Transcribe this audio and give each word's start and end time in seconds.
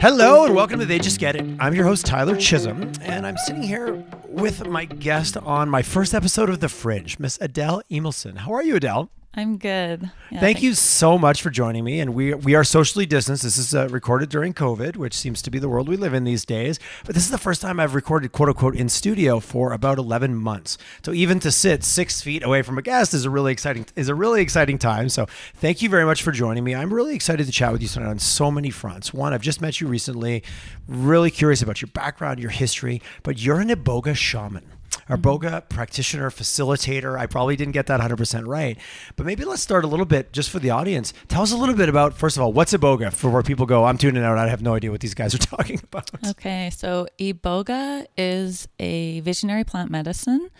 Hello 0.00 0.44
and 0.44 0.54
welcome 0.54 0.78
to 0.78 0.86
They 0.86 0.98
Just 0.98 1.18
Get 1.18 1.34
It. 1.34 1.44
I'm 1.58 1.74
your 1.74 1.84
host, 1.84 2.06
Tyler 2.06 2.36
Chisholm, 2.36 2.92
and 3.00 3.26
I'm 3.26 3.36
sitting 3.38 3.62
here 3.62 4.04
with 4.28 4.66
my 4.66 4.84
guest 4.84 5.36
on 5.36 5.68
my 5.68 5.82
first 5.82 6.14
episode 6.14 6.48
of 6.48 6.60
The 6.60 6.68
Fringe, 6.68 7.18
Miss 7.18 7.38
Adele 7.40 7.82
Emelson. 7.90 8.36
How 8.36 8.52
are 8.52 8.62
you, 8.62 8.76
Adele? 8.76 9.10
I'm 9.38 9.58
good. 9.58 10.10
Yeah, 10.30 10.40
Thank 10.40 10.62
you 10.62 10.72
so 10.72 11.18
much 11.18 11.42
for 11.42 11.50
joining 11.50 11.84
me. 11.84 12.00
And 12.00 12.14
we 12.14 12.32
we 12.32 12.54
are 12.54 12.64
socially 12.64 13.04
distanced. 13.04 13.42
This 13.42 13.58
is 13.58 13.74
uh, 13.74 13.86
recorded 13.90 14.30
during 14.30 14.54
COVID, 14.54 14.96
which 14.96 15.12
seems 15.12 15.42
to 15.42 15.50
be 15.50 15.58
the 15.58 15.68
world 15.68 15.90
we 15.90 15.98
live 15.98 16.14
in 16.14 16.24
these 16.24 16.46
days. 16.46 16.80
But 17.04 17.14
this 17.14 17.24
is 17.24 17.30
the 17.30 17.36
first 17.36 17.60
time 17.60 17.78
I've 17.78 17.94
recorded 17.94 18.32
quote 18.32 18.48
unquote 18.48 18.74
in 18.74 18.88
studio 18.88 19.38
for 19.38 19.72
about 19.72 19.98
11 19.98 20.34
months. 20.34 20.78
So 21.04 21.12
even 21.12 21.38
to 21.40 21.52
sit 21.52 21.84
six 21.84 22.22
feet 22.22 22.42
away 22.42 22.62
from 22.62 22.78
a 22.78 22.82
guest 22.82 23.12
is 23.12 23.26
a 23.26 23.30
really 23.30 23.52
exciting 23.52 23.84
is 23.94 24.08
a 24.08 24.14
really 24.14 24.40
exciting 24.40 24.78
time. 24.78 25.10
So 25.10 25.26
thank 25.56 25.82
you 25.82 25.90
very 25.90 26.06
much 26.06 26.22
for 26.22 26.32
joining 26.32 26.64
me. 26.64 26.74
I'm 26.74 26.94
really 26.94 27.14
excited 27.14 27.44
to 27.44 27.52
chat 27.52 27.72
with 27.72 27.82
you 27.82 27.88
tonight 27.88 28.08
on 28.08 28.18
so 28.18 28.50
many 28.50 28.70
fronts. 28.70 29.12
One, 29.12 29.34
I've 29.34 29.42
just 29.42 29.60
met 29.60 29.82
you 29.82 29.86
recently. 29.86 30.44
Really 30.88 31.30
curious 31.30 31.60
about 31.60 31.82
your 31.82 31.90
background, 31.92 32.40
your 32.40 32.50
history, 32.50 33.02
but 33.22 33.38
you're 33.38 33.60
an 33.60 33.68
Iboga 33.68 34.16
shaman 34.16 34.64
our 35.08 35.16
mm-hmm. 35.16 35.46
Boga 35.46 35.68
practitioner, 35.68 36.30
facilitator. 36.30 37.18
I 37.18 37.26
probably 37.26 37.56
didn't 37.56 37.72
get 37.72 37.86
that 37.86 38.00
100% 38.00 38.46
right. 38.46 38.78
But 39.14 39.26
maybe 39.26 39.44
let's 39.44 39.62
start 39.62 39.84
a 39.84 39.86
little 39.86 40.06
bit 40.06 40.32
just 40.32 40.50
for 40.50 40.58
the 40.58 40.70
audience. 40.70 41.12
Tell 41.28 41.42
us 41.42 41.52
a 41.52 41.56
little 41.56 41.74
bit 41.74 41.88
about, 41.88 42.14
first 42.14 42.36
of 42.36 42.42
all, 42.42 42.52
what's 42.52 42.72
Iboga 42.72 43.12
for 43.12 43.30
where 43.30 43.42
people 43.42 43.66
go, 43.66 43.84
I'm 43.84 43.98
tuning 43.98 44.24
out. 44.24 44.38
I 44.38 44.48
have 44.48 44.62
no 44.62 44.74
idea 44.74 44.90
what 44.90 45.00
these 45.00 45.14
guys 45.14 45.34
are 45.34 45.38
talking 45.56 45.80
about. 45.82 46.10
Okay. 46.28 46.70
So 46.70 47.06
Iboga 47.18 48.06
is 48.16 48.68
a 48.78 49.20
visionary 49.20 49.64
plant 49.64 49.90
medicine. 49.90 50.50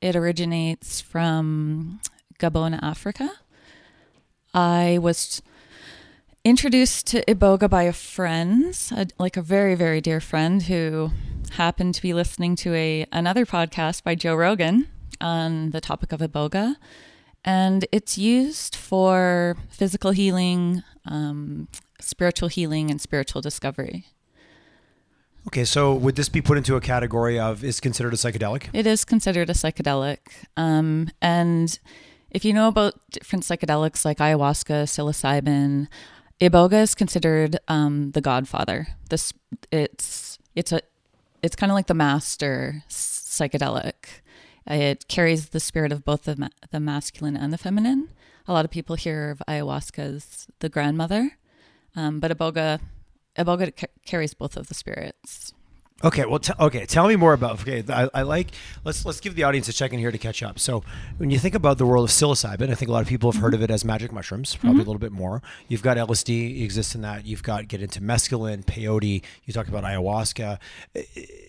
It 0.00 0.14
originates 0.14 1.00
from 1.00 2.00
Gabon, 2.38 2.78
Africa. 2.82 3.30
I 4.52 4.98
was 5.00 5.42
introduced 6.44 7.06
to 7.08 7.24
Iboga 7.24 7.68
by 7.68 7.84
a 7.84 7.92
friend, 7.92 8.78
a, 8.92 9.06
like 9.18 9.36
a 9.36 9.42
very, 9.42 9.74
very 9.74 10.00
dear 10.00 10.20
friend 10.20 10.62
who 10.62 11.10
happened 11.50 11.94
to 11.94 12.02
be 12.02 12.12
listening 12.12 12.56
to 12.56 12.74
a 12.74 13.06
another 13.12 13.46
podcast 13.46 14.02
by 14.02 14.14
Joe 14.14 14.34
Rogan 14.34 14.88
on 15.20 15.70
the 15.70 15.80
topic 15.80 16.12
of 16.12 16.20
iboga, 16.20 16.76
and 17.44 17.86
it's 17.92 18.18
used 18.18 18.76
for 18.76 19.56
physical 19.70 20.10
healing, 20.10 20.82
um, 21.04 21.68
spiritual 22.00 22.48
healing, 22.48 22.90
and 22.90 23.00
spiritual 23.00 23.40
discovery. 23.40 24.06
Okay, 25.48 25.64
so 25.64 25.94
would 25.94 26.16
this 26.16 26.28
be 26.28 26.42
put 26.42 26.58
into 26.58 26.74
a 26.74 26.80
category 26.80 27.38
of 27.38 27.62
is 27.62 27.80
considered 27.80 28.12
a 28.12 28.16
psychedelic? 28.16 28.68
It 28.72 28.86
is 28.86 29.04
considered 29.04 29.48
a 29.48 29.54
psychedelic, 29.54 30.18
um, 30.56 31.08
and 31.22 31.78
if 32.30 32.44
you 32.44 32.52
know 32.52 32.68
about 32.68 32.94
different 33.10 33.44
psychedelics 33.44 34.04
like 34.04 34.18
ayahuasca, 34.18 34.84
psilocybin, 34.84 35.88
iboga 36.40 36.82
is 36.82 36.94
considered 36.94 37.58
um, 37.68 38.10
the 38.10 38.20
godfather. 38.20 38.88
This 39.08 39.32
it's 39.70 40.38
it's 40.54 40.72
a 40.72 40.80
it's 41.42 41.56
kind 41.56 41.70
of 41.70 41.74
like 41.74 41.86
the 41.86 41.94
master 41.94 42.82
psychedelic. 42.88 44.20
It 44.66 45.06
carries 45.08 45.50
the 45.50 45.60
spirit 45.60 45.92
of 45.92 46.04
both 46.04 46.24
the, 46.24 46.36
ma- 46.36 46.48
the 46.70 46.80
masculine 46.80 47.36
and 47.36 47.52
the 47.52 47.58
feminine. 47.58 48.08
A 48.48 48.52
lot 48.52 48.64
of 48.64 48.70
people 48.70 48.96
hear 48.96 49.30
of 49.30 49.42
ayahuasca 49.48 49.98
as 49.98 50.46
the 50.60 50.68
grandmother, 50.68 51.32
um, 51.94 52.20
but 52.20 52.36
iboga, 52.36 52.80
iboga 53.36 53.76
ca- 53.76 53.86
carries 54.04 54.34
both 54.34 54.56
of 54.56 54.68
the 54.68 54.74
spirits. 54.74 55.52
Okay, 56.04 56.26
well, 56.26 56.38
t- 56.38 56.52
okay. 56.60 56.84
Tell 56.84 57.08
me 57.08 57.16
more 57.16 57.32
about. 57.32 57.60
Okay, 57.62 57.82
I, 57.88 58.10
I, 58.12 58.22
like. 58.22 58.48
Let's 58.84 59.06
let's 59.06 59.18
give 59.18 59.34
the 59.34 59.44
audience 59.44 59.66
a 59.68 59.72
second 59.72 59.98
here 59.98 60.10
to 60.10 60.18
catch 60.18 60.42
up. 60.42 60.58
So, 60.58 60.84
when 61.16 61.30
you 61.30 61.38
think 61.38 61.54
about 61.54 61.78
the 61.78 61.86
world 61.86 62.04
of 62.04 62.10
psilocybin, 62.10 62.70
I 62.70 62.74
think 62.74 62.90
a 62.90 62.92
lot 62.92 63.00
of 63.00 63.08
people 63.08 63.32
have 63.32 63.40
heard 63.40 63.54
of 63.54 63.62
it 63.62 63.70
as 63.70 63.82
magic 63.82 64.12
mushrooms. 64.12 64.56
Probably 64.56 64.72
mm-hmm. 64.72 64.80
a 64.80 64.92
little 64.92 64.98
bit 64.98 65.12
more. 65.12 65.42
You've 65.68 65.82
got 65.82 65.96
LSD 65.96 66.62
exists 66.62 66.94
in 66.94 67.00
that. 67.00 67.24
You've 67.24 67.42
got 67.42 67.66
get 67.68 67.80
into 67.80 68.02
mescaline, 68.02 68.62
peyote. 68.62 69.22
You 69.46 69.52
talk 69.54 69.68
about 69.68 69.84
ayahuasca 69.84 70.58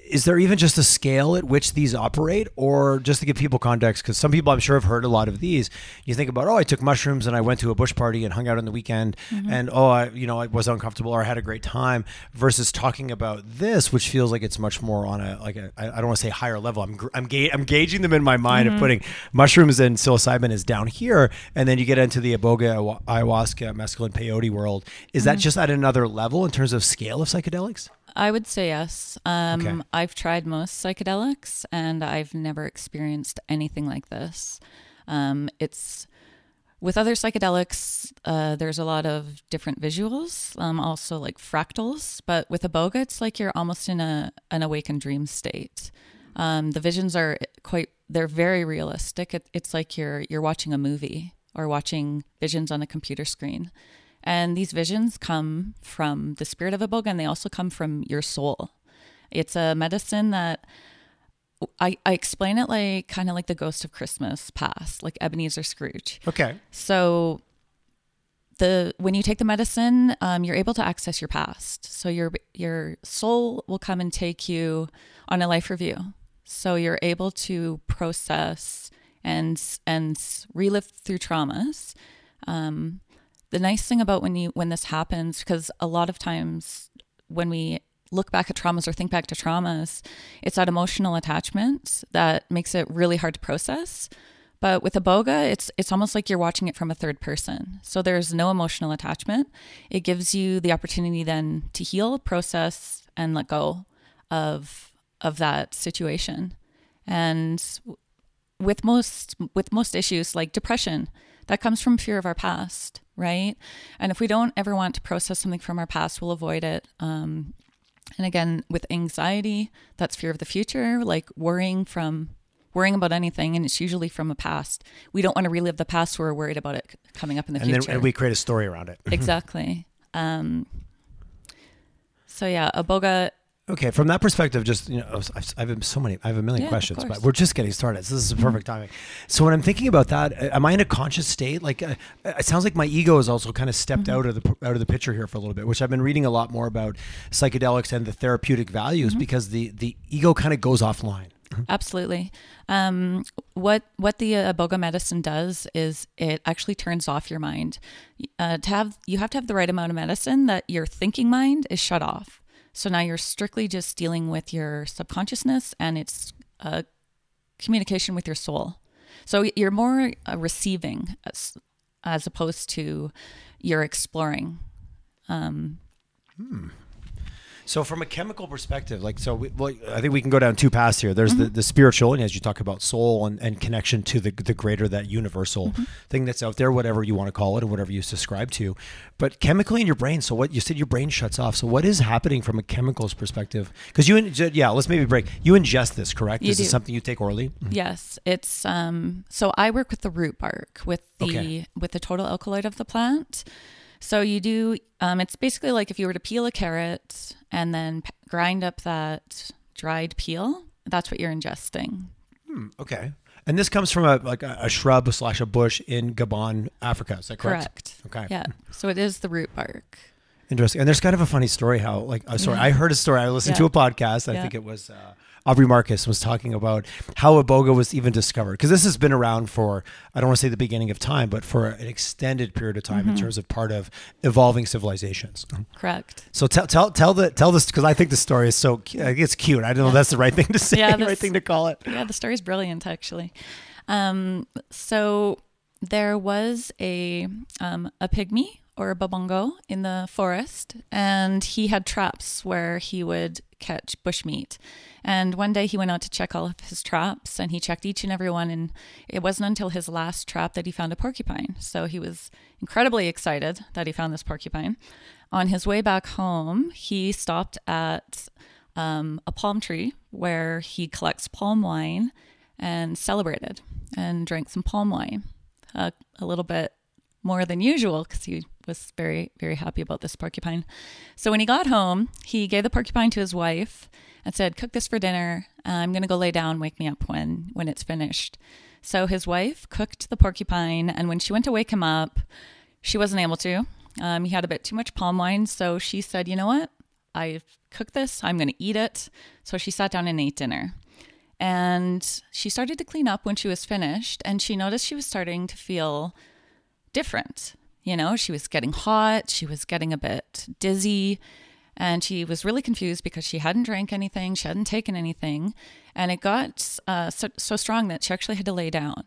is 0.09 0.25
there 0.25 0.39
even 0.39 0.57
just 0.57 0.77
a 0.77 0.83
scale 0.83 1.35
at 1.35 1.43
which 1.43 1.73
these 1.73 1.93
operate 1.93 2.47
or 2.55 2.99
just 2.99 3.19
to 3.19 3.25
give 3.25 3.35
people 3.35 3.59
context 3.59 4.03
because 4.03 4.17
some 4.17 4.31
people 4.31 4.51
i'm 4.51 4.59
sure 4.59 4.75
have 4.75 4.85
heard 4.85 5.03
a 5.03 5.07
lot 5.07 5.27
of 5.27 5.39
these 5.39 5.69
you 6.05 6.13
think 6.13 6.29
about 6.29 6.47
oh 6.47 6.55
i 6.55 6.63
took 6.63 6.81
mushrooms 6.81 7.27
and 7.27 7.35
i 7.35 7.41
went 7.41 7.59
to 7.59 7.71
a 7.71 7.75
bush 7.75 7.93
party 7.93 8.23
and 8.23 8.33
hung 8.33 8.47
out 8.47 8.57
on 8.57 8.65
the 8.65 8.71
weekend 8.71 9.15
mm-hmm. 9.29 9.51
and 9.51 9.69
oh 9.71 9.87
i 9.87 10.09
you 10.09 10.25
know 10.25 10.39
i 10.39 10.47
was 10.47 10.67
uncomfortable 10.67 11.11
or 11.11 11.21
i 11.21 11.23
had 11.23 11.37
a 11.37 11.41
great 11.41 11.63
time 11.63 12.05
versus 12.33 12.71
talking 12.71 13.11
about 13.11 13.43
this 13.45 13.91
which 13.91 14.09
feels 14.09 14.31
like 14.31 14.43
it's 14.43 14.59
much 14.59 14.81
more 14.81 15.05
on 15.05 15.21
a 15.21 15.39
like 15.41 15.55
a 15.55 15.71
i 15.77 15.85
don't 15.85 16.07
want 16.07 16.17
to 16.17 16.23
say 16.23 16.29
higher 16.29 16.59
level 16.59 16.83
i'm 16.83 16.97
i'm, 17.13 17.27
ga- 17.27 17.51
I'm 17.51 17.63
gauging 17.63 18.01
them 18.01 18.13
in 18.13 18.23
my 18.23 18.37
mind 18.37 18.67
mm-hmm. 18.67 18.75
of 18.75 18.79
putting 18.79 19.01
mushrooms 19.33 19.79
and 19.79 19.97
psilocybin 19.97 20.51
is 20.51 20.63
down 20.63 20.87
here 20.87 21.29
and 21.55 21.67
then 21.67 21.77
you 21.77 21.85
get 21.85 21.97
into 21.97 22.21
the 22.21 22.35
iboga 22.35 23.01
ayahuasca 23.05 23.73
mescaline 23.75 24.11
peyote 24.11 24.49
world 24.49 24.85
is 25.13 25.23
mm-hmm. 25.23 25.35
that 25.35 25.39
just 25.39 25.57
at 25.57 25.69
another 25.69 26.07
level 26.07 26.45
in 26.45 26.51
terms 26.51 26.73
of 26.73 26.83
scale 26.83 27.21
of 27.21 27.27
psychedelics 27.27 27.89
I 28.17 28.31
would 28.31 28.47
say 28.47 28.67
yes. 28.67 29.17
Um, 29.25 29.61
okay. 29.61 29.81
I've 29.93 30.15
tried 30.15 30.47
most 30.47 30.83
psychedelics 30.83 31.65
and 31.71 32.03
I've 32.03 32.33
never 32.33 32.65
experienced 32.65 33.39
anything 33.47 33.85
like 33.85 34.09
this. 34.09 34.59
Um, 35.07 35.49
it's 35.59 36.07
with 36.81 36.97
other 36.97 37.13
psychedelics, 37.13 38.11
uh, 38.25 38.55
there's 38.55 38.79
a 38.79 38.83
lot 38.85 39.05
of 39.05 39.41
different 39.49 39.81
visuals, 39.81 40.59
um, 40.59 40.79
also 40.79 41.19
like 41.19 41.37
fractals. 41.37 42.21
But 42.25 42.49
with 42.49 42.63
iboga, 42.63 42.95
it's 42.95 43.21
like 43.21 43.39
you're 43.39 43.53
almost 43.55 43.87
in 43.87 43.99
a 43.99 44.31
an 44.51 44.63
awakened 44.63 45.01
dream 45.01 45.27
state. 45.27 45.91
Um, 46.35 46.71
the 46.71 46.79
visions 46.79 47.15
are 47.15 47.37
quite 47.63 47.89
they're 48.09 48.27
very 48.27 48.65
realistic. 48.65 49.33
It, 49.33 49.47
it's 49.53 49.73
like 49.73 49.97
you're 49.97 50.25
you're 50.29 50.41
watching 50.41 50.73
a 50.73 50.77
movie 50.77 51.33
or 51.55 51.67
watching 51.67 52.23
visions 52.39 52.71
on 52.71 52.81
a 52.81 52.87
computer 52.87 53.25
screen. 53.25 53.71
And 54.27 54.57
these 54.57 54.73
visions 54.73 55.17
come 55.17 55.73
from 55.81 56.33
the 56.33 56.43
spirit 56.43 56.73
of 56.73 56.81
iboga 56.81 57.07
and 57.07 57.17
they 57.17 57.23
also 57.23 57.47
come 57.47 57.69
from 57.69 58.03
your 58.09 58.21
soul. 58.21 58.71
It's 59.31 59.55
a 59.55 59.73
medicine 59.73 60.31
that 60.31 60.67
I, 61.79 61.95
I 62.05 62.11
explain 62.11 62.57
it 62.57 62.67
like 62.67 63.07
kind 63.07 63.29
of 63.29 63.35
like 63.35 63.47
the 63.47 63.55
ghost 63.55 63.85
of 63.85 63.93
Christmas 63.93 64.49
past, 64.49 65.01
like 65.01 65.17
Ebenezer 65.21 65.63
Scrooge. 65.63 66.19
Okay. 66.27 66.57
So 66.71 67.39
the 68.57 68.93
when 68.97 69.13
you 69.13 69.23
take 69.23 69.37
the 69.37 69.45
medicine, 69.45 70.17
um, 70.19 70.43
you're 70.43 70.57
able 70.57 70.73
to 70.73 70.85
access 70.85 71.21
your 71.21 71.29
past. 71.29 71.85
So 71.85 72.09
your 72.09 72.33
your 72.53 72.97
soul 73.03 73.63
will 73.65 73.79
come 73.79 74.01
and 74.01 74.11
take 74.11 74.49
you 74.49 74.89
on 75.29 75.41
a 75.41 75.47
life 75.47 75.69
review. 75.69 76.13
So 76.43 76.75
you're 76.75 76.99
able 77.01 77.31
to 77.31 77.79
process 77.87 78.91
and 79.23 79.61
and 79.87 80.21
relive 80.53 80.83
through 80.83 81.19
traumas. 81.19 81.93
Um, 82.45 82.99
the 83.49 83.59
nice 83.59 83.87
thing 83.87 84.01
about 84.01 84.21
when 84.21 84.35
you 84.35 84.49
when 84.53 84.69
this 84.69 84.85
happens 84.85 85.39
because 85.39 85.71
a 85.79 85.87
lot 85.87 86.09
of 86.09 86.19
times 86.19 86.89
when 87.27 87.49
we 87.49 87.79
look 88.11 88.31
back 88.31 88.49
at 88.49 88.55
traumas 88.55 88.87
or 88.87 88.93
think 88.93 89.11
back 89.11 89.27
to 89.27 89.35
traumas 89.35 90.01
it's 90.41 90.55
that 90.55 90.69
emotional 90.69 91.15
attachment 91.15 92.03
that 92.11 92.49
makes 92.49 92.73
it 92.73 92.89
really 92.89 93.17
hard 93.17 93.33
to 93.33 93.39
process. 93.39 94.09
But 94.59 94.81
with 94.81 94.93
iboga 94.93 95.51
it's 95.51 95.71
it's 95.77 95.91
almost 95.91 96.15
like 96.15 96.29
you're 96.29 96.39
watching 96.39 96.67
it 96.67 96.75
from 96.75 96.91
a 96.91 96.95
third 96.95 97.19
person. 97.19 97.79
So 97.83 98.01
there's 98.01 98.33
no 98.33 98.49
emotional 98.51 98.91
attachment. 98.91 99.49
It 99.89 100.01
gives 100.01 100.33
you 100.33 100.59
the 100.59 100.71
opportunity 100.71 101.23
then 101.23 101.69
to 101.73 101.83
heal 101.83 102.19
process 102.19 103.03
and 103.15 103.33
let 103.33 103.47
go 103.47 103.85
of 104.31 104.91
of 105.21 105.37
that 105.37 105.73
situation. 105.73 106.53
And 107.05 107.63
with 108.59 108.83
most 108.83 109.35
with 109.53 109.71
most 109.71 109.95
issues 109.95 110.35
like 110.35 110.51
depression 110.51 111.09
that 111.47 111.61
comes 111.61 111.81
from 111.81 111.97
fear 111.97 112.17
of 112.17 112.25
our 112.25 112.35
past 112.35 113.01
right? 113.17 113.55
And 113.99 114.11
if 114.11 114.19
we 114.19 114.27
don't 114.27 114.53
ever 114.55 114.75
want 114.75 114.95
to 114.95 115.01
process 115.01 115.39
something 115.39 115.59
from 115.59 115.79
our 115.79 115.87
past, 115.87 116.21
we'll 116.21 116.31
avoid 116.31 116.63
it. 116.63 116.87
Um, 116.99 117.53
and 118.17 118.25
again, 118.25 118.63
with 118.69 118.85
anxiety, 118.89 119.71
that's 119.97 120.15
fear 120.15 120.31
of 120.31 120.37
the 120.37 120.45
future, 120.45 121.03
like 121.03 121.27
worrying 121.35 121.83
from 121.83 122.29
worrying 122.73 122.93
about 122.93 123.11
anything, 123.11 123.55
and 123.55 123.65
it's 123.65 123.81
usually 123.81 124.07
from 124.07 124.29
a 124.29 124.35
past. 124.35 124.83
We 125.11 125.21
don't 125.21 125.35
want 125.35 125.45
to 125.45 125.49
relive 125.49 125.77
the 125.77 125.85
past, 125.85 126.13
so 126.13 126.23
we're 126.23 126.33
worried 126.33 126.57
about 126.57 126.75
it 126.75 126.99
coming 127.13 127.39
up 127.39 127.47
in 127.47 127.55
the 127.55 127.59
and 127.59 127.69
future. 127.69 127.87
Then, 127.87 127.95
and 127.95 128.03
we 128.03 128.11
create 128.11 128.31
a 128.31 128.35
story 128.35 128.67
around 128.67 128.89
it. 128.89 128.99
exactly. 129.11 129.87
Um, 130.13 130.67
so 132.27 132.45
yeah, 132.45 132.69
Iboga 132.75 133.31
Okay, 133.69 133.91
from 133.91 134.07
that 134.07 134.21
perspective, 134.21 134.63
just 134.63 134.87
you 134.87 134.99
know, 134.99 135.19
I've, 135.35 135.53
I've 135.57 135.83
so 135.83 135.99
many, 135.99 136.17
I 136.23 136.29
have 136.29 136.37
a 136.37 136.41
million 136.41 136.63
yeah, 136.63 136.69
questions, 136.69 137.03
but 137.03 137.21
we're 137.21 137.33
just 137.33 137.53
getting 137.53 137.73
started. 137.73 138.05
So 138.05 138.15
this 138.15 138.23
is 138.23 138.31
a 138.31 138.37
perfect 138.37 138.65
timing. 138.65 138.87
So 139.27 139.43
when 139.43 139.53
I'm 139.53 139.61
thinking 139.61 139.89
about 139.89 140.07
that, 140.07 140.31
am 140.41 140.65
I 140.65 140.71
in 140.71 140.79
a 140.79 140.85
conscious 140.85 141.27
state? 141.27 141.61
Like, 141.61 141.83
uh, 141.83 141.95
it 142.23 142.45
sounds 142.45 142.63
like 142.63 142.75
my 142.75 142.85
ego 142.85 143.17
has 143.17 143.27
also 143.27 143.51
kind 143.51 143.69
of 143.69 143.75
stepped 143.75 144.03
mm-hmm. 144.03 144.19
out 144.19 144.25
of 144.25 144.41
the 144.41 144.55
out 144.65 144.71
of 144.71 144.79
the 144.79 144.85
picture 144.85 145.11
here 145.11 145.27
for 145.27 145.37
a 145.37 145.41
little 145.41 145.53
bit, 145.53 145.67
which 145.67 145.81
I've 145.81 145.89
been 145.89 146.01
reading 146.01 146.25
a 146.25 146.29
lot 146.29 146.49
more 146.49 146.65
about 146.65 146.95
psychedelics 147.29 147.91
and 147.91 148.05
the 148.05 148.13
therapeutic 148.13 148.69
values 148.69 149.11
mm-hmm. 149.11 149.19
because 149.19 149.49
the 149.49 149.71
the 149.71 149.97
ego 150.09 150.33
kind 150.33 150.53
of 150.53 150.61
goes 150.61 150.81
offline. 150.81 151.31
Mm-hmm. 151.49 151.63
Absolutely. 151.67 152.31
Um, 152.69 153.25
what 153.53 153.83
what 153.97 154.19
the 154.19 154.37
uh, 154.37 154.77
medicine 154.77 155.21
does 155.21 155.67
is 155.73 156.07
it 156.17 156.41
actually 156.45 156.75
turns 156.75 157.09
off 157.09 157.29
your 157.29 157.41
mind. 157.41 157.79
Uh, 158.39 158.59
to 158.59 158.69
have 158.69 158.97
you 159.05 159.17
have 159.17 159.29
to 159.31 159.37
have 159.37 159.47
the 159.47 159.55
right 159.55 159.69
amount 159.69 159.91
of 159.91 159.95
medicine 159.95 160.45
that 160.45 160.63
your 160.69 160.85
thinking 160.85 161.29
mind 161.29 161.67
is 161.69 161.79
shut 161.79 162.01
off. 162.01 162.41
So 162.77 162.91
now 162.91 162.99
you're 162.99 163.17
strictly 163.17 163.67
just 163.67 163.97
dealing 163.97 164.29
with 164.29 164.53
your 164.53 164.85
subconsciousness 164.85 165.73
and 165.79 165.97
it's 165.97 166.31
a 166.59 166.85
communication 167.57 168.13
with 168.13 168.27
your 168.27 168.35
soul. 168.35 168.75
So 169.25 169.49
you're 169.55 169.71
more 169.71 170.11
uh, 170.27 170.37
receiving. 170.37 171.17
as 172.03 172.27
opposed 172.27 172.69
to 172.69 173.11
you're 173.59 173.81
exploring. 173.81 174.59
Um, 175.27 175.79
So 177.67 177.83
from 177.83 178.01
a 178.01 178.05
chemical 178.05 178.47
perspective, 178.47 179.03
like 179.03 179.19
so, 179.19 179.35
we, 179.35 179.49
well, 179.49 179.73
I 179.89 179.99
think 179.99 180.13
we 180.13 180.21
can 180.21 180.29
go 180.29 180.39
down 180.39 180.55
two 180.55 180.69
paths 180.69 181.01
here. 181.01 181.13
There's 181.13 181.35
the, 181.35 181.45
mm-hmm. 181.45 181.53
the 181.53 181.61
spiritual, 181.63 182.13
and 182.13 182.23
as 182.23 182.33
you 182.33 182.39
talk 182.39 182.61
about 182.61 182.81
soul 182.81 183.25
and, 183.25 183.41
and 183.41 183.59
connection 183.59 184.03
to 184.03 184.21
the 184.21 184.31
the 184.31 184.53
greater, 184.53 184.87
that 184.87 185.09
universal 185.09 185.71
mm-hmm. 185.71 185.83
thing 186.09 186.23
that's 186.23 186.41
out 186.41 186.55
there, 186.55 186.71
whatever 186.71 187.03
you 187.03 187.13
want 187.13 187.27
to 187.27 187.33
call 187.33 187.57
it, 187.57 187.63
or 187.65 187.67
whatever 187.67 187.91
you 187.91 188.01
subscribe 188.01 188.51
to. 188.51 188.73
But 189.17 189.41
chemically 189.41 189.81
in 189.81 189.87
your 189.87 189.97
brain, 189.97 190.21
so 190.21 190.33
what 190.33 190.53
you 190.53 190.61
said, 190.61 190.77
your 190.77 190.85
brain 190.85 191.09
shuts 191.09 191.39
off. 191.39 191.57
So 191.57 191.67
what 191.67 191.83
is 191.83 191.99
happening 191.99 192.41
from 192.41 192.57
a 192.57 192.63
chemicals 192.63 193.13
perspective? 193.13 193.73
Because 193.87 194.07
you, 194.07 194.15
in- 194.15 194.33
yeah, 194.53 194.69
let's 194.69 194.87
maybe 194.87 195.03
break. 195.03 195.25
You 195.43 195.53
ingest 195.53 195.95
this, 195.95 196.13
correct? 196.13 196.43
You 196.43 196.51
is 196.51 196.59
this 196.59 196.67
do. 196.67 196.71
something 196.71 196.95
you 196.95 197.01
take 197.01 197.19
orally? 197.19 197.49
Mm-hmm. 197.49 197.73
Yes, 197.73 198.17
it's 198.25 198.63
um 198.63 199.25
so 199.27 199.51
I 199.57 199.71
work 199.71 199.91
with 199.91 200.01
the 200.01 200.09
root 200.09 200.37
bark 200.37 200.79
with 200.85 201.01
the 201.17 201.25
Okay. 201.25 201.65
with 201.75 201.91
the 201.91 201.99
total 201.99 202.25
alkaloid 202.25 202.63
of 202.63 202.77
the 202.77 202.85
plant. 202.85 203.43
So 203.99 204.21
you 204.21 204.39
do 204.39 204.77
um 205.01 205.19
it's 205.21 205.35
basically 205.35 205.71
like 205.71 205.91
if 205.91 205.99
you 205.99 206.07
were 206.07 206.13
to 206.13 206.19
peel 206.19 206.45
a 206.45 206.51
carrot 206.51 207.35
and 207.51 207.73
then 207.73 208.01
p- 208.01 208.09
grind 208.29 208.63
up 208.63 208.81
that 208.81 209.51
dried 209.75 210.15
peel, 210.17 210.63
that's 210.85 211.09
what 211.11 211.19
you're 211.19 211.31
ingesting. 211.33 212.05
Okay. 212.79 213.11
And 213.45 213.57
this 213.57 213.69
comes 213.69 213.91
from 213.91 214.03
a 214.05 214.17
like 214.17 214.43
a, 214.43 214.57
a 214.61 214.69
shrub 214.69 215.13
slash 215.13 215.39
a 215.41 215.45
bush 215.45 215.79
in 215.87 216.15
Gabon, 216.15 216.69
Africa. 216.81 217.17
Is 217.19 217.27
that 217.27 217.37
correct? 217.39 218.01
Correct. 218.03 218.25
Okay. 218.25 218.27
Yeah. 218.29 218.45
So 218.71 218.89
it 218.89 218.97
is 218.97 219.19
the 219.19 219.29
root 219.29 219.49
bark. 219.55 219.97
Interesting. 220.49 220.79
And 220.81 220.87
there's 220.87 220.99
kind 220.99 221.13
of 221.13 221.21
a 221.21 221.25
funny 221.25 221.47
story 221.47 221.77
how, 221.79 221.99
like, 221.99 222.23
uh, 222.25 222.37
sorry, 222.37 222.57
I 222.57 222.71
heard 222.71 222.91
a 222.91 222.95
story. 222.95 223.19
I 223.19 223.27
listened 223.29 223.57
to 223.57 223.65
a 223.65 223.69
podcast. 223.69 224.29
I 224.29 224.33
Yeah. 224.35 224.41
think 224.41 224.55
it 224.55 224.63
was 224.63 224.89
uh, 224.89 225.13
Aubrey 225.47 225.65
Marcus 225.65 226.05
was 226.05 226.19
talking 226.19 226.53
about 226.53 226.85
how 227.15 227.41
iboga 227.41 227.73
was 227.73 227.93
even 227.95 228.13
discovered. 228.13 228.51
Because 228.51 228.69
this 228.69 228.83
has 228.83 228.97
been 228.97 229.11
around 229.13 229.49
for, 229.49 229.83
I 230.13 230.19
don't 230.19 230.27
want 230.27 230.37
to 230.37 230.41
say 230.41 230.49
the 230.49 230.57
beginning 230.57 230.91
of 230.91 230.99
time, 230.99 231.29
but 231.29 231.43
for 231.43 231.67
an 231.69 231.87
extended 231.87 232.53
period 232.53 232.77
of 232.77 232.83
time 232.83 232.97
Mm-hmm. 233.05 233.09
in 233.11 233.15
terms 233.17 233.37
of 233.37 233.47
part 233.47 233.71
of 233.71 233.89
evolving 234.23 234.65
civilizations. 234.65 235.45
Correct. 235.75 236.25
So 236.31 236.45
tell 236.47 236.67
tell 236.67 236.91
tell 236.91 237.13
the 237.13 237.29
tell 237.31 237.51
this 237.51 237.65
because 237.67 237.83
I 237.85 237.93
think 237.93 238.09
the 238.09 238.17
story 238.17 238.49
is 238.49 238.55
so 238.55 238.77
cu- 238.77 238.99
I 238.99 239.05
think 239.05 239.19
it's 239.19 239.35
cute. 239.35 239.63
I 239.63 239.73
don't 239.73 239.83
know 239.83 239.87
if 239.87 239.93
that's 239.93 240.09
the 240.09 240.17
right 240.17 240.33
thing 240.33 240.47
to 240.47 240.59
say, 240.59 240.79
Yeah, 240.79 240.95
the 240.97 241.05
right 241.05 241.17
thing 241.17 241.33
to 241.33 241.41
call 241.41 241.67
it. 241.67 241.79
Yeah, 241.87 242.03
the 242.03 242.13
story's 242.13 242.41
brilliant 242.41 242.85
actually. 242.85 243.31
Um 243.87 244.47
so 244.69 245.39
there 245.81 246.17
was 246.17 246.71
a 246.81 247.27
um 247.61 247.89
a 248.01 248.09
pygmy 248.09 248.59
or 248.75 248.91
a 248.91 248.95
babongo 248.95 249.51
in 249.69 249.81
the 249.83 250.07
forest 250.09 250.75
and 250.91 251.43
he 251.43 251.67
had 251.67 251.85
traps 251.85 252.43
where 252.43 252.77
he 252.79 253.03
would 253.03 253.41
catch 253.59 253.95
bushmeat. 254.03 254.57
And 255.03 255.35
one 255.35 255.53
day 255.53 255.65
he 255.65 255.77
went 255.77 255.91
out 255.91 256.01
to 256.01 256.09
check 256.09 256.35
all 256.35 256.45
of 256.45 256.59
his 256.59 256.83
traps 256.83 257.39
and 257.39 257.51
he 257.51 257.59
checked 257.59 257.85
each 257.85 258.03
and 258.03 258.11
every 258.11 258.29
one 258.29 258.49
and 258.49 258.71
it 259.07 259.23
wasn't 259.23 259.47
until 259.47 259.69
his 259.69 259.87
last 259.89 260.27
trap 260.27 260.53
that 260.53 260.65
he 260.65 260.71
found 260.71 260.93
a 260.93 260.95
porcupine. 260.95 261.55
So 261.59 261.85
he 261.85 261.99
was 261.99 262.29
incredibly 262.61 263.07
excited 263.07 263.61
that 263.73 263.87
he 263.87 263.93
found 263.93 264.13
this 264.13 264.23
porcupine. 264.23 264.77
On 265.31 265.47
his 265.47 265.67
way 265.67 265.81
back 265.81 266.07
home, 266.07 266.71
he 266.71 267.11
stopped 267.11 267.57
at 267.67 268.27
um, 268.75 269.19
a 269.27 269.31
palm 269.31 269.59
tree 269.59 269.93
where 270.11 270.59
he 270.61 270.87
collects 270.87 271.27
palm 271.27 271.61
wine 271.61 272.11
and 272.59 272.97
celebrated 272.97 273.61
and 273.95 274.25
drank 274.25 274.49
some 274.49 274.63
palm 274.63 274.89
wine 274.89 275.23
uh, 275.75 275.91
a 276.19 276.25
little 276.25 276.43
bit 276.43 276.73
more 277.23 277.45
than 277.45 277.61
usual 277.61 278.03
because 278.03 278.23
he 278.23 278.43
was 278.67 278.93
very, 278.97 279.31
very 279.39 279.55
happy 279.55 279.81
about 279.81 280.01
this 280.01 280.15
porcupine. 280.15 280.65
So 281.15 281.31
when 281.31 281.39
he 281.39 281.45
got 281.45 281.67
home, 281.67 282.09
he 282.25 282.47
gave 282.47 282.63
the 282.63 282.69
porcupine 282.69 283.09
to 283.11 283.19
his 283.19 283.33
wife 283.33 283.89
and 284.25 284.35
said, 284.35 284.57
"Cook 284.57 284.73
this 284.73 284.87
for 284.87 284.99
dinner. 284.99 285.47
I'm 285.65 285.91
going 285.93 286.01
to 286.01 286.07
go 286.07 286.17
lay 286.17 286.31
down. 286.31 286.59
Wake 286.59 286.79
me 286.79 286.87
up 286.87 287.07
when 287.07 287.49
when 287.53 287.67
it's 287.67 287.83
finished." 287.83 288.37
So 288.81 289.07
his 289.07 289.25
wife 289.25 289.67
cooked 289.69 290.09
the 290.09 290.17
porcupine, 290.17 290.89
and 290.89 291.07
when 291.09 291.19
she 291.19 291.33
went 291.33 291.45
to 291.45 291.51
wake 291.51 291.71
him 291.71 291.83
up, 291.83 292.19
she 292.81 292.97
wasn't 292.97 293.21
able 293.21 293.37
to. 293.37 293.65
Um, 293.99 294.25
he 294.25 294.31
had 294.31 294.45
a 294.45 294.47
bit 294.47 294.63
too 294.63 294.75
much 294.75 294.93
palm 294.93 295.17
wine, 295.17 295.47
so 295.47 295.79
she 295.79 296.01
said, 296.01 296.27
"You 296.27 296.35
know 296.35 296.47
what? 296.47 296.69
I've 297.15 297.43
cooked 297.71 297.93
this. 297.93 298.23
I'm 298.23 298.37
going 298.37 298.49
to 298.49 298.63
eat 298.63 298.75
it." 298.75 299.09
So 299.43 299.57
she 299.57 299.71
sat 299.71 299.91
down 299.91 300.07
and 300.07 300.19
ate 300.19 300.35
dinner. 300.35 300.75
And 301.39 302.21
she 302.31 302.49
started 302.49 302.77
to 302.79 302.83
clean 302.83 303.07
up 303.07 303.23
when 303.23 303.35
she 303.35 303.47
was 303.47 303.65
finished, 303.65 304.21
and 304.25 304.41
she 304.41 304.55
noticed 304.55 304.85
she 304.85 304.95
was 304.95 305.05
starting 305.05 305.45
to 305.47 305.55
feel 305.55 306.15
different. 306.93 307.53
You 307.87 307.95
know, 307.95 308.17
she 308.17 308.33
was 308.33 308.49
getting 308.49 308.73
hot, 308.73 309.29
she 309.29 309.45
was 309.45 309.63
getting 309.63 309.93
a 309.93 309.97
bit 309.97 310.47
dizzy, 310.59 311.21
and 311.77 312.03
she 312.03 312.25
was 312.25 312.43
really 312.43 312.61
confused 312.61 313.01
because 313.01 313.23
she 313.23 313.37
hadn't 313.37 313.63
drank 313.63 313.93
anything, 313.93 314.35
she 314.35 314.45
hadn't 314.45 314.65
taken 314.65 314.93
anything, 314.93 315.53
and 315.95 316.11
it 316.11 316.19
got 316.19 316.79
uh, 316.85 317.09
so, 317.09 317.29
so 317.37 317.55
strong 317.55 317.87
that 317.87 318.03
she 318.03 318.13
actually 318.13 318.35
had 318.35 318.45
to 318.45 318.51
lay 318.51 318.69
down. 318.69 319.05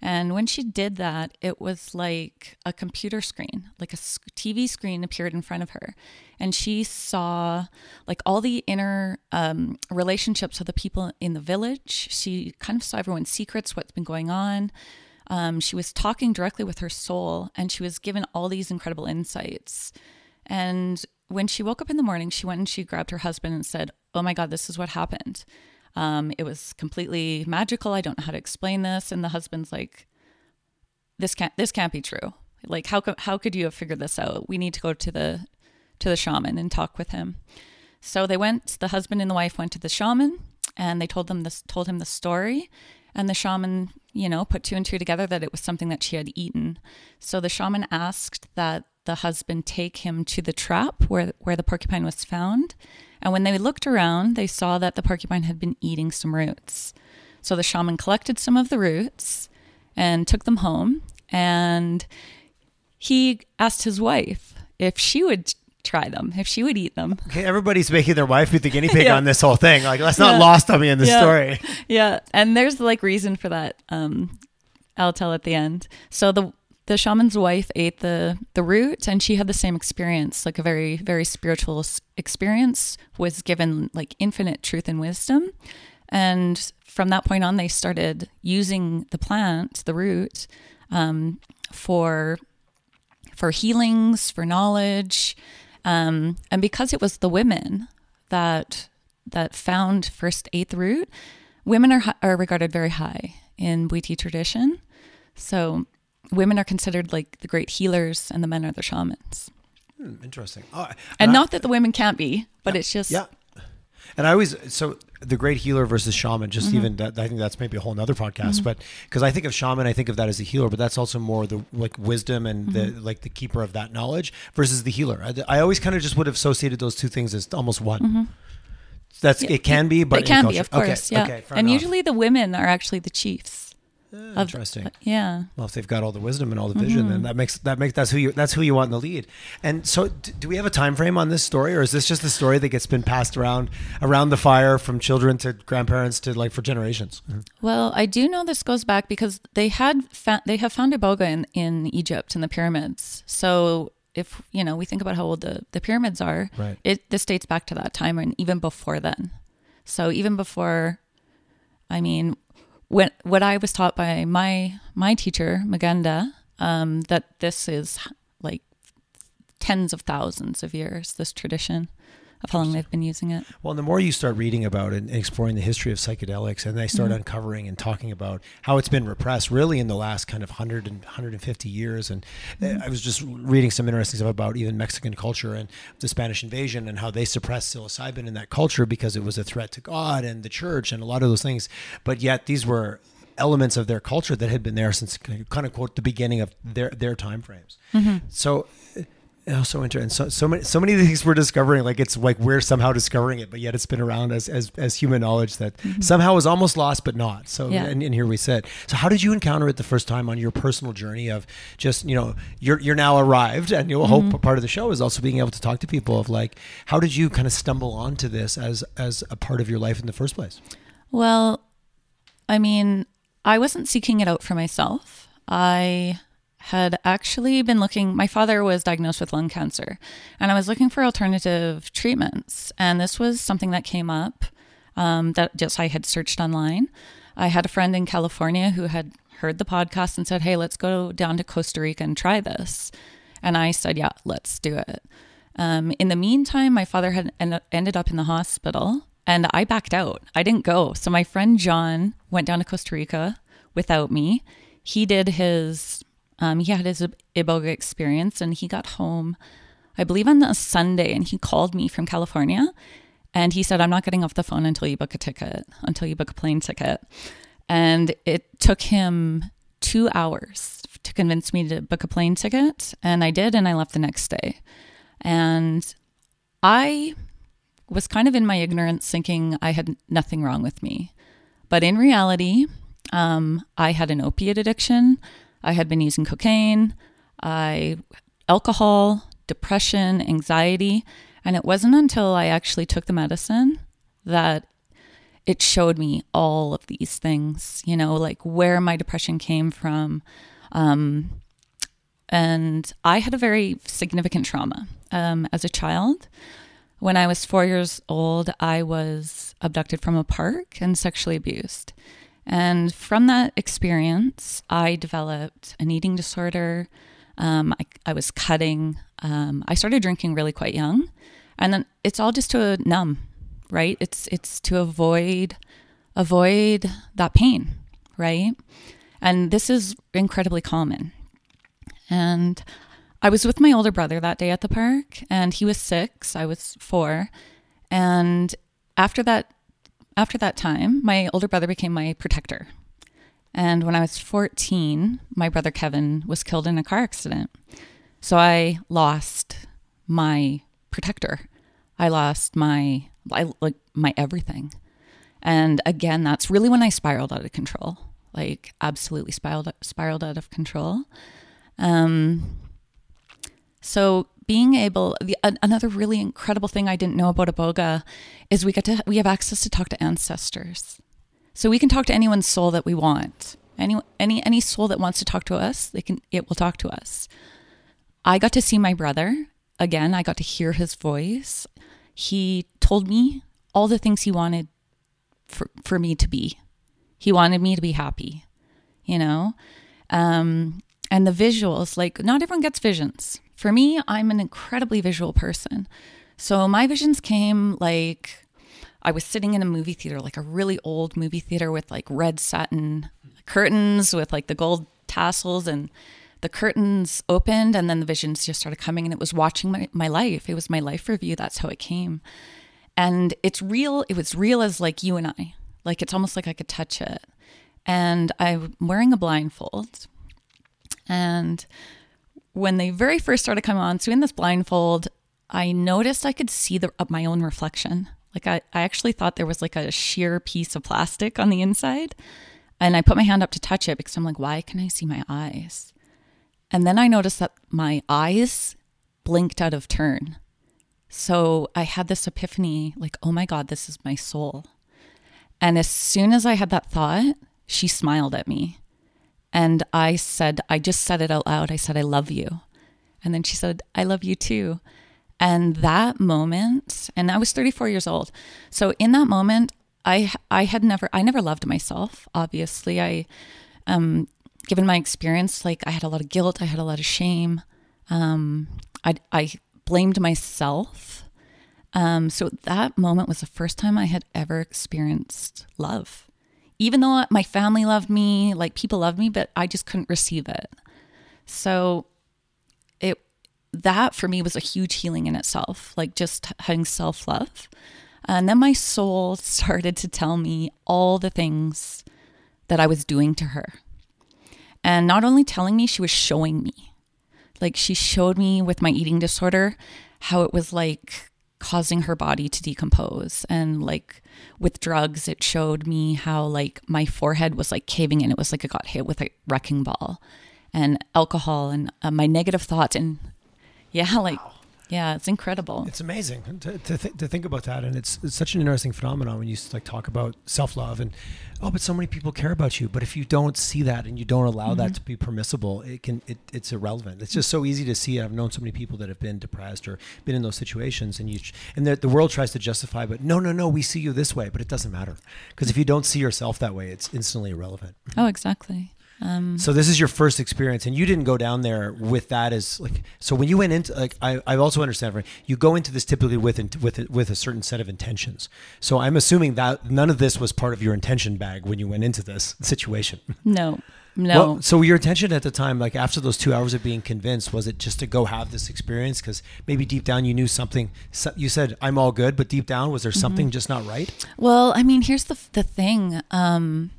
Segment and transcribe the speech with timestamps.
[0.00, 5.02] And when she did that, it was like a computer screen, like a TV screen
[5.02, 5.96] appeared in front of her.
[6.38, 7.66] And she saw
[8.06, 12.06] like all the inner um, relationships of the people in the village.
[12.12, 14.70] She kind of saw everyone's secrets, what's been going on.
[15.30, 19.06] Um, she was talking directly with her soul and she was given all these incredible
[19.06, 19.92] insights.
[20.44, 23.54] And when she woke up in the morning, she went and she grabbed her husband
[23.54, 25.44] and said, Oh my God, this is what happened.
[25.94, 27.92] Um, it was completely magical.
[27.92, 29.12] I don't know how to explain this.
[29.12, 30.08] And the husband's like,
[31.18, 32.34] This can't this can't be true.
[32.66, 34.48] Like how could how could you have figured this out?
[34.48, 35.46] We need to go to the
[36.00, 37.36] to the shaman and talk with him.
[38.00, 40.38] So they went, the husband and the wife went to the shaman
[40.76, 42.68] and they told them this told him the story.
[43.14, 46.02] And the shaman, you know, put two and two together that it was something that
[46.02, 46.78] she had eaten.
[47.18, 51.62] So the shaman asked that the husband take him to the trap where where the
[51.62, 52.74] porcupine was found.
[53.22, 56.94] And when they looked around, they saw that the porcupine had been eating some roots.
[57.42, 59.48] So the shaman collected some of the roots
[59.96, 61.02] and took them home.
[61.30, 62.06] And
[62.98, 67.16] he asked his wife if she would try them, if she would eat them.
[67.28, 69.16] Okay, everybody's making their wife be the guinea pig Yeah.
[69.16, 69.82] on this whole thing.
[69.84, 70.38] Like, that's not Yeah.
[70.38, 71.20] lost on me in the Yeah.
[71.20, 71.60] story.
[71.88, 73.76] Yeah, and there's like reason for that.
[73.88, 74.38] Um,
[74.96, 75.88] I'll tell at the end.
[76.10, 76.52] So the
[76.86, 80.62] the shaman's wife ate the the root, and she had the same experience, like a
[80.62, 81.84] very very spiritual
[82.16, 82.96] experience.
[83.18, 85.50] Was given like infinite truth and wisdom,
[86.08, 90.46] and from that point on, they started using the plant, the root,
[90.90, 91.38] um,
[91.72, 92.38] for
[93.36, 95.36] for healings, for knowledge,
[95.84, 97.88] um, and because it was the women
[98.28, 98.88] that
[99.26, 101.08] that found first eighth root,
[101.64, 104.80] women are are regarded very high in Bwiti tradition.
[105.34, 105.86] So
[106.32, 109.50] women are considered like the great healers, and the men are the shamans.
[109.96, 110.64] Hmm, interesting.
[110.72, 113.26] Oh, And I- not that the women can't be, but it's just Yeah.
[114.16, 116.50] And I always so the great healer versus shaman.
[116.50, 116.76] Just Mm-hmm.
[116.76, 118.64] even that, I think that's maybe a whole nother podcast.
[118.64, 120.96] But because I think of shaman, I think of that as a healer, but that's
[120.98, 122.96] also more the like wisdom and Mm-hmm.
[122.96, 125.20] the like the keeper of that knowledge versus the healer.
[125.22, 128.28] I, I always kind of just would have associated those two things as almost one.
[129.20, 129.50] That's Mm-hmm.
[129.50, 131.22] Yeah, it can be, but it can be, of course, okay, yeah.
[131.24, 131.72] Okay, and enough.
[131.72, 133.69] usually the women are actually the chiefs.
[134.12, 134.86] Of- Interesting.
[134.86, 135.44] Uh, yeah.
[135.56, 137.22] Well, if they've got all the wisdom and all the vision, then mm-hmm.
[137.24, 139.26] that makes that makes that's who you that's who you want in the lead.
[139.62, 142.06] And so, d- do we have a time frame on this story, or is this
[142.08, 143.70] just a story that gets been passed around
[144.02, 147.22] around the fire from children to grandparents to like for generations?
[147.28, 147.40] Mm-hmm.
[147.62, 151.22] Well, I do know this goes back because they had fa- they have found iboga
[151.22, 153.22] in, in Egypt in the pyramids.
[153.26, 156.78] So if you know we think about how old the, the pyramids are, Right.
[156.82, 159.30] it this dates back to that time and even before then.
[159.84, 161.00] So even before,
[161.88, 162.36] I mean,
[162.90, 167.98] when what I was taught by my my teacher Moughenda, um, that this is
[168.42, 168.62] like
[169.60, 171.14] tens of thousands of years.
[171.14, 171.88] This tradition
[172.42, 173.44] of how long they've been using it.
[173.62, 176.76] Well, the more you start reading about it and exploring the history of psychedelics, and
[176.76, 177.18] they start mm-hmm.
[177.18, 180.86] uncovering and talking about how it's been repressed really in the last kind of 100
[180.86, 182.10] and 150 years.
[182.10, 182.24] And
[182.60, 182.82] uh, mm-hmm.
[182.82, 185.68] I was just reading some interesting stuff about even Mexican culture and
[186.00, 189.44] the Spanish invasion and how they suppressed psilocybin in that culture because it was a
[189.44, 191.68] threat to God and the church and a lot of those things.
[192.04, 193.00] But yet these were
[193.40, 196.54] elements of their culture that had been there since kind of quote the beginning of
[196.62, 197.78] their their time frames.
[197.92, 198.18] Mm-hmm.
[198.28, 198.66] So
[199.48, 200.10] Oh, so interesting.
[200.10, 201.82] So, so many, so many things we're discovering.
[201.82, 204.96] Like it's like we're somehow discovering it, but yet it's been around as as, as
[204.96, 206.02] human knowledge that mm-hmm.
[206.02, 207.48] somehow is almost lost, but not.
[207.48, 207.84] So, Yeah.
[207.84, 208.66] and, and here we sit.
[208.86, 211.46] So, how did you encounter it the first time on your personal journey of
[211.78, 214.90] just you know you're you're now arrived, and you'll hope a part of the show
[214.90, 216.56] is also being able to talk to people of like
[216.86, 219.98] how did you kind of stumble onto this as as a part of your life
[219.98, 220.60] in the first place?
[221.10, 221.60] Well,
[222.48, 223.06] I mean,
[223.44, 225.28] I wasn't seeking it out for myself.
[225.48, 226.20] I
[226.64, 229.98] had actually been looking, my father was diagnosed with lung cancer,
[230.38, 232.72] and I was looking for alternative treatments.
[232.78, 234.44] And this was something that came up
[234.96, 236.88] um, that just I had searched online.
[237.36, 240.76] I had a friend in California who had heard the podcast and said, Hey, let's
[240.76, 242.92] go down to Costa Rica and try this.
[243.42, 245.02] And I said, Yeah, let's do it.
[245.56, 249.64] Um, in the meantime, my father had en- ended up in the hospital and I
[249.64, 250.22] backed out.
[250.34, 250.92] I didn't go.
[250.92, 253.38] So my friend John went down to Costa Rica
[253.74, 254.42] without me.
[254.82, 255.99] He did his,
[256.40, 257.06] um, he had his
[257.36, 259.36] Iboga experience and he got home,
[259.98, 262.72] I believe on a Sunday, and he called me from California
[263.32, 266.08] and he said, I'm not getting off the phone until you book a ticket, until
[266.08, 267.00] you book a plane ticket.
[267.68, 269.44] And it took him
[269.80, 272.94] two hours to convince me to book a plane ticket.
[273.02, 274.60] And I did, and I left the next day.
[275.20, 275.94] And
[276.62, 277.14] I
[277.88, 281.12] was kind of in my ignorance thinking I had nothing wrong with me.
[281.68, 282.66] But in reality,
[283.12, 285.18] um, I had an opiate addiction.
[285.62, 286.94] I had been using cocaine,
[287.42, 287.98] I
[288.48, 291.04] alcohol, depression, anxiety,
[291.44, 293.80] and it wasn't until I actually took the medicine
[294.24, 294.66] that
[295.46, 300.22] it showed me all of these things, you know, like where my depression came from.
[300.72, 301.30] Um,
[302.28, 306.28] and I had a very significant trauma um, as a child.
[307.00, 311.92] When I was four years old, I was abducted from a park and sexually abused.
[312.52, 316.88] And from that experience, I developed an eating disorder.
[317.38, 318.98] Um, I, I was cutting.
[319.22, 321.08] Um, I started drinking really quite young,
[321.56, 323.18] and then it's all just to numb,
[323.70, 323.96] right?
[324.00, 325.56] It's it's to avoid
[326.16, 327.76] avoid that pain,
[328.16, 328.52] right?
[329.20, 331.12] And this is incredibly common.
[332.10, 332.64] And
[333.22, 336.34] I was with my older brother that day at the park, and he was six.
[336.34, 337.30] I was four,
[337.92, 338.56] and
[338.96, 339.52] after that
[340.16, 342.68] after that time, my older brother became my protector.
[343.54, 347.50] And when I was 14, my brother Kevin was killed in a car accident.
[348.20, 349.66] So I lost
[350.06, 351.40] my protector.
[351.98, 354.72] I lost my I, like my everything.
[355.42, 357.98] And again, that's really when I spiraled out of control.
[358.32, 361.04] Like absolutely spiraled spiraled out of control.
[361.78, 362.58] Um
[363.80, 368.02] so being able the, an- another really incredible thing I didn't know about Iboga
[368.50, 371.00] is we get to we have access to talk to ancestors.
[371.54, 373.56] So we can talk to anyone's soul that we want.
[373.78, 376.78] Any any any soul that wants to talk to us, they can it will talk
[376.78, 377.28] to us.
[378.24, 379.46] I got to see my brother
[379.78, 380.14] again.
[380.14, 381.68] I got to hear his voice.
[382.12, 384.66] He told me all the things he wanted
[385.46, 386.58] for for me to be.
[387.20, 388.46] He wanted me to be happy,
[389.04, 389.52] you know?
[390.10, 393.38] Um and the visuals, like not everyone gets visions.
[393.60, 395.86] For me, I'm an incredibly visual person.
[396.38, 398.46] So my visions came like
[399.02, 402.06] I was sitting in a movie theater, like a really old movie theater with like
[402.08, 403.10] red satin
[403.44, 405.90] curtains with like the gold tassels and
[406.40, 409.90] the curtains opened and then the visions just started coming and it was watching my,
[409.92, 410.48] my life.
[410.48, 411.36] It was my life review.
[411.36, 412.22] That's how it came.
[412.96, 414.06] And it's real.
[414.08, 415.52] It was real as like you and I.
[415.84, 417.26] Like it's almost like I could touch it.
[417.84, 420.06] And I'm wearing a blindfold.
[421.06, 421.66] And
[422.52, 425.08] when they very first started coming on, so in this blindfold,
[425.48, 428.08] I noticed I could see the my own reflection.
[428.34, 431.62] Like I, I actually thought there was like a sheer piece of plastic on the
[431.62, 432.14] inside.
[432.78, 434.88] And I put my hand up to touch it because I'm like, why can I
[434.88, 435.92] see my eyes?
[436.70, 438.76] And then I noticed that my eyes
[439.24, 440.36] blinked out of turn.
[441.08, 444.64] So I had this epiphany like, oh my God, this is my soul.
[445.60, 448.78] And as soon as I had that thought, she smiled at me.
[449.52, 451.72] And I said, I just said it out loud.
[451.72, 452.60] I said, I love you.
[453.24, 454.80] And then she said, I love you too.
[455.38, 458.30] And that moment, and I was 34 years old.
[458.68, 459.72] So in that moment,
[460.04, 462.28] I I had never I never loved myself.
[462.34, 463.26] Obviously, I
[463.86, 464.28] um
[464.66, 467.06] given my experience, like I had a lot of guilt, I had a lot of
[467.06, 467.62] shame.
[468.08, 468.68] Um,
[469.04, 469.52] I I
[469.84, 471.24] blamed myself.
[471.92, 476.29] Um, so that moment was the first time I had ever experienced love.
[476.80, 480.48] Even though my family loved me, like people loved me, but I just couldn't receive
[480.48, 480.70] it.
[481.44, 482.06] So
[483.00, 483.20] it
[483.72, 487.68] that for me was a huge healing in itself, like just having self love.
[488.24, 492.02] And then my soul started to tell me all the things
[492.68, 493.66] that I was doing to her.
[494.82, 496.94] And not only telling me, she was showing me.
[497.60, 499.76] Like she showed me with my eating disorder
[500.20, 501.29] how it was like
[501.60, 503.46] causing her body to decompose.
[503.48, 504.22] And like
[504.58, 508.32] with drugs, it showed me how like my forehead was like caving in.
[508.32, 510.20] It was like it got hit with a wrecking ball.
[510.72, 512.96] And alcohol and uh, my negative thoughts.
[512.96, 513.18] And
[513.92, 514.44] yeah, like.
[514.44, 514.54] Wow
[514.90, 515.84] yeah, it's incredible.
[515.86, 518.92] It's amazing to, to, th- to think about that, and it's, it's such an interesting
[518.92, 521.12] phenomenon when you like talk about self love and
[521.62, 522.88] oh, but so many people care about you.
[522.88, 524.78] But if you don't see that and you don't allow mm-hmm.
[524.78, 527.22] that to be permissible, it can it, it's irrelevant.
[527.22, 528.20] It's just so easy to see.
[528.20, 531.30] I've known so many people that have been depressed or been in those situations, and
[531.30, 531.38] you
[531.76, 534.34] and the, the world tries to justify, but no, no, no, we see you this
[534.34, 535.16] way, but it doesn't matter
[535.50, 537.94] because if you don't see yourself that way, it's instantly irrelevant.
[538.16, 538.92] Oh, exactly.
[539.22, 542.52] Um, so this is your first experience, and you didn't go down there with that
[542.52, 543.02] as like.
[543.18, 545.14] So when you went into like, I, I also understand.
[545.14, 548.48] Right, you go into this typically with with with a certain set of intentions.
[548.80, 551.86] So I'm assuming that none of this was part of your intention bag when you
[551.86, 553.20] went into this situation.
[553.44, 553.80] No,
[554.16, 554.38] no.
[554.38, 557.52] Well, so your intention at the time, like after those two hours of being convinced,
[557.52, 559.20] was it just to go have this experience?
[559.20, 560.90] Because maybe deep down you knew something.
[561.36, 563.20] You said I'm all good, but deep down was there mm-hmm.
[563.20, 563.52] something mm-hmm.
[563.52, 564.10] just not right?
[564.36, 566.20] Well, I mean, here's the the thing.
[566.30, 566.90] Um,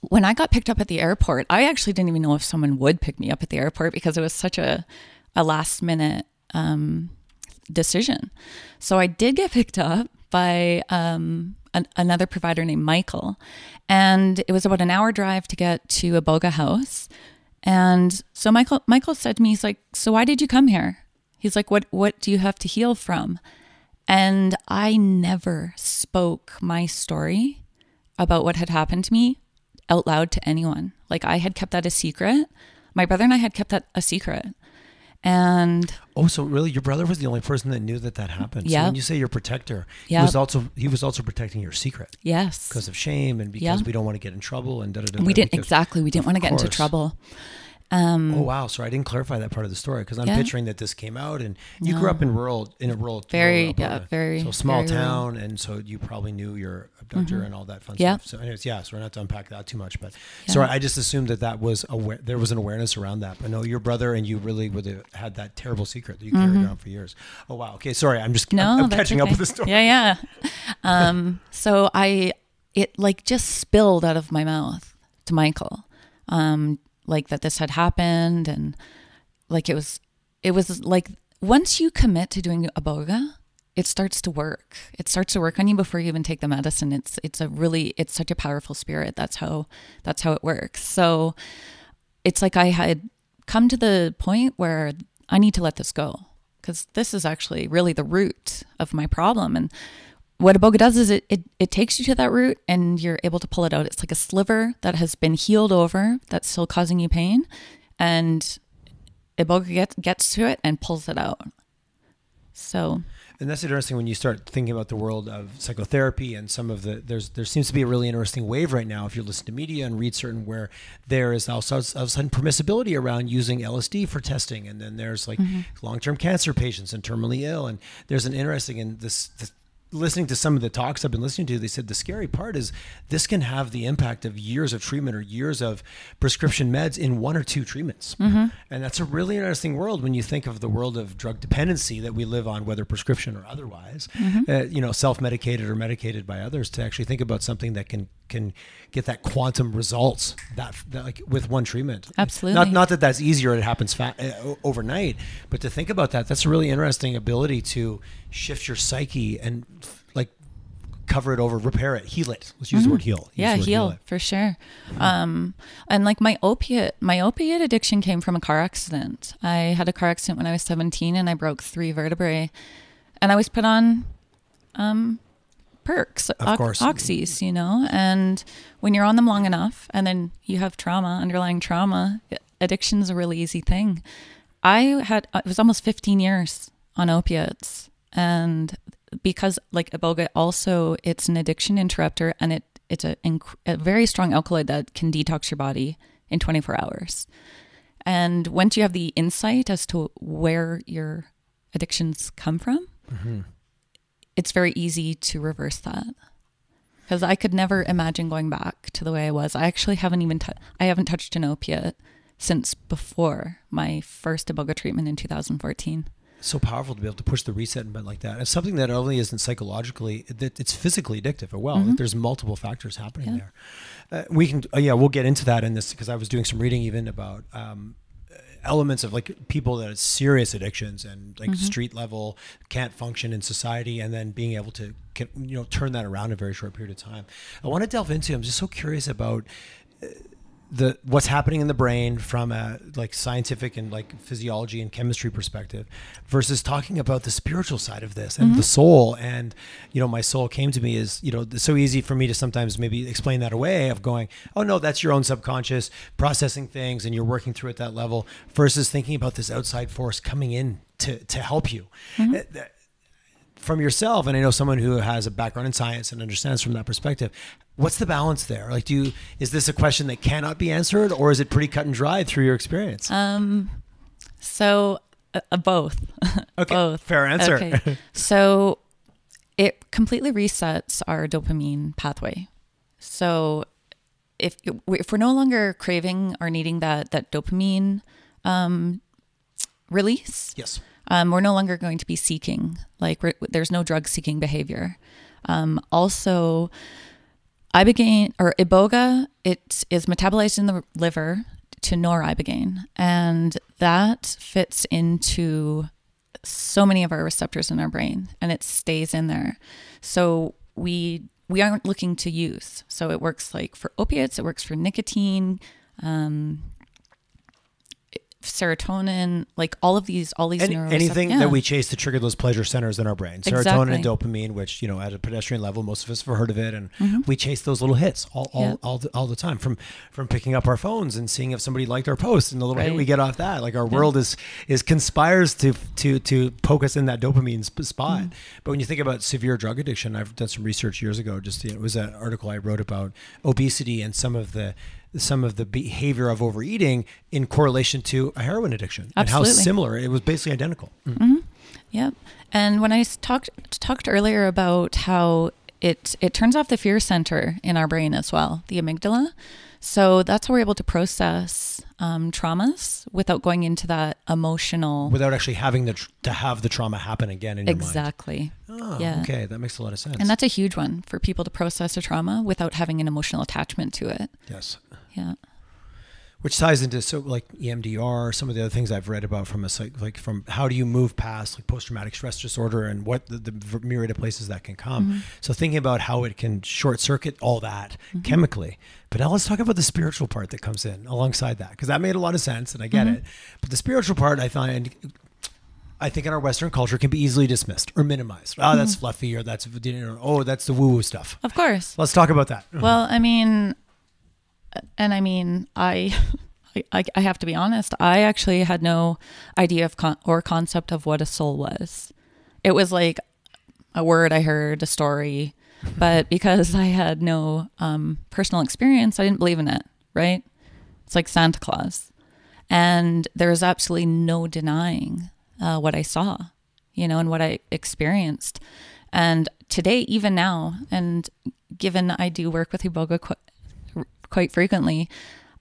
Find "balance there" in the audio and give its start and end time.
268.06-268.68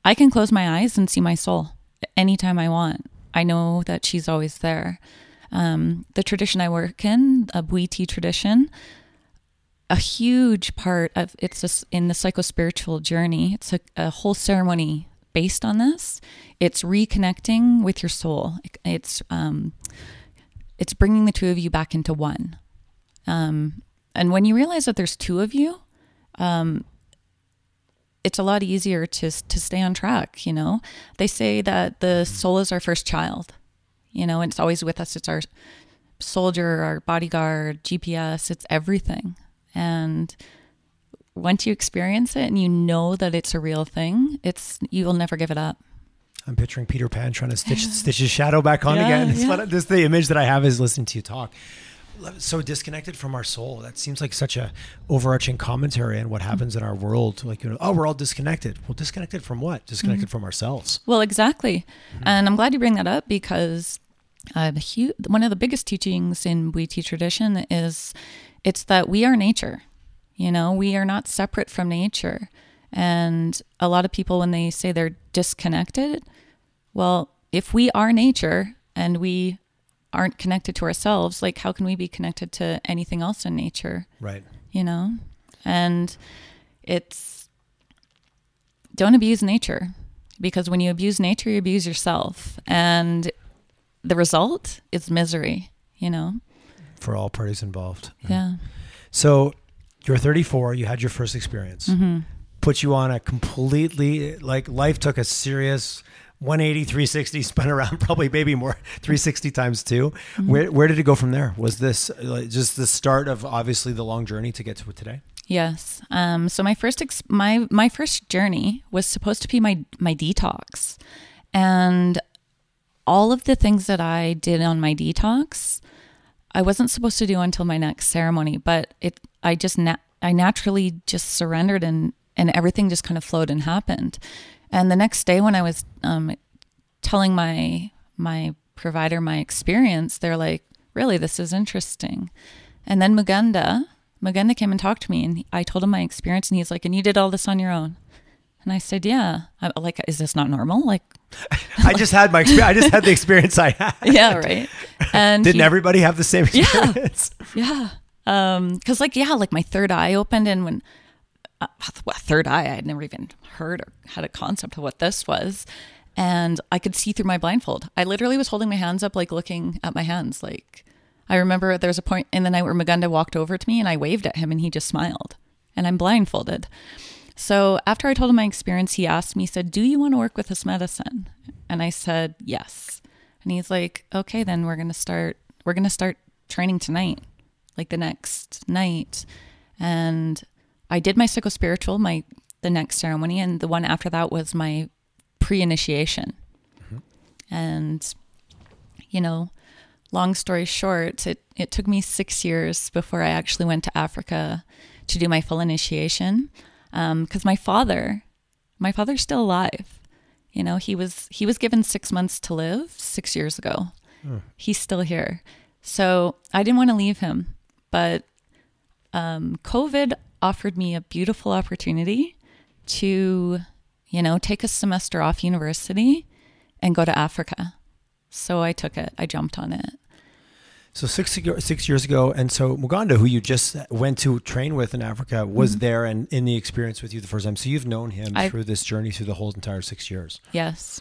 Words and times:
I 0.06 0.16
can 0.16 0.30
close 0.30 0.52
my 0.52 0.80
eyes 0.80 0.98
and 0.98 1.10
see 1.10 1.22
my 1.22 1.36
soul 1.36 1.70
anytime 2.16 2.58
I 2.58 2.70
want. 2.70 3.10
I 3.34 3.44
know 3.44 3.84
that 3.86 4.06
she's 4.06 4.28
always 4.28 4.60
there. 4.60 5.00
Um, 5.52 6.06
the 6.16 6.24
tradition 6.24 6.62
I 6.62 6.70
work 6.70 7.04
in, 7.04 7.50
a 7.54 7.64
Bwiti 7.64 8.08
tradition, 8.08 8.70
a 9.90 9.96
huge 9.96 10.76
part 10.76 11.12
of 11.16 11.36
it's 11.40 11.84
in 11.92 12.08
the 12.08 12.14
psychospiritual 12.14 13.02
journey. 13.02 13.54
It's 13.54 13.74
a, 13.74 13.80
a 13.98 14.10
whole 14.10 14.36
ceremony 14.36 15.08
based 15.34 15.66
on 15.66 15.80
this. 15.80 16.22
It's 16.60 16.84
reconnecting 16.84 17.84
with 17.84 18.04
your 18.04 18.10
soul. 18.10 18.58
It's 18.86 19.24
um, 19.30 19.74
it's 20.78 20.94
bringing 20.94 21.26
the 21.26 21.32
two 21.32 21.50
of 21.50 21.58
you 21.58 21.70
back 21.70 21.96
into 21.96 22.14
one. 22.14 22.58
Um, 23.28 23.82
and 24.16 24.32
when 24.32 24.46
you 24.46 24.56
realize 24.56 24.86
that 24.86 24.96
there's 24.96 25.16
two 25.16 25.40
of 25.40 25.54
you, 25.54 25.82
um, 26.36 26.86
it's 28.24 28.40
a 28.40 28.44
lot 28.44 28.64
easier 28.64 29.06
to 29.06 29.32
to 29.32 29.60
stay 29.60 29.82
on 29.82 29.94
track. 29.94 30.46
You 30.46 30.54
know, 30.54 30.82
they 31.18 31.28
say 31.28 31.62
that 31.62 32.00
the 32.00 32.26
soul 32.26 32.60
is 32.60 32.72
our 32.72 32.80
first 32.80 33.06
child. 33.08 33.54
You 34.12 34.26
know, 34.26 34.42
and 34.42 34.52
it's 34.52 34.60
always 34.60 34.84
with 34.84 35.00
us. 35.00 35.16
It's 35.16 35.30
our 35.30 35.42
soldier, 36.20 36.82
our 36.82 37.00
bodyguard, 37.02 37.84
GPS. 37.84 38.50
It's 38.50 38.66
everything. 38.70 39.36
And 39.76 40.36
once 41.36 41.66
you 41.66 41.72
experience 41.72 42.36
it 42.36 42.48
and 42.48 42.60
you 42.60 42.68
know 42.68 43.16
that 43.16 43.36
it's 43.36 43.54
a 43.54 43.60
real 43.60 43.86
thing, 43.86 44.40
it's 44.44 44.80
you 44.90 45.06
will 45.06 45.14
never 45.14 45.38
give 45.38 45.52
it 45.52 45.58
up. 45.58 45.78
I'm 46.48 46.56
picturing 46.56 46.88
Peter 46.88 47.08
Pan 47.08 47.32
trying 47.32 47.52
to 47.52 47.58
stitch 47.58 47.86
stitch 48.02 48.18
his 48.18 48.32
shadow 48.32 48.62
back 48.62 48.86
on 48.86 48.96
Yeah, 48.96 49.06
again. 49.06 49.30
It's 49.32 49.42
yeah. 49.44 49.50
what, 49.50 49.70
this 49.70 49.86
the 49.86 50.04
image 50.04 50.28
that 50.30 50.38
I 50.38 50.46
have 50.46 50.66
is 50.66 50.80
listening 50.80 51.06
to 51.08 51.18
you 51.18 51.22
talk. 51.22 51.54
So 52.38 52.62
disconnected 52.62 53.16
from 53.18 53.34
our 53.36 53.44
soul. 53.44 53.78
That 53.80 53.98
seems 53.98 54.20
like 54.22 54.34
such 54.34 54.58
a 54.58 54.72
overarching 55.10 55.58
commentary 55.58 56.20
on 56.20 56.30
what 56.30 56.42
happens 56.42 56.76
in 56.76 56.84
our 56.84 56.96
world. 56.96 57.44
Like, 57.44 57.64
you 57.64 57.70
know, 57.70 57.78
oh, 57.80 57.94
we're 57.94 58.08
all 58.08 58.14
disconnected. 58.14 58.78
Well, 58.88 58.96
disconnected 58.96 59.44
from 59.44 59.62
what? 59.62 59.86
Disconnected 59.86 60.28
Mm-hmm. 60.28 60.32
from 60.32 60.44
ourselves. 60.44 61.00
Well, 61.06 61.22
exactly. 61.22 61.86
And 62.24 62.48
I'm 62.48 62.56
glad 62.56 62.74
you 62.74 62.80
bring 62.80 62.96
that 62.96 63.08
up 63.08 63.28
because 63.28 64.00
uh, 64.56 64.72
one 65.28 65.44
of 65.44 65.50
the 65.50 65.56
biggest 65.56 65.88
teachings 65.88 66.46
in 66.46 66.72
Bwiti 66.72 67.04
tradition 67.04 67.66
is 67.70 68.14
it's 68.64 68.84
that 68.86 69.08
we 69.08 69.24
are 69.26 69.36
nature. 69.36 69.84
You 70.36 70.52
know, 70.52 70.72
we 70.74 70.96
are 70.96 71.06
not 71.06 71.28
separate 71.28 71.70
from 71.70 71.90
nature. 71.90 72.50
And 72.92 73.62
a 73.80 73.88
lot 73.88 74.04
of 74.06 74.12
people, 74.12 74.40
when 74.40 74.52
they 74.52 74.70
say 74.72 74.92
they're 74.92 75.16
disconnected, 75.34 76.24
well, 76.94 77.30
if 77.52 77.74
we 77.74 77.92
are 77.92 78.12
nature 78.12 78.76
and 78.96 79.18
we 79.18 79.60
aren't 80.14 80.38
connected 80.38 80.76
to 80.78 80.86
ourselves, 80.86 81.42
like 81.42 81.60
how 81.60 81.72
can 81.72 81.86
we 81.86 81.96
be 81.96 82.08
connected 82.08 82.52
to 82.54 82.82
anything 82.86 83.22
else 83.22 83.46
in 83.46 83.56
nature? 83.56 84.06
Right. 84.20 84.44
you 84.72 84.84
know 84.84 85.14
and 85.66 86.16
it's 86.84 87.50
don't 88.96 89.16
abuse 89.16 89.42
nature 89.44 89.90
because 90.40 90.70
when 90.70 90.80
you 90.80 90.90
abuse 90.92 91.20
nature 91.20 91.50
you 91.50 91.58
abuse 91.58 91.86
yourself 91.88 92.60
and 92.66 93.32
the 94.04 94.16
result 94.16 94.80
is 94.92 95.10
misery 95.12 95.70
you 95.98 96.10
know 96.10 96.34
For 97.00 97.16
all 97.16 97.30
parties 97.30 97.62
involved. 97.64 98.12
yeah 98.28 98.54
So 99.12 99.54
you're 100.06 100.18
34. 100.18 100.76
You 100.76 100.86
had 100.86 101.02
your 101.02 101.10
first 101.10 101.36
experience. 101.36 101.90
Mm-hmm. 101.90 102.20
Put 102.62 102.82
you 102.84 102.94
on 102.96 103.12
a 103.12 103.20
completely 103.20 104.38
like 104.38 104.68
life 104.70 104.98
took 105.00 105.18
a 105.18 105.24
serious 105.24 106.04
180, 106.40 106.84
360, 106.86 107.42
spun 107.52 107.68
around 107.68 108.00
probably 108.00 108.30
maybe 108.30 108.56
more 108.56 108.78
360 109.02 109.52
times 109.52 109.84
2 109.84 110.10
Mm-hmm. 110.12 110.48
Where 110.48 110.72
where 110.72 110.88
did 110.88 110.98
it 111.00 111.04
go 111.04 111.16
from 111.16 111.32
there? 111.32 111.54
Was 111.58 111.80
this 111.80 112.10
just 112.48 112.76
the 112.78 112.88
start 112.88 113.28
of 113.28 113.46
obviously 113.46 113.94
the 113.94 114.04
long 114.06 114.26
journey 114.26 114.52
to 114.54 114.64
get 114.64 114.78
to 114.78 114.94
today? 114.94 115.22
yes 115.48 116.00
um 116.12 116.48
so 116.48 116.62
my 116.62 116.76
first 116.76 117.02
ex- 117.02 117.24
my 117.28 117.66
my 117.72 117.90
first 117.90 118.30
journey 118.30 118.84
was 118.92 119.06
supposed 119.08 119.42
to 119.42 119.48
be 119.48 119.60
my 119.60 119.84
my 120.00 120.14
detox 120.14 120.96
and 121.54 122.20
all 123.08 123.32
of 123.32 123.46
the 123.46 123.56
things 123.56 123.88
that 123.88 124.00
i 124.00 124.34
did 124.34 124.62
on 124.62 124.80
my 124.80 124.94
detox 124.94 125.82
I 126.52 126.62
wasn't 126.64 126.90
supposed 126.90 127.20
to 127.20 127.28
do 127.28 127.40
until 127.40 127.64
my 127.64 127.78
next 127.78 128.08
ceremony, 128.08 128.58
but 128.58 128.96
it 129.02 129.20
I 129.44 129.54
just 129.56 129.78
na- 129.78 129.98
I 130.22 130.32
naturally 130.32 131.00
just 131.06 131.30
surrendered 131.30 131.84
and 131.84 132.14
and 132.36 132.50
everything 132.56 132.90
just 132.90 133.04
kind 133.04 133.18
of 133.18 133.24
flowed 133.24 133.50
and 133.52 133.62
happened. 133.64 134.18
And 134.72 134.92
the 134.92 134.96
next 134.96 135.26
day 135.26 135.42
when 135.42 135.56
I 135.56 135.62
was 135.62 135.84
um, 136.04 136.36
telling 137.02 137.34
my 137.36 137.92
my 138.18 138.56
provider 138.76 139.20
my 139.22 139.38
experience, 139.40 140.18
they're 140.18 140.38
like, 140.38 140.64
"Really, 140.94 141.18
this 141.18 141.40
is 141.40 141.54
interesting." 141.54 142.30
And 142.86 143.02
then 143.02 143.16
Moughenda 143.16 143.86
Moughenda 144.24 144.56
came 144.56 144.72
and 144.72 144.80
talked 144.80 145.04
to 145.04 145.12
me, 145.12 145.24
and 145.26 145.46
I 145.54 145.64
told 145.64 145.84
him 145.84 145.90
my 145.92 146.02
experience, 146.02 146.50
and 146.50 146.58
he's 146.58 146.72
like, 146.72 146.86
"And 146.86 146.94
you 146.96 147.02
did 147.02 147.18
all 147.18 147.30
this 147.32 147.48
on 147.48 147.60
your 147.60 147.72
own?" 147.72 147.98
And 148.64 148.74
I 148.74 148.78
said, 148.78 149.06
"Yeah." 149.06 149.42
I'm 149.62 149.72
like, 149.78 150.00
"Is 150.08 150.18
this 150.18 150.36
not 150.36 150.50
normal?" 150.50 150.86
Like, 150.86 151.04
I 151.84 151.94
just 151.94 152.12
had 152.12 152.32
my 152.32 152.42
experience. 152.42 152.68
I 152.70 152.74
just 152.74 152.92
had 152.92 153.04
the 153.06 153.12
experience 153.12 153.58
I 153.58 153.72
had. 153.72 153.96
yeah, 154.06 154.36
right. 154.36 154.70
And 155.14 155.44
Didn't 155.44 155.60
he- 155.62 155.64
everybody 155.64 156.00
have 156.00 156.18
the 156.18 156.24
same 156.24 156.46
experience? 156.46 157.32
Yeah. 157.56 157.90
Um, 158.28 158.80
cause 158.82 159.00
like, 159.00 159.16
yeah, 159.16 159.32
like 159.34 159.52
my 159.52 159.64
third 159.64 159.92
eye 159.92 160.14
opened 160.14 160.48
and 160.48 160.64
when, 160.64 160.84
uh, 161.62 161.68
what 162.04 162.18
third 162.18 162.48
eye, 162.48 162.62
I 162.62 162.76
had 162.76 162.86
never 162.86 163.04
even 163.04 163.30
heard 163.54 163.82
or 163.82 163.92
had 164.12 164.24
a 164.24 164.30
concept 164.30 164.78
of 164.78 164.84
what 164.84 165.00
this 165.00 165.28
was. 165.28 165.66
And 166.16 166.60
I 166.72 166.80
could 166.80 166.96
see 166.96 167.12
through 167.12 167.26
my 167.26 167.38
blindfold. 167.38 167.90
I 167.96 168.04
literally 168.04 168.38
was 168.38 168.50
holding 168.50 168.70
my 168.70 168.76
hands 168.76 169.04
up, 169.04 169.16
like 169.16 169.32
looking 169.32 169.80
at 169.84 169.96
my 169.96 170.02
hands. 170.02 170.44
Like 170.44 170.84
I 171.30 171.36
remember 171.38 171.78
there 171.78 171.90
was 171.90 171.98
a 171.98 172.04
point 172.04 172.28
in 172.34 172.44
the 172.44 172.50
night 172.50 172.64
where 172.64 172.74
Moughenda 172.74 173.10
walked 173.10 173.36
over 173.36 173.58
to 173.58 173.70
me 173.70 173.80
and 173.80 173.88
I 173.88 173.98
waved 173.98 174.26
at 174.26 174.38
him 174.38 174.52
and 174.52 174.60
he 174.60 174.70
just 174.70 174.88
smiled 174.88 175.36
and 175.76 175.88
I'm 175.88 175.98
blindfolded. 175.98 176.68
So 177.36 177.80
after 177.88 178.10
I 178.10 178.14
told 178.14 178.30
him 178.30 178.36
my 178.36 178.44
experience, 178.44 178.96
he 178.96 179.08
asked 179.08 179.36
me, 179.36 179.44
he 179.44 179.48
said, 179.48 179.72
do 179.72 179.82
you 179.82 179.98
want 180.00 180.14
to 180.14 180.18
work 180.18 180.36
with 180.36 180.48
this 180.48 180.66
medicine? 180.66 181.30
And 181.70 181.82
I 181.82 181.90
said, 181.90 182.36
yes. 182.44 183.02
And 183.44 183.52
he's 183.54 183.72
like, 183.72 184.04
okay, 184.14 184.44
then 184.44 184.66
we're 184.66 184.76
going 184.76 184.90
to 184.90 184.94
start, 184.94 185.38
we're 185.64 185.74
going 185.74 185.86
to 185.86 185.90
start 185.90 186.18
training 186.50 186.80
tonight, 186.80 187.22
like 187.78 187.90
the 187.90 187.98
next 187.98 188.68
night. 188.68 189.26
And 189.80 190.42
I 190.90 191.00
did 191.00 191.18
my 191.18 191.26
psychospiritual, 191.26 192.00
my, 192.00 192.24
the 192.62 192.70
next 192.70 192.98
ceremony. 192.98 193.40
And 193.40 193.60
the 193.60 193.68
one 193.68 193.86
after 193.86 194.10
that 194.10 194.32
was 194.32 194.56
my 194.56 194.90
pre-initiation. 195.40 196.34
Mm-hmm. 196.84 196.98
And, 197.54 198.16
you 199.10 199.22
know, 199.22 199.52
long 200.12 200.36
story 200.36 200.66
short, 200.66 201.26
it, 201.28 201.42
it 201.56 201.72
took 201.72 201.88
me 201.88 202.02
six 202.02 202.44
years 202.44 202.90
before 202.90 203.22
I 203.22 203.30
actually 203.30 203.66
went 203.66 203.84
to 203.86 203.98
Africa 203.98 204.64
to 205.08 205.20
do 205.20 205.28
my 205.28 205.42
full 205.42 205.60
initiation. 205.60 206.50
Um, 206.92 207.26
because 207.26 207.46
my 207.46 207.56
father, 207.56 208.24
my 208.80 208.92
father's 208.92 209.22
still 209.22 209.42
alive. 209.42 210.00
You 210.52 210.64
know, 210.64 210.78
he 210.78 210.96
was 210.96 211.28
he 211.30 211.46
was 211.46 211.60
given 211.60 211.84
six 211.84 212.12
months 212.12 212.40
to 212.42 212.56
live 212.56 212.92
six 212.92 213.36
years 213.36 213.60
ago. 213.60 213.90
Hmm. 214.24 214.38
He's 214.58 214.80
still 214.80 215.02
here, 215.02 215.44
so 215.82 216.36
I 216.52 216.64
didn't 216.64 216.78
want 216.78 216.90
to 216.90 216.96
leave 216.96 217.20
him. 217.20 217.56
But 217.92 218.24
um, 219.14 219.60
COVID 219.64 220.14
offered 220.42 220.78
me 220.78 220.96
a 220.96 221.02
beautiful 221.02 221.52
opportunity 221.52 222.36
to, 222.88 223.60
you 224.08 224.22
know, 224.22 224.38
take 224.38 224.64
a 224.64 224.68
semester 224.68 225.22
off 225.22 225.44
university 225.44 226.26
and 226.82 226.96
go 226.96 227.06
to 227.06 227.18
Africa. 227.18 227.76
So 228.30 228.62
I 228.62 228.74
took 228.74 228.98
it. 228.98 229.14
I 229.18 229.26
jumped 229.26 229.58
on 229.60 229.74
it. 229.74 229.92
So 230.94 231.06
six 231.08 231.38
ago, 231.38 231.60
six 231.60 231.88
years 231.88 232.04
ago, 232.04 232.32
and 232.32 232.52
so 232.52 232.76
Moughenda, 232.76 233.18
who 233.18 233.26
you 233.26 233.40
just 233.42 233.76
went 233.92 234.18
to 234.20 234.40
train 234.40 234.76
with 234.76 234.94
in 234.94 235.02
Africa, 235.04 235.46
was 235.46 235.78
there 235.78 236.04
and 236.04 236.28
in 236.32 236.46
the 236.46 236.56
experience 236.56 237.02
with 237.04 237.14
you 237.14 237.22
the 237.22 237.28
first 237.28 237.46
time. 237.46 237.56
So 237.56 237.70
you've 237.70 237.86
known 237.88 238.12
him 238.12 238.30
Mm-hmm. 238.30 238.38
I- 238.38 238.50
through 238.50 238.64
this 238.66 238.84
journey 238.84 239.12
through 239.12 239.28
the 239.28 239.36
whole 239.36 239.52
entire 239.52 239.82
six 239.84 240.10
years. 240.10 240.42
Yes. 240.52 241.00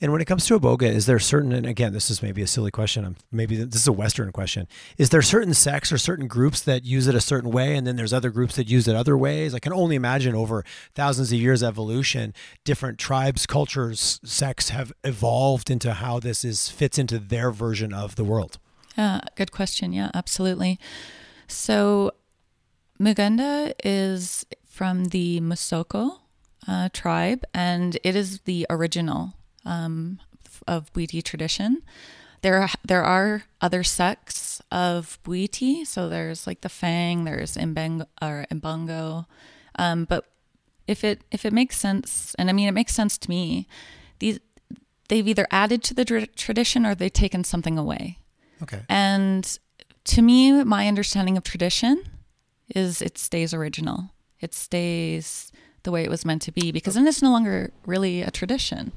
And 0.00 0.12
when 0.12 0.20
it 0.20 0.26
comes 0.26 0.46
to 0.46 0.58
Iboga, 0.58 0.84
is 0.84 1.06
there 1.06 1.18
certain, 1.18 1.52
and 1.52 1.66
again, 1.66 1.92
this 1.92 2.10
is 2.10 2.22
maybe 2.22 2.42
a 2.42 2.46
silly 2.46 2.70
question, 2.70 3.16
maybe 3.30 3.56
this 3.56 3.82
is 3.82 3.88
a 3.88 3.92
Western 3.92 4.32
question, 4.32 4.66
is 4.98 5.10
there 5.10 5.22
certain 5.22 5.54
sects 5.54 5.92
or 5.92 5.98
certain 5.98 6.26
groups 6.26 6.60
that 6.62 6.84
use 6.84 7.06
it 7.06 7.14
a 7.14 7.20
certain 7.20 7.50
way, 7.50 7.76
and 7.76 7.86
then 7.86 7.96
there's 7.96 8.12
other 8.12 8.30
groups 8.30 8.56
that 8.56 8.68
use 8.68 8.88
it 8.88 8.96
other 8.96 9.16
ways? 9.16 9.54
I 9.54 9.58
can 9.58 9.72
only 9.72 9.96
imagine 9.96 10.34
over 10.34 10.64
thousands 10.94 11.32
of 11.32 11.38
years 11.38 11.62
evolution, 11.62 12.34
different 12.64 12.98
tribes, 12.98 13.46
cultures, 13.46 14.20
sects 14.24 14.70
have 14.70 14.92
evolved 15.04 15.70
into 15.70 15.94
how 15.94 16.20
this 16.20 16.44
is 16.44 16.68
fits 16.68 16.98
into 16.98 17.18
their 17.18 17.50
version 17.50 17.92
of 17.92 18.16
the 18.16 18.24
world. 18.24 18.58
Yeah, 18.96 19.20
good 19.34 19.52
question. 19.52 19.92
Yeah, 19.92 20.10
absolutely. 20.14 20.78
So, 21.48 22.12
Moughenda 22.98 23.72
is 23.84 24.46
from 24.64 25.06
the 25.06 25.40
Missoko 25.40 26.18
uh, 26.66 26.88
tribe, 26.92 27.44
and 27.54 27.98
it 28.02 28.16
is 28.16 28.40
the 28.40 28.66
original 28.70 29.34
um, 29.66 30.18
of 30.66 30.92
Bwiti 30.92 31.22
tradition. 31.22 31.82
There, 32.42 32.62
are, 32.62 32.68
there 32.84 33.02
are 33.02 33.44
other 33.60 33.82
sects 33.82 34.62
of 34.70 35.18
Bwiti. 35.24 35.86
So 35.86 36.08
there's 36.08 36.46
like 36.46 36.60
the 36.62 36.68
Fang, 36.68 37.24
there's 37.24 37.56
Mbang 37.56 38.06
or 38.22 38.46
Mbongo, 38.50 39.26
um, 39.78 40.04
but 40.04 40.24
if 40.86 41.02
it 41.04 41.22
if 41.30 41.44
it 41.44 41.52
makes 41.52 41.76
sense, 41.76 42.34
and 42.38 42.48
I 42.48 42.52
mean 42.52 42.68
it 42.68 42.72
makes 42.72 42.94
sense 42.94 43.18
to 43.18 43.30
me, 43.30 43.66
these 44.18 44.38
they've 45.08 45.26
either 45.26 45.46
added 45.50 45.82
to 45.84 45.94
the 45.94 46.04
dr- 46.04 46.34
tradition 46.34 46.86
or 46.86 46.94
they've 46.94 47.12
taken 47.12 47.44
something 47.44 47.78
away. 47.78 48.18
Okay. 48.62 48.82
And 48.88 49.58
to 50.04 50.22
me, 50.22 50.64
my 50.64 50.88
understanding 50.88 51.36
of 51.36 51.44
tradition 51.44 52.02
is 52.74 53.02
it 53.02 53.18
stays 53.18 53.52
original. 53.52 54.10
It 54.40 54.54
stays 54.54 55.52
the 55.82 55.90
way 55.90 56.02
it 56.02 56.10
was 56.10 56.24
meant 56.24 56.42
to 56.42 56.52
be 56.52 56.72
because 56.72 56.94
then 56.94 57.06
it's 57.06 57.22
no 57.22 57.30
longer 57.30 57.72
really 57.84 58.22
a 58.22 58.30
tradition, 58.30 58.92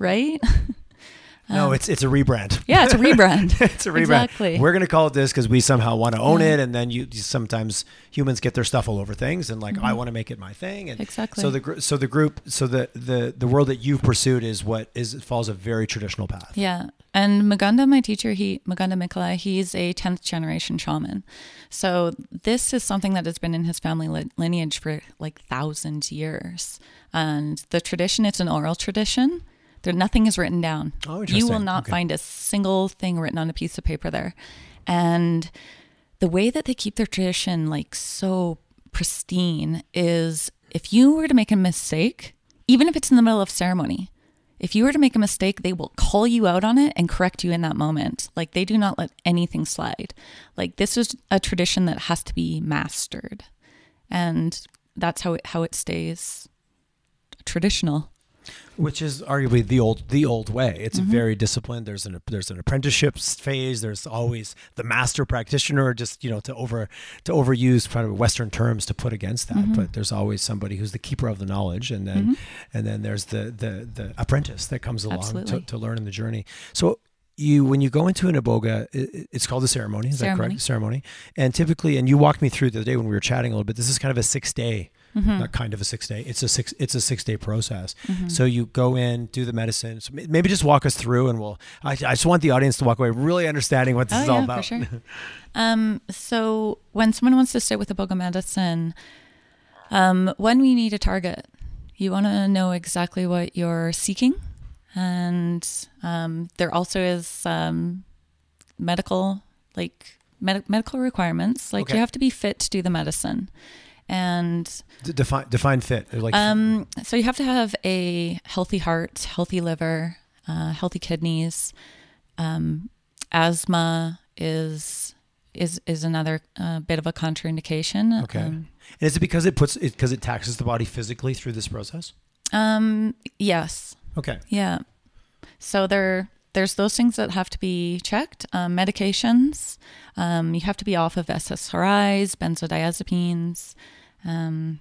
right? 0.00 0.40
no, 1.48 1.72
it's 1.72 1.88
it's 1.88 2.02
a 2.02 2.06
rebrand. 2.06 2.62
Yeah, 2.66 2.84
it's 2.84 2.94
a 2.94 2.98
rebrand. 3.06 3.60
it's 3.60 3.84
a 3.86 3.90
rebrand. 3.90 4.00
Exactly. 4.02 4.58
We're 4.58 4.72
going 4.72 4.82
to 4.82 4.88
call 4.88 5.06
it 5.08 5.12
this 5.14 5.30
because 5.32 5.48
we 5.48 5.60
somehow 5.60 5.96
want 5.96 6.14
to 6.14 6.20
own 6.20 6.40
it, 6.42 6.58
and 6.60 6.74
then 6.74 6.90
you 6.90 7.06
you- 7.10 7.20
sometimes 7.20 7.84
humans 8.10 8.38
get 8.40 8.54
their 8.54 8.64
stuff 8.64 8.88
all 8.88 8.98
over 8.98 9.14
things, 9.14 9.50
and 9.50 9.60
like 9.60 9.76
I 9.78 9.92
want 9.92 10.08
to 10.08 10.12
make 10.12 10.30
it 10.30 10.38
my 10.38 10.52
thing, 10.52 10.90
and 10.90 10.98
Mm-hmm. 10.98 11.02
Exactly. 11.02 11.40
So 11.42 11.50
the 11.50 11.80
so 11.80 11.96
the 11.96 12.06
group 12.06 12.40
so 12.46 12.66
the 12.66 12.88
the 12.94 13.34
the 13.36 13.46
world 13.46 13.68
that 13.68 13.76
you've 13.76 14.02
pursued 14.02 14.42
is 14.44 14.64
what 14.64 14.90
is 14.94 15.14
follows 15.22 15.48
a 15.48 15.54
very 15.54 15.86
traditional 15.86 16.26
path. 16.28 16.52
Yeah. 16.56 16.86
And 17.12 17.42
Moughenda, 17.50 17.88
my 17.88 18.00
teacher, 18.00 18.34
he 18.34 18.60
Moughenda 18.68 18.94
Mikala, 18.94 19.34
he's 19.34 19.74
a 19.74 19.92
tenth 19.92 20.22
generation 20.22 20.78
shaman. 20.78 21.24
So 21.68 22.12
this 22.30 22.72
is 22.72 22.84
something 22.84 23.14
that 23.14 23.26
has 23.26 23.38
been 23.38 23.52
in 23.52 23.64
his 23.64 23.80
family 23.80 24.06
li- 24.06 24.30
lineage 24.36 24.78
for 24.78 25.00
like 25.18 25.40
thousands 25.40 26.12
years. 26.12 26.78
And 27.12 27.64
the 27.70 27.80
tradition, 27.80 28.24
it's 28.24 28.38
an 28.38 28.48
oral 28.48 28.76
tradition. 28.76 29.42
There 29.82 29.92
nothing 29.92 30.26
is 30.26 30.36
written 30.38 30.60
down. 30.60 30.92
Oh, 31.06 31.22
you 31.22 31.46
will 31.48 31.58
not 31.58 31.84
Okay. 31.84 31.90
find 31.90 32.12
a 32.12 32.18
single 32.18 32.88
thing 32.88 33.18
written 33.18 33.38
on 33.38 33.48
a 33.50 33.54
piece 33.54 33.78
of 33.78 33.84
paper 33.84 34.10
there. 34.10 34.34
And 34.86 35.50
the 36.18 36.28
way 36.28 36.50
that 36.50 36.66
they 36.66 36.74
keep 36.74 36.96
their 36.96 37.06
tradition 37.06 37.68
like 37.68 37.94
so 37.94 38.58
pristine 38.92 39.82
is 39.94 40.50
if 40.70 40.92
you 40.92 41.14
were 41.14 41.28
to 41.28 41.34
make 41.34 41.50
a 41.50 41.56
mistake, 41.56 42.34
even 42.68 42.88
if 42.88 42.96
it's 42.96 43.10
in 43.10 43.16
the 43.16 43.22
middle 43.22 43.40
of 43.40 43.48
ceremony, 43.50 44.10
if 44.58 44.74
you 44.74 44.84
were 44.84 44.92
to 44.92 44.98
make 44.98 45.16
a 45.16 45.18
mistake, 45.20 45.62
they 45.62 45.72
will 45.72 45.92
call 45.96 46.26
you 46.26 46.46
out 46.46 46.64
on 46.64 46.76
it 46.76 46.92
and 46.94 47.08
correct 47.08 47.42
you 47.42 47.50
in 47.50 47.62
that 47.62 47.76
moment. 47.76 48.28
Like 48.36 48.52
they 48.52 48.66
do 48.66 48.76
not 48.76 48.98
let 48.98 49.10
anything 49.24 49.64
slide. 49.64 50.12
Like 50.56 50.76
this 50.76 50.98
is 50.98 51.16
a 51.30 51.40
tradition 51.40 51.86
that 51.86 52.00
has 52.00 52.22
to 52.24 52.34
be 52.34 52.60
mastered. 52.60 53.44
And 54.10 54.60
that's 54.96 55.22
how 55.22 55.34
it 55.34 55.46
how 55.46 55.62
it 55.62 55.74
stays 55.74 56.46
traditional. 57.46 58.10
Which 58.76 59.02
is 59.02 59.20
arguably 59.22 59.66
the 59.66 59.78
old 59.78 60.08
the 60.08 60.24
old 60.24 60.48
way. 60.48 60.76
It's 60.80 60.98
Mm-hmm. 60.98 61.10
very 61.10 61.34
disciplined. 61.34 61.84
There's 61.86 62.06
an 62.06 62.20
there's 62.26 62.50
an 62.50 62.58
apprenticeship 62.58 63.18
phase. 63.18 63.80
There's 63.82 64.06
always 64.06 64.54
the 64.76 64.84
master 64.84 65.26
practitioner. 65.26 65.92
Just 65.92 66.24
you 66.24 66.30
know 66.30 66.40
to 66.40 66.54
over 66.54 66.88
to 67.24 67.32
overuse 67.32 67.90
kind 67.90 68.06
of 68.06 68.18
Western 68.18 68.50
terms 68.50 68.86
to 68.86 68.94
put 68.94 69.12
against 69.12 69.48
that. 69.48 69.58
Mm-hmm. 69.58 69.74
But 69.74 69.92
there's 69.92 70.12
always 70.12 70.40
somebody 70.40 70.76
who's 70.76 70.92
the 70.92 70.98
keeper 70.98 71.28
of 71.28 71.38
the 71.38 71.46
knowledge, 71.46 71.90
and 71.90 72.06
then 72.06 72.38
and 72.72 72.86
then 72.86 73.02
there's 73.02 73.26
the 73.26 73.50
the 73.50 73.88
the 73.92 74.14
apprentice 74.16 74.66
that 74.68 74.78
comes 74.80 75.04
along 75.04 75.44
to, 75.44 75.60
to 75.60 75.76
learn 75.78 75.98
in 75.98 76.04
the 76.04 76.10
journey. 76.10 76.44
So. 76.72 76.98
You 77.36 77.64
when 77.64 77.80
you 77.80 77.88
go 77.88 78.06
into 78.06 78.28
an 78.28 78.34
iboga, 78.34 78.86
it, 78.92 79.28
it's 79.32 79.46
called 79.46 79.64
a 79.64 79.68
ceremony. 79.68 80.08
Is 80.10 80.18
that 80.18 80.36
correct? 80.36 80.60
Ceremony. 80.60 81.02
And 81.38 81.54
typically, 81.54 81.96
and 81.96 82.06
you 82.06 82.18
walked 82.18 82.42
me 82.42 82.50
through 82.50 82.70
the 82.72 82.80
other 82.80 82.84
day 82.84 82.96
when 82.98 83.06
we 83.06 83.14
were 83.14 83.20
chatting 83.20 83.50
a 83.50 83.54
little 83.54 83.64
bit. 83.64 83.76
This 83.76 83.88
is 83.88 83.98
kind 83.98 84.10
of 84.10 84.18
a 84.18 84.22
six 84.22 84.52
day 84.52 84.90
Mm-hmm. 85.16 85.38
not 85.40 85.50
kind 85.52 85.74
of 85.74 85.80
a 85.80 85.84
six 85.84 86.06
day. 86.06 86.22
It's 86.24 86.42
a 86.42 86.48
six. 86.48 86.72
It's 86.78 86.94
a 86.94 87.00
six 87.00 87.24
day 87.24 87.36
process. 87.36 87.96
So 88.28 88.44
you 88.44 88.66
go 88.66 88.96
in, 88.96 89.26
do 89.26 89.44
the 89.44 89.52
medicine. 89.52 90.00
So 90.00 90.12
maybe 90.14 90.48
just 90.48 90.62
walk 90.62 90.86
us 90.86 90.94
through, 90.96 91.28
and 91.28 91.40
we'll. 91.40 91.58
I, 91.82 91.92
I 91.92 92.12
just 92.14 92.26
want 92.26 92.42
the 92.42 92.52
audience 92.52 92.76
to 92.78 92.84
walk 92.84 92.98
away 93.00 93.10
really 93.10 93.48
understanding 93.48 93.96
what 93.96 94.08
this 94.08 94.18
Oh 94.18 94.22
is 94.22 94.28
all 94.28 94.44
about. 94.44 94.58
for 94.58 94.62
sure. 94.62 94.86
um, 95.56 96.00
so 96.10 96.78
when 96.92 97.12
someone 97.12 97.34
wants 97.34 97.50
to 97.52 97.60
sit 97.60 97.78
with 97.78 97.88
iboga 97.88 98.16
medicine, 98.16 98.94
um, 99.90 100.32
when 100.36 100.60
we 100.60 100.74
need 100.76 100.92
a 100.92 100.98
target, 100.98 101.46
you 101.96 102.12
want 102.12 102.26
to 102.26 102.46
know 102.46 102.70
exactly 102.70 103.26
what 103.26 103.56
you're 103.56 103.92
seeking, 103.92 104.34
and 104.94 105.68
um, 106.02 106.48
there 106.56 106.72
also 106.72 107.00
is 107.00 107.44
um, 107.46 108.04
medical 108.78 109.42
like 109.76 110.18
med- 110.40 110.68
medical 110.68 110.98
requirements. 111.00 111.72
Like 111.72 111.82
Okay. 111.82 111.94
you 111.94 112.00
have 112.00 112.12
to 112.12 112.18
be 112.18 112.30
fit 112.30 112.58
to 112.60 112.70
do 112.70 112.80
the 112.82 112.90
medicine, 112.90 113.50
and 114.10 114.82
define 115.04 115.46
define 115.48 115.80
fit. 115.80 116.12
Like 116.12 116.34
um, 116.34 116.88
so 117.04 117.16
you 117.16 117.22
have 117.22 117.36
to 117.36 117.44
have 117.44 117.76
a 117.84 118.40
healthy 118.44 118.78
heart, 118.78 119.22
healthy 119.22 119.60
liver, 119.60 120.16
uh, 120.48 120.72
healthy 120.72 120.98
kidneys. 120.98 121.72
Um, 122.36 122.90
asthma 123.30 124.18
is 124.36 125.14
is 125.54 125.80
is 125.86 126.02
another 126.02 126.40
uh, 126.58 126.80
bit 126.80 126.98
of 126.98 127.06
a 127.06 127.12
contraindication. 127.12 128.24
Okay. 128.24 128.40
Um, 128.40 128.68
and 129.00 129.06
is 129.06 129.16
it 129.16 129.20
because 129.20 129.46
it 129.46 129.54
puts 129.54 129.76
it 129.76 129.92
because 129.92 130.10
it 130.10 130.20
taxes 130.20 130.56
the 130.56 130.64
body 130.64 130.84
physically 130.84 131.32
through 131.32 131.52
this 131.52 131.68
process? 131.68 132.12
um, 132.52 133.14
yes. 133.38 133.94
Okay. 134.18 134.40
Yeah. 134.48 134.80
So 135.60 135.86
there 135.86 136.30
there's 136.52 136.74
those 136.74 136.96
things 136.96 137.14
that 137.14 137.30
have 137.30 137.48
to 137.50 137.60
be 137.60 138.00
checked. 138.00 138.44
Um, 138.52 138.76
medications. 138.76 139.78
Um, 140.16 140.52
you 140.52 140.62
have 140.62 140.76
to 140.78 140.84
be 140.84 140.96
off 140.96 141.16
of 141.16 141.26
SSRIs, 141.26 142.34
benzodiazepines, 142.34 143.76
um, 144.24 144.80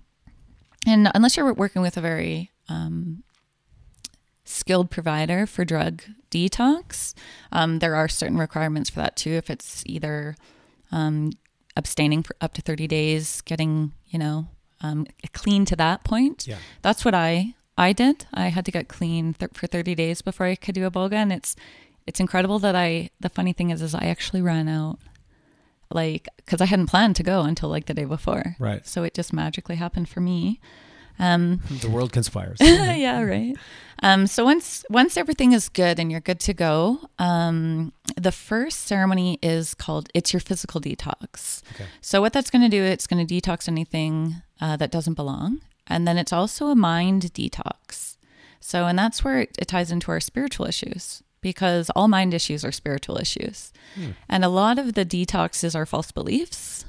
and 0.87 1.09
unless 1.13 1.35
you're 1.37 1.53
working 1.53 1.81
with 1.81 1.97
a 1.97 2.01
very 2.01 2.51
um, 2.67 3.23
skilled 4.45 4.89
provider 4.89 5.45
for 5.45 5.65
drug 5.65 6.01
detox, 6.31 7.13
um, 7.51 7.79
there 7.79 7.95
are 7.95 8.07
certain 8.07 8.37
requirements 8.37 8.89
for 8.89 8.99
that 8.99 9.15
too. 9.15 9.31
If 9.31 9.49
it's 9.49 9.83
either 9.85 10.35
um, 10.91 11.31
abstaining 11.75 12.23
for 12.23 12.35
up 12.41 12.53
to 12.53 12.61
30 12.61 12.87
days, 12.87 13.41
getting 13.41 13.91
you 14.07 14.17
know 14.19 14.47
um, 14.81 15.05
clean 15.33 15.65
to 15.65 15.75
that 15.75 16.03
point, 16.03 16.47
Yeah. 16.47 16.57
that's 16.81 17.03
what 17.05 17.13
I 17.13 17.53
I 17.77 17.93
did. 17.93 18.25
I 18.33 18.47
had 18.49 18.65
to 18.65 18.71
get 18.71 18.87
clean 18.89 19.33
th- 19.35 19.51
for 19.53 19.67
30 19.67 19.95
days 19.95 20.21
before 20.21 20.45
I 20.47 20.55
could 20.55 20.75
do 20.75 20.89
iboga, 20.89 21.13
and 21.13 21.31
it's 21.31 21.55
it's 22.07 22.19
incredible 22.19 22.59
that 22.59 22.75
I. 22.75 23.09
The 23.19 23.29
funny 23.29 23.53
thing 23.53 23.69
is, 23.69 23.81
is 23.81 23.93
I 23.93 24.05
actually 24.05 24.41
ran 24.41 24.67
out, 24.67 24.99
like, 25.91 26.27
because 26.37 26.61
I 26.61 26.65
hadn't 26.65 26.87
planned 26.87 27.15
to 27.17 27.23
go 27.23 27.41
until 27.41 27.69
like 27.69 27.85
the 27.85 27.93
day 27.93 28.05
before. 28.05 28.55
Right. 28.59 28.85
So 28.85 29.03
it 29.03 29.13
just 29.13 29.33
magically 29.33 29.75
happened 29.75 30.09
for 30.09 30.19
me. 30.19 30.59
Um, 31.19 31.59
The 31.81 31.89
world 31.89 32.11
conspires. 32.11 32.57
yeah, 32.61 33.21
right. 33.21 33.55
Um, 34.01 34.27
so 34.27 34.45
once 34.45 34.85
once 34.89 35.17
everything 35.17 35.51
is 35.51 35.67
good 35.67 35.99
and 35.99 36.09
you're 36.09 36.21
good 36.21 36.39
to 36.41 36.53
go, 36.53 37.01
um, 37.19 37.91
the 38.15 38.31
first 38.31 38.81
ceremony 38.85 39.37
is 39.41 39.73
called 39.73 40.09
"It's 40.13 40.31
Your 40.31 40.39
Physical 40.39 40.79
Detox." 40.79 41.61
Okay. 41.75 41.85
So 41.99 42.21
what 42.21 42.31
that's 42.31 42.49
going 42.49 42.61
to 42.61 42.69
do, 42.69 42.81
it's 42.81 43.07
going 43.07 43.25
to 43.25 43.41
detox 43.41 43.67
anything 43.67 44.35
uh, 44.61 44.77
that 44.77 44.91
doesn't 44.91 45.15
belong, 45.15 45.59
and 45.87 46.07
then 46.07 46.17
it's 46.17 46.31
also 46.31 46.67
a 46.67 46.75
mind 46.75 47.23
detox. 47.33 48.15
So 48.61 48.85
and 48.85 48.97
that's 48.97 49.23
where 49.23 49.41
it, 49.41 49.57
it 49.59 49.67
ties 49.67 49.91
into 49.91 50.11
our 50.11 50.21
spiritual 50.21 50.65
issues 50.65 51.21
because 51.41 51.89
all 51.91 52.07
mind 52.07 52.33
issues 52.33 52.63
are 52.65 52.71
spiritual 52.71 53.17
issues, 53.17 53.71
and 54.27 54.43
a 54.43 54.49
lot 54.49 54.79
of 54.79 54.93
the 54.93 55.05
detoxes 55.05 55.75
are 55.75 55.85
false 55.85 56.11
beliefs, 56.11 56.85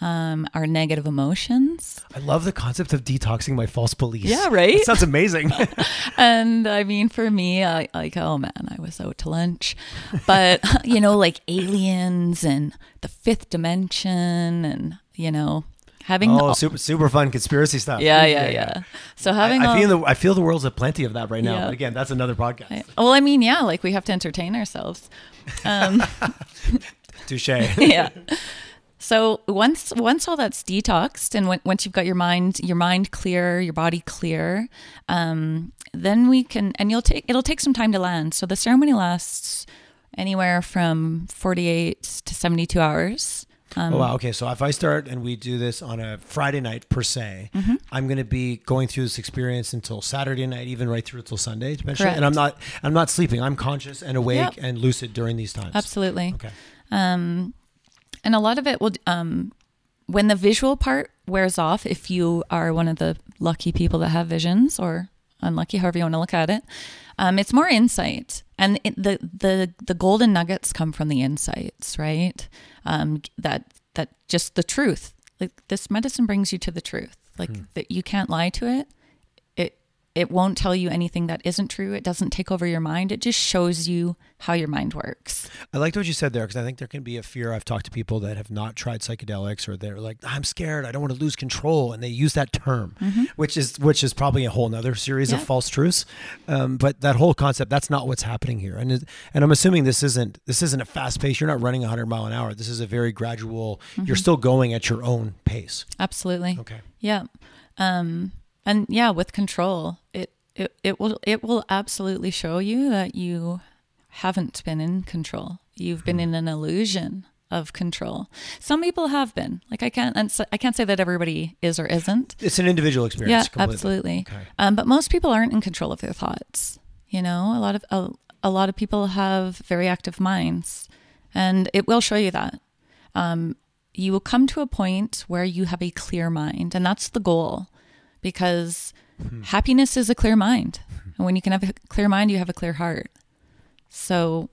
um, 0.00 0.46
our 0.54 0.66
negative 0.66 1.06
emotions. 1.06 2.04
I 2.14 2.18
love 2.18 2.44
the 2.44 2.52
concept 2.52 2.92
of 2.92 3.04
detoxing 3.04 3.54
my 3.54 3.66
false 3.66 3.94
beliefs. 3.94 4.26
Yeah, 4.26 4.48
right? 4.50 4.74
That 4.74 4.84
sounds 4.84 5.02
amazing. 5.02 5.50
And 6.16 6.66
I 6.66 6.84
mean, 6.84 7.08
for 7.08 7.30
me, 7.30 7.64
I 7.64 7.88
like, 7.92 8.16
oh 8.16 8.38
man, 8.38 8.52
I 8.68 8.80
was 8.80 9.00
out 9.00 9.18
to 9.18 9.30
lunch. 9.30 9.76
But, 10.26 10.60
you 10.84 11.00
know, 11.00 11.16
like 11.16 11.40
aliens 11.48 12.44
and 12.44 12.72
the 13.00 13.08
fifth 13.08 13.50
dimension 13.50 14.64
and, 14.64 14.98
you 15.14 15.32
know, 15.32 15.64
having. 16.04 16.30
oh, 16.30 16.38
all- 16.48 16.54
super 16.54 16.78
super 16.78 17.08
fun 17.08 17.30
conspiracy 17.30 17.78
stuff. 17.78 18.00
yeah, 18.00 18.24
yeah, 18.26 18.48
yeah. 18.48 18.82
So 19.16 19.32
having. 19.32 19.62
I, 19.62 19.64
I 19.64 19.68
all- 19.68 19.76
feel 19.78 19.88
the 19.98 20.04
I 20.06 20.14
feel 20.14 20.34
the 20.34 20.40
world's 20.42 20.64
at 20.64 20.76
plenty 20.76 21.04
of 21.04 21.12
that 21.14 21.30
right 21.30 21.42
now. 21.44 21.54
Yeah. 21.54 21.64
But 21.66 21.74
again, 21.74 21.94
that's 21.94 22.10
another 22.10 22.34
podcast. 22.34 22.70
I- 22.70 22.84
well, 22.96 23.12
I 23.12 23.20
mean, 23.20 23.42
yeah, 23.42 23.60
like 23.60 23.82
we 23.82 23.92
have 23.92 24.04
to 24.06 24.12
entertain 24.12 24.54
ourselves. 24.56 25.10
Um, 25.64 26.02
Touche. 27.26 27.48
yeah. 27.78 28.08
So 28.98 29.40
once 29.46 29.92
once 29.96 30.26
all 30.28 30.36
that's 30.36 30.62
detoxed 30.62 31.34
and 31.34 31.46
when, 31.48 31.60
once 31.64 31.84
you've 31.84 31.92
got 31.92 32.06
your 32.06 32.14
mind 32.14 32.58
your 32.60 32.76
mind 32.76 33.10
clear, 33.10 33.60
your 33.60 33.72
body 33.74 34.00
clear, 34.06 34.68
um, 35.08 35.72
then 35.92 36.28
we 36.28 36.42
can 36.44 36.72
and 36.78 36.90
you'll 36.90 37.02
take 37.02 37.24
it'll 37.28 37.42
take 37.42 37.60
some 37.60 37.74
time 37.74 37.92
to 37.92 37.98
land. 37.98 38.32
So 38.34 38.46
the 38.46 38.56
ceremony 38.56 38.94
lasts 38.94 39.66
anywhere 40.16 40.62
from 40.62 41.26
forty 41.28 41.68
eight 41.68 42.02
to 42.24 42.34
seventy 42.34 42.66
two 42.66 42.80
hours. 42.80 43.46
Um, 43.76 43.94
Oh 43.94 43.98
wow. 43.98 44.14
Okay. 44.14 44.30
So 44.32 44.48
if 44.50 44.62
I 44.62 44.70
start 44.70 45.08
and 45.08 45.22
we 45.22 45.36
do 45.36 45.58
this 45.58 45.82
on 45.82 45.98
a 46.00 46.18
Friday 46.18 46.60
night 46.60 46.88
per 46.88 47.02
se, 47.02 47.50
Mm-hmm. 47.54 47.74
I'm 47.90 48.06
going 48.06 48.18
to 48.18 48.24
be 48.24 48.58
going 48.58 48.88
through 48.88 49.04
this 49.04 49.18
experience 49.18 49.72
until 49.72 50.00
Saturday 50.00 50.46
night, 50.46 50.66
even 50.68 50.88
right 50.88 51.04
through 51.04 51.20
until 51.20 51.36
Sunday, 51.36 51.76
potentially. 51.76 52.10
And 52.10 52.24
I'm 52.24 52.32
not 52.34 52.56
I'm 52.82 52.92
not 52.92 53.10
sleeping. 53.10 53.42
I'm 53.42 53.56
conscious 53.56 54.02
and 54.02 54.16
awake 54.16 54.38
Yep. 54.38 54.54
and 54.58 54.78
lucid 54.78 55.12
during 55.12 55.36
these 55.36 55.52
times. 55.52 55.72
Absolutely. 55.74 56.32
Okay. 56.34 56.50
Um, 56.90 57.54
and 58.22 58.34
a 58.34 58.38
lot 58.38 58.58
of 58.58 58.66
it 58.66 58.80
will, 58.80 58.92
um, 59.06 59.52
when 60.06 60.28
the 60.28 60.36
visual 60.36 60.76
part 60.76 61.10
wears 61.26 61.58
off, 61.58 61.84
if 61.86 62.10
you 62.10 62.44
are 62.50 62.72
one 62.72 62.88
of 62.88 62.96
the 62.96 63.16
lucky 63.40 63.72
people 63.72 63.98
that 64.00 64.10
have 64.10 64.26
visions 64.26 64.78
or 64.78 65.08
unlucky, 65.40 65.78
however 65.78 65.98
you 65.98 66.04
want 66.04 66.14
to 66.14 66.18
look 66.20 66.34
at 66.34 66.48
it, 66.50 66.62
um, 67.18 67.38
it's 67.38 67.52
more 67.52 67.68
insight. 67.68 68.42
And 68.58 68.78
it, 68.84 68.94
the, 68.96 69.18
the, 69.20 69.72
the 69.84 69.94
golden 69.94 70.32
nuggets 70.32 70.72
come 70.72 70.92
from 70.92 71.08
the 71.08 71.22
insights, 71.22 71.98
right? 71.98 72.46
Um, 72.84 73.22
that, 73.38 73.72
that 73.94 74.10
just 74.28 74.54
the 74.54 74.62
truth, 74.62 75.14
like 75.40 75.52
this 75.68 75.90
medicine 75.90 76.26
brings 76.26 76.52
you 76.52 76.58
to 76.58 76.70
the 76.70 76.80
truth, 76.80 77.16
like 77.38 77.50
that 77.74 77.90
you 77.90 78.02
can't 78.02 78.30
lie 78.30 78.50
to 78.50 78.66
it. 78.66 78.88
It, 80.14 80.30
won't 80.30 80.56
tell 80.58 80.74
you 80.74 80.88
anything 80.88 81.26
that 81.26 81.40
isn't 81.44 81.68
true. 81.68 81.92
It 81.92 82.04
doesn't 82.04 82.30
take 82.30 82.50
over 82.50 82.66
your 82.66 82.80
mind. 82.80 83.12
It 83.12 83.20
just 83.20 83.38
shows 83.38 83.88
you 83.88 84.16
how 84.38 84.52
your 84.52 84.68
mind 84.68 84.94
works. 84.94 85.48
I 85.72 85.78
liked 85.78 85.96
what 85.96 86.06
you 86.06 86.12
said 86.12 86.32
there 86.32 86.44
because 86.44 86.56
I 86.56 86.64
think 86.64 86.78
there 86.78 86.88
can 86.88 87.02
be 87.02 87.16
a 87.16 87.22
fear. 87.22 87.52
I've 87.52 87.64
talked 87.64 87.86
to 87.86 87.90
people 87.90 88.20
that 88.20 88.36
have 88.36 88.50
not 88.50 88.76
tried 88.76 89.00
psychedelics 89.00 89.68
or 89.68 89.76
they're 89.76 89.98
like, 89.98 90.18
I'm 90.24 90.44
scared. 90.44 90.84
I 90.84 90.92
don't 90.92 91.02
want 91.02 91.14
to 91.14 91.18
lose 91.18 91.34
control. 91.34 91.92
And 91.92 92.02
they 92.02 92.08
use 92.08 92.34
that 92.34 92.52
term, 92.52 92.94
which 93.36 93.56
is 93.56 93.78
which 93.78 94.04
is 94.04 94.12
probably 94.12 94.44
a 94.44 94.50
whole 94.50 94.68
nother 94.68 94.94
series 94.94 95.32
of 95.32 95.42
false 95.42 95.68
truths. 95.68 96.04
Um, 96.46 96.76
but 96.76 97.00
that 97.00 97.16
whole 97.16 97.34
concept, 97.34 97.70
that's 97.70 97.90
not 97.90 98.06
what's 98.06 98.22
happening 98.22 98.60
here. 98.60 98.76
And 98.76 99.04
and 99.32 99.44
I'm 99.44 99.50
assuming 99.50 99.84
this 99.84 100.02
isn't 100.02 100.38
this 100.46 100.62
isn't 100.62 100.80
a 100.80 100.84
fast 100.84 101.20
pace. 101.20 101.40
You're 101.40 101.48
not 101.48 101.60
running 101.60 101.80
100 101.80 102.06
mile 102.06 102.26
an 102.26 102.32
hour. 102.32 102.54
This 102.54 102.68
is 102.68 102.80
a 102.80 102.86
very 102.86 103.12
gradual. 103.12 103.80
You're 104.02 104.16
still 104.16 104.36
going 104.36 104.74
at 104.74 104.88
your 104.90 105.02
own 105.02 105.34
pace. 105.44 105.86
Absolutely. 105.98 106.56
Okay. 106.60 106.80
Yeah. 107.00 107.24
Um, 107.78 108.32
and 108.66 108.86
yeah, 108.88 109.10
with 109.10 109.32
control, 109.32 109.98
it, 110.12 110.32
it, 110.54 110.74
it 110.82 111.00
will, 111.00 111.18
it 111.24 111.42
will 111.42 111.64
absolutely 111.68 112.30
show 112.30 112.58
you 112.58 112.88
that 112.90 113.14
you 113.14 113.60
haven't 114.08 114.62
been 114.64 114.80
in 114.80 115.02
control. 115.02 115.58
You've 115.76 116.04
been 116.04 116.20
in 116.20 116.34
an 116.34 116.46
illusion 116.46 117.26
of 117.50 117.72
control. 117.72 118.28
Some 118.60 118.82
people 118.82 119.08
have 119.08 119.34
been 119.34 119.62
like, 119.70 119.82
I 119.82 119.90
can't, 119.90 120.16
I 120.52 120.56
can't 120.56 120.76
say 120.76 120.84
that 120.84 121.00
everybody 121.00 121.56
is 121.60 121.78
or 121.78 121.86
isn't. 121.86 122.36
It's 122.40 122.58
an 122.58 122.66
individual 122.66 123.06
experience. 123.06 123.30
Yeah, 123.30 123.48
completely. 123.48 123.74
absolutely. 123.74 124.26
Okay. 124.28 124.46
Um, 124.58 124.74
but 124.74 124.86
most 124.86 125.10
people 125.10 125.30
aren't 125.30 125.52
in 125.52 125.60
control 125.60 125.92
of 125.92 126.00
their 126.00 126.12
thoughts. 126.12 126.78
You 127.08 127.22
know, 127.22 127.52
a 127.56 127.60
lot 127.60 127.74
of, 127.74 127.84
a, 127.90 128.10
a 128.42 128.50
lot 128.50 128.68
of 128.68 128.76
people 128.76 129.08
have 129.08 129.58
very 129.58 129.88
active 129.88 130.20
minds 130.20 130.88
and 131.34 131.68
it 131.72 131.86
will 131.86 132.00
show 132.00 132.16
you 132.16 132.30
that 132.30 132.60
um, 133.14 133.56
you 133.92 134.12
will 134.12 134.20
come 134.20 134.46
to 134.48 134.60
a 134.60 134.66
point 134.66 135.24
where 135.28 135.44
you 135.44 135.64
have 135.64 135.82
a 135.82 135.90
clear 135.90 136.30
mind 136.30 136.74
and 136.74 136.84
that's 136.84 137.08
the 137.08 137.20
goal 137.20 137.68
because 138.24 138.92
happiness 139.44 139.96
is 139.96 140.10
a 140.10 140.14
clear 140.16 140.34
mind 140.34 140.80
and 141.16 141.24
when 141.24 141.36
you 141.36 141.42
can 141.42 141.52
have 141.52 141.62
a 141.62 141.72
clear 141.88 142.08
mind 142.08 142.28
you 142.32 142.38
have 142.38 142.48
a 142.48 142.52
clear 142.52 142.72
heart 142.72 143.08
so 143.88 144.50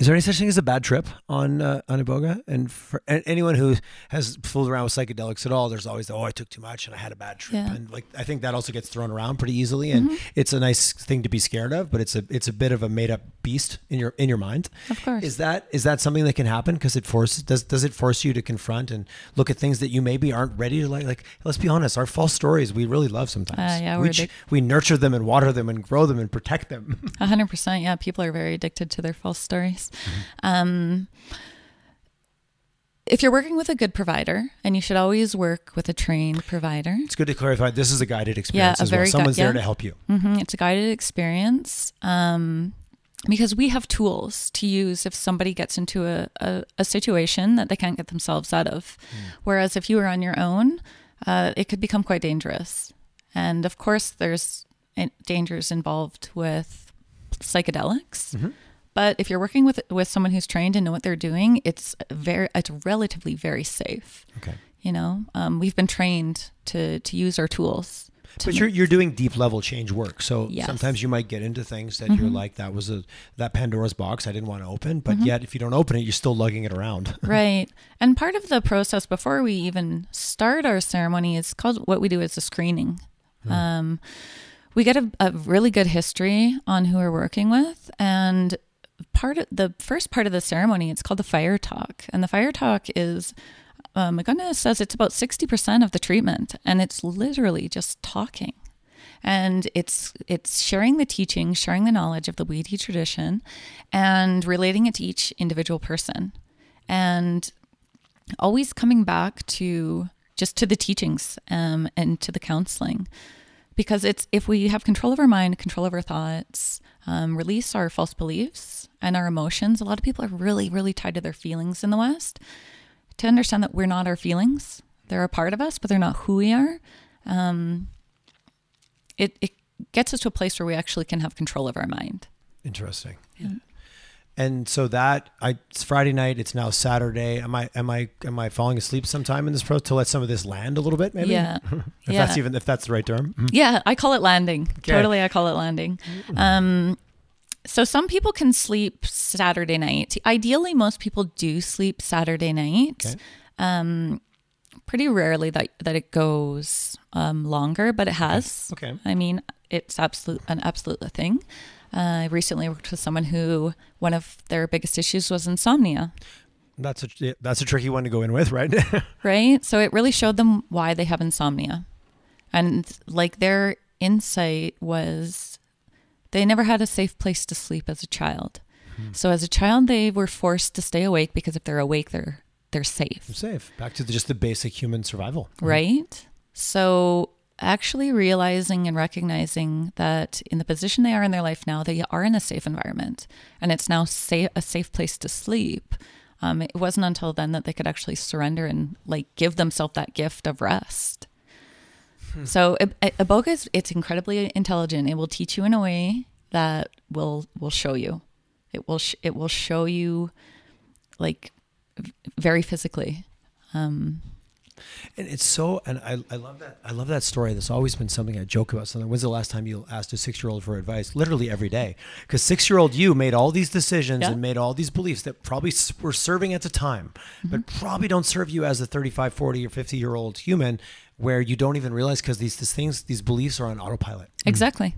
Is 0.00 0.06
there 0.06 0.14
any 0.14 0.22
such 0.22 0.38
thing 0.38 0.48
as 0.48 0.56
a 0.56 0.62
bad 0.62 0.82
trip 0.82 1.06
on 1.28 1.60
uh, 1.60 1.82
on 1.86 2.02
Iboga? 2.02 2.40
And 2.46 2.72
for 2.72 3.02
anyone 3.06 3.54
who 3.56 3.76
has 4.08 4.38
fooled 4.42 4.70
around 4.70 4.84
with 4.84 4.94
psychedelics 4.94 5.44
at 5.44 5.52
all, 5.52 5.68
there's 5.68 5.86
always 5.86 6.06
the, 6.06 6.14
oh 6.14 6.22
I 6.22 6.30
took 6.30 6.48
too 6.48 6.62
much 6.62 6.86
and 6.86 6.94
I 6.94 6.98
had 6.98 7.12
a 7.12 7.16
bad 7.16 7.38
trip, 7.38 7.52
Yeah. 7.54 7.66
Mm-hmm. 7.66 7.76
and 7.76 7.90
like 7.90 8.06
I 8.16 8.24
think 8.24 8.40
that 8.40 8.54
also 8.54 8.72
gets 8.72 8.88
thrown 8.88 9.10
around 9.10 9.36
pretty 9.38 9.52
easily, 9.62 9.90
and 9.90 10.10
it's 10.34 10.54
a 10.54 10.60
nice 10.60 10.94
thing 10.94 11.22
to 11.24 11.28
be 11.28 11.38
scared 11.38 11.74
of, 11.74 11.90
but 11.90 12.00
it's 12.00 12.16
a 12.16 12.22
it's 12.30 12.48
a 12.48 12.52
bit 12.54 12.72
of 12.72 12.82
a 12.82 12.88
made 12.88 13.10
up 13.10 13.20
beast 13.42 13.78
in 13.88 13.98
your 13.98 14.14
in 14.18 14.28
your 14.28 14.38
mind. 14.38 14.68
Of 14.88 15.02
course. 15.04 15.24
is 15.24 15.36
that 15.38 15.66
is 15.72 15.82
that 15.84 16.00
something 16.00 16.24
that 16.24 16.34
can 16.34 16.46
happen 16.46 16.74
because 16.74 16.96
it 16.96 17.06
forces 17.06 17.42
does 17.42 17.62
does 17.62 17.84
it 17.84 17.94
force 17.94 18.24
you 18.24 18.32
to 18.32 18.42
confront 18.42 18.90
and 18.90 19.06
look 19.36 19.50
at 19.50 19.56
things 19.56 19.80
that 19.80 19.88
you 19.88 20.02
maybe 20.02 20.32
aren't 20.32 20.58
ready 20.58 20.80
to 20.80 20.88
like 20.88 21.04
like 21.04 21.24
let's 21.44 21.58
be 21.58 21.68
honest, 21.68 21.96
our 21.98 22.06
false 22.06 22.32
stories 22.32 22.72
we 22.72 22.86
really 22.86 23.08
love 23.08 23.30
sometimes. 23.30 23.80
Uh, 23.80 23.84
yeah, 23.84 23.98
we 23.98 24.10
we 24.50 24.60
nurture 24.60 24.96
them 24.96 25.14
and 25.14 25.26
water 25.26 25.52
them 25.52 25.68
and 25.68 25.82
grow 25.82 26.06
them 26.06 26.18
and 26.18 26.30
protect 26.30 26.68
them. 26.68 26.98
100% 27.20 27.82
yeah 27.82 27.96
people 27.96 28.24
are 28.24 28.32
very 28.32 28.54
addicted 28.54 28.90
to 28.90 29.02
their 29.02 29.12
false 29.12 29.38
stories 29.38 29.90
um, 30.42 31.08
if 33.06 33.22
you're 33.22 33.32
working 33.32 33.56
with 33.56 33.68
a 33.68 33.74
good 33.74 33.92
provider 33.94 34.50
and 34.62 34.76
you 34.76 34.82
should 34.82 34.96
always 34.96 35.34
work 35.34 35.72
with 35.74 35.88
a 35.88 35.92
trained 35.92 36.44
provider 36.46 36.96
it's 37.00 37.14
good 37.16 37.26
to 37.26 37.34
clarify. 37.34 37.70
This 37.70 37.90
is 37.90 38.00
a 38.00 38.06
guided 38.06 38.38
experience 38.38 38.78
yeah, 38.78 38.82
a 38.82 38.84
as 38.84 38.90
well. 38.90 38.98
very 38.98 39.06
gui- 39.06 39.10
Someone's 39.10 39.36
there 39.36 39.46
yeah. 39.48 39.52
to 39.54 39.60
help 39.60 39.82
you. 39.82 39.94
Mm-hmm. 40.08 40.34
It's 40.38 40.54
a 40.54 40.56
guided 40.56 40.90
experience 40.90 41.92
um, 42.02 42.72
because 43.28 43.54
we 43.54 43.68
have 43.68 43.86
tools 43.86 44.50
to 44.52 44.66
use 44.66 45.04
if 45.04 45.14
somebody 45.14 45.52
gets 45.52 45.76
into 45.76 46.06
a, 46.06 46.28
a, 46.40 46.64
a 46.78 46.84
situation 46.84 47.56
that 47.56 47.68
they 47.68 47.76
can't 47.76 47.96
get 47.96 48.06
themselves 48.08 48.52
out 48.52 48.66
of. 48.66 48.96
Whereas 49.44 49.76
if 49.76 49.90
you 49.90 49.98
are 49.98 50.06
on 50.06 50.22
your 50.22 50.38
own, 50.38 50.80
uh, 51.26 51.52
it 51.56 51.68
could 51.68 51.80
become 51.80 52.02
quite 52.02 52.22
dangerous. 52.22 52.92
And 53.34 53.66
of 53.66 53.76
course, 53.76 54.10
there's 54.10 54.64
uh, 54.96 55.08
dangers 55.26 55.70
involved 55.70 56.30
with 56.34 56.92
psychedelics. 57.40 58.52
But 58.94 59.16
if 59.18 59.30
you're 59.30 59.38
working 59.38 59.64
with 59.64 59.80
with 59.90 60.08
someone 60.08 60.32
who's 60.32 60.46
trained 60.46 60.74
and 60.74 60.84
know 60.84 60.92
what 60.92 61.02
they're 61.02 61.14
doing, 61.14 61.60
it's 61.64 61.94
very 62.10 62.48
it's 62.54 62.70
relatively 62.84 63.34
very 63.34 63.64
safe. 63.64 64.26
Okay. 64.38 64.54
You 64.80 64.92
know, 64.92 65.24
um, 65.34 65.60
we've 65.60 65.76
been 65.76 65.86
trained 65.86 66.50
to 66.66 66.98
to 67.00 67.16
use 67.16 67.38
our 67.38 67.48
tools. 67.48 68.09
But 68.44 68.54
you're 68.54 68.68
you're 68.68 68.86
doing 68.86 69.12
deep 69.12 69.36
level 69.36 69.60
change 69.60 69.92
work. 69.92 70.22
So 70.22 70.48
Yes. 70.50 70.66
sometimes 70.66 71.02
you 71.02 71.08
might 71.08 71.28
get 71.28 71.42
into 71.42 71.64
things 71.64 71.98
that 71.98 72.08
you're 72.08 72.26
mm-hmm. 72.26 72.34
like 72.34 72.54
that 72.56 72.72
was 72.72 72.90
a 72.90 73.04
that 73.36 73.52
Pandora's 73.52 73.92
box 73.92 74.26
I 74.26 74.32
didn't 74.32 74.48
want 74.48 74.62
to 74.62 74.68
open, 74.68 75.00
but 75.00 75.16
mm-hmm. 75.16 75.26
yet 75.26 75.42
if 75.42 75.54
you 75.54 75.58
don't 75.58 75.74
open 75.74 75.96
it, 75.96 76.00
you're 76.00 76.12
still 76.12 76.34
lugging 76.34 76.64
it 76.64 76.72
around. 76.72 77.16
right. 77.22 77.68
And 78.00 78.16
part 78.16 78.34
of 78.34 78.48
the 78.48 78.60
process 78.60 79.06
before 79.06 79.42
we 79.42 79.54
even 79.54 80.06
start 80.10 80.64
our 80.64 80.80
ceremony 80.80 81.36
is 81.36 81.54
called 81.54 81.78
what 81.86 82.00
we 82.00 82.08
do 82.08 82.20
is 82.20 82.36
a 82.36 82.40
screening. 82.40 83.00
Hmm. 83.44 83.52
Um, 83.52 84.00
we 84.74 84.84
get 84.84 84.96
a, 84.96 85.10
a 85.18 85.32
really 85.32 85.70
good 85.70 85.88
history 85.88 86.56
on 86.66 86.86
who 86.86 86.98
we're 86.98 87.10
working 87.10 87.50
with, 87.50 87.90
and 87.98 88.56
part 89.12 89.38
of 89.38 89.46
the 89.50 89.74
first 89.78 90.10
part 90.10 90.26
of 90.26 90.32
the 90.32 90.40
ceremony 90.40 90.90
it's 90.90 91.02
called 91.02 91.18
the 91.18 91.24
fire 91.24 91.58
talk, 91.58 92.04
and 92.10 92.22
the 92.22 92.28
fire 92.28 92.52
talk 92.52 92.86
is. 92.94 93.34
Moughenda 93.96 94.54
says 94.54 94.80
it's 94.80 94.94
about 94.94 95.10
60% 95.10 95.84
of 95.84 95.90
the 95.90 95.98
treatment, 95.98 96.54
and 96.64 96.80
it's 96.80 97.02
literally 97.04 97.68
just 97.68 98.02
talking 98.02 98.54
and 99.22 99.68
it's 99.74 100.12
it's 100.26 100.62
sharing 100.62 100.96
the 100.96 101.04
teaching, 101.04 101.52
sharing 101.54 101.84
the 101.84 101.92
knowledge 101.92 102.28
of 102.28 102.36
the 102.36 102.46
Bwiti 102.46 102.78
tradition, 102.78 103.42
and 103.92 104.44
relating 104.44 104.86
it 104.86 104.94
to 104.94 105.04
each 105.04 105.32
individual 105.38 105.78
person, 105.78 106.32
and 106.88 107.52
always 108.38 108.72
coming 108.72 109.04
back 109.04 109.44
to 109.46 110.08
just 110.36 110.56
to 110.56 110.66
the 110.66 110.76
teachings 110.76 111.38
um, 111.50 111.88
and 111.96 112.20
to 112.20 112.32
the 112.32 112.40
counseling, 112.40 113.06
because 113.74 114.04
it's 114.04 114.26
if 114.32 114.48
we 114.48 114.68
have 114.68 114.84
control 114.84 115.12
of 115.12 115.18
our 115.18 115.28
mind, 115.28 115.58
control 115.58 115.84
of 115.84 115.92
our 115.92 116.02
thoughts, 116.02 116.80
um, 117.06 117.36
release 117.36 117.74
our 117.74 117.90
false 117.90 118.14
beliefs 118.14 118.88
and 119.02 119.16
our 119.16 119.26
emotions. 119.26 119.80
A 119.80 119.84
lot 119.84 119.98
of 119.98 120.04
people 120.04 120.24
are 120.24 120.28
really 120.28 120.70
really 120.70 120.94
tied 120.94 121.14
to 121.14 121.20
their 121.20 121.32
feelings 121.34 121.84
in 121.84 121.90
the 121.90 121.98
West. 121.98 122.40
To 123.20 123.26
understand 123.26 123.62
that 123.62 123.74
we're 123.74 123.86
not 123.86 124.06
our 124.06 124.16
feelings, 124.16 124.82
they're 125.08 125.24
a 125.24 125.28
part 125.28 125.52
of 125.54 125.60
us, 125.60 125.78
but 125.78 125.88
they're 125.88 125.98
not 125.98 126.16
who 126.16 126.36
we 126.36 126.52
are 126.52 126.80
it, 129.20 129.36
it 129.40 129.50
gets 129.92 130.12
us 130.14 130.20
to 130.20 130.28
a 130.28 130.30
place 130.30 130.58
where 130.58 130.66
we 130.66 130.74
actually 130.74 131.04
can 131.04 131.20
have 131.20 131.36
control 131.36 131.68
of 131.68 131.76
our 131.76 131.86
mind. 131.86 132.26
Interesting. 132.64 133.16
And 134.36 134.68
so 134.68 134.88
that 134.88 135.28
I 135.42 135.58
it's 135.70 135.82
Friday 135.82 136.12
night. 136.14 136.38
It's 136.38 136.54
now 136.54 136.70
Saturday. 136.70 137.40
Am 137.40 137.54
I 137.54 137.68
am 137.74 137.90
I 137.90 138.08
am 138.24 138.38
I 138.38 138.48
falling 138.48 138.78
asleep 138.78 139.04
sometime 139.06 139.46
in 139.46 139.52
this 139.52 139.62
process 139.62 139.88
to 139.88 139.94
let 139.94 140.06
some 140.06 140.22
of 140.22 140.28
this 140.28 140.46
land 140.46 140.78
a 140.78 140.80
little 140.80 140.96
bit? 140.96 141.14
Maybe. 141.14 141.30
Yeah. 141.30 141.58
if 141.72 141.82
Yeah. 142.08 142.24
that's 142.26 142.38
even 142.38 142.54
if 142.54 142.64
that's 142.64 142.86
the 142.86 142.92
right 142.92 143.04
term. 143.04 143.34
Yeah, 143.52 143.82
I 143.84 143.94
call 143.94 144.14
it 144.14 144.22
landing. 144.22 144.68
Okay. 144.78 144.92
Totally, 144.92 145.20
I 145.20 145.28
call 145.28 145.48
it 145.48 145.52
landing. 145.52 145.98
Um, 146.36 146.96
so 147.70 147.84
some 147.84 148.08
people 148.08 148.32
can 148.32 148.52
sleep 148.52 149.06
Saturday 149.06 149.78
night. 149.78 150.16
Ideally, 150.26 150.74
most 150.74 150.98
people 150.98 151.24
do 151.24 151.60
sleep 151.60 152.02
Saturday 152.02 152.52
night. 152.52 153.06
Okay. 153.06 153.16
Um, 153.58 154.20
pretty 154.86 155.06
rarely 155.06 155.50
that 155.50 155.68
that 155.84 155.94
it 155.94 156.10
goes 156.10 156.96
um, 157.12 157.44
longer, 157.44 157.92
but 157.92 158.08
it 158.08 158.14
has. 158.14 158.70
Okay. 158.72 158.98
I 159.04 159.14
mean, 159.14 159.40
it's 159.70 160.00
absolute 160.00 160.42
an 160.48 160.58
absolute 160.60 160.98
thing. 161.12 161.44
Uh, 161.94 162.26
I 162.26 162.28
recently 162.32 162.68
worked 162.68 162.90
with 162.90 162.98
someone 162.98 163.24
who 163.24 163.72
one 164.00 164.14
of 164.14 164.38
their 164.48 164.66
biggest 164.66 164.98
issues 164.98 165.30
was 165.30 165.46
insomnia. 165.46 166.12
That's 166.76 167.04
a 167.04 167.34
that's 167.40 167.60
a 167.60 167.64
tricky 167.64 167.88
one 167.88 168.02
to 168.02 168.10
go 168.10 168.22
in 168.22 168.32
with, 168.32 168.50
right? 168.50 168.74
right? 169.22 169.64
So 169.64 169.78
it 169.78 169.92
really 169.92 170.10
showed 170.10 170.36
them 170.36 170.64
why 170.70 170.92
they 170.92 171.04
have 171.04 171.20
insomnia. 171.20 171.86
And 172.52 172.84
like 173.06 173.38
their 173.38 173.76
insight 174.00 174.74
was 174.80 175.49
they 176.32 176.44
never 176.44 176.64
had 176.64 176.80
a 176.80 176.86
safe 176.86 177.18
place 177.18 177.44
to 177.46 177.54
sleep 177.54 177.88
as 177.88 178.02
a 178.02 178.06
child. 178.06 178.60
So 179.12 179.30
as 179.30 179.42
a 179.42 179.48
child 179.48 179.86
they 179.86 180.10
were 180.10 180.26
forced 180.26 180.74
to 180.74 180.82
stay 180.82 181.04
awake 181.04 181.32
because 181.32 181.56
if 181.56 181.64
they're 181.64 181.78
awake 181.78 182.10
they're 182.10 182.44
they're 182.70 182.84
safe, 182.84 183.24
Safe. 183.34 183.72
Back 183.78 183.94
to 183.94 184.04
the, 184.04 184.12
just 184.12 184.28
the 184.28 184.34
basic 184.34 184.74
human 184.82 185.02
survival. 185.04 185.48
right? 185.62 186.26
So 186.52 187.30
actually 187.58 188.12
realizing 188.12 188.86
and 188.86 188.96
recognizing 188.96 189.92
that 189.96 190.40
in 190.50 190.58
the 190.58 190.64
position 190.64 191.02
they 191.04 191.12
are 191.14 191.22
in 191.22 191.30
their 191.30 191.42
life 191.42 191.66
now 191.66 191.82
they 191.82 192.02
are 192.10 192.24
in 192.24 192.34
a 192.34 192.40
safe 192.40 192.66
environment 192.66 193.26
and 193.60 193.70
it's 193.72 193.88
now 193.88 194.04
sa- 194.04 194.48
a 194.54 194.62
safe 194.62 194.92
place 194.92 195.16
to 195.18 195.28
sleep. 195.28 195.94
Um, 196.42 196.62
it 196.62 196.70
wasn't 196.74 197.04
until 197.06 197.32
then 197.32 197.52
that 197.52 197.64
they 197.64 197.72
could 197.74 197.86
actually 197.86 198.14
surrender 198.16 198.66
and 198.66 198.96
like 199.06 199.26
give 199.36 199.56
themselves 199.56 199.94
that 199.94 200.14
gift 200.14 200.46
of 200.46 200.60
rest. 200.60 201.26
So 202.44 202.76
I- 202.80 202.88
I- 203.02 203.10
Iboga 203.24 203.48
is 203.48 203.68
it's 203.72 203.90
incredibly 203.90 204.50
intelligent. 204.54 205.08
It 205.08 205.14
will 205.14 205.26
teach 205.26 205.56
you 205.56 205.64
in 205.64 205.74
a 205.74 205.80
way 205.80 206.26
that 206.50 206.88
will 207.10 207.46
will 207.58 207.70
show 207.70 207.94
you. 207.94 208.20
It 208.72 208.86
will 208.88 208.98
sh- 208.98 209.16
it 209.22 209.34
will 209.34 209.48
show 209.48 209.84
you 209.84 210.30
like 211.18 211.52
very 212.38 212.62
physically. 212.62 213.24
Um, 213.74 214.22
And 215.18 215.28
it's 215.28 215.44
so, 215.44 215.82
and 215.84 215.98
I, 215.98 216.16
I 216.30 216.36
love 216.36 216.58
that. 216.60 216.78
I 216.82 216.92
love 216.92 217.08
that 217.08 217.22
story. 217.22 217.52
There's 217.52 217.68
always 217.68 217.94
been 217.94 218.08
something 218.08 218.38
I 218.38 218.44
joke 218.44 218.72
about. 218.72 218.88
Something. 218.88 219.10
When's 219.10 219.20
the 219.20 219.28
last 219.28 219.50
time 219.50 219.66
you 219.66 219.84
asked 219.90 220.10
a 220.14 220.16
six 220.16 220.42
year 220.42 220.50
old 220.50 220.64
for 220.64 220.78
advice? 220.78 221.14
Literally 221.14 221.50
every 221.50 221.68
day, 221.68 221.96
because 222.22 222.42
six 222.42 222.70
year 222.70 222.78
old 222.78 222.94
you 222.94 223.14
made 223.14 223.34
all 223.34 223.50
these 223.52 223.68
decisions 223.68 224.22
Yeah. 224.22 224.30
and 224.32 224.40
made 224.40 224.56
all 224.56 224.72
these 224.72 224.88
beliefs 224.88 225.20
that 225.22 225.42
probably 225.42 225.72
were 226.00 226.14
serving 226.14 226.54
at 226.54 226.62
the 226.62 226.70
time, 226.70 227.12
but 227.44 227.66
probably 227.66 228.08
don't 228.08 228.24
serve 228.24 228.48
you 228.48 228.64
as 228.64 228.80
a 228.80 228.86
35, 228.86 229.34
40, 229.34 229.66
or 229.66 229.68
50 229.68 229.98
year 229.98 230.14
old 230.14 230.38
human 230.38 230.80
where 231.20 231.40
you 231.40 231.56
don't 231.56 231.76
even 231.76 231.92
realize 231.92 232.20
because 232.20 232.38
these, 232.38 232.56
these 232.56 232.72
things, 232.72 233.02
these 233.04 233.22
beliefs 233.22 233.60
are 233.60 233.66
on 233.66 233.78
autopilot. 233.78 234.28
Mm. 234.38 234.48
Exactly. 234.48 234.94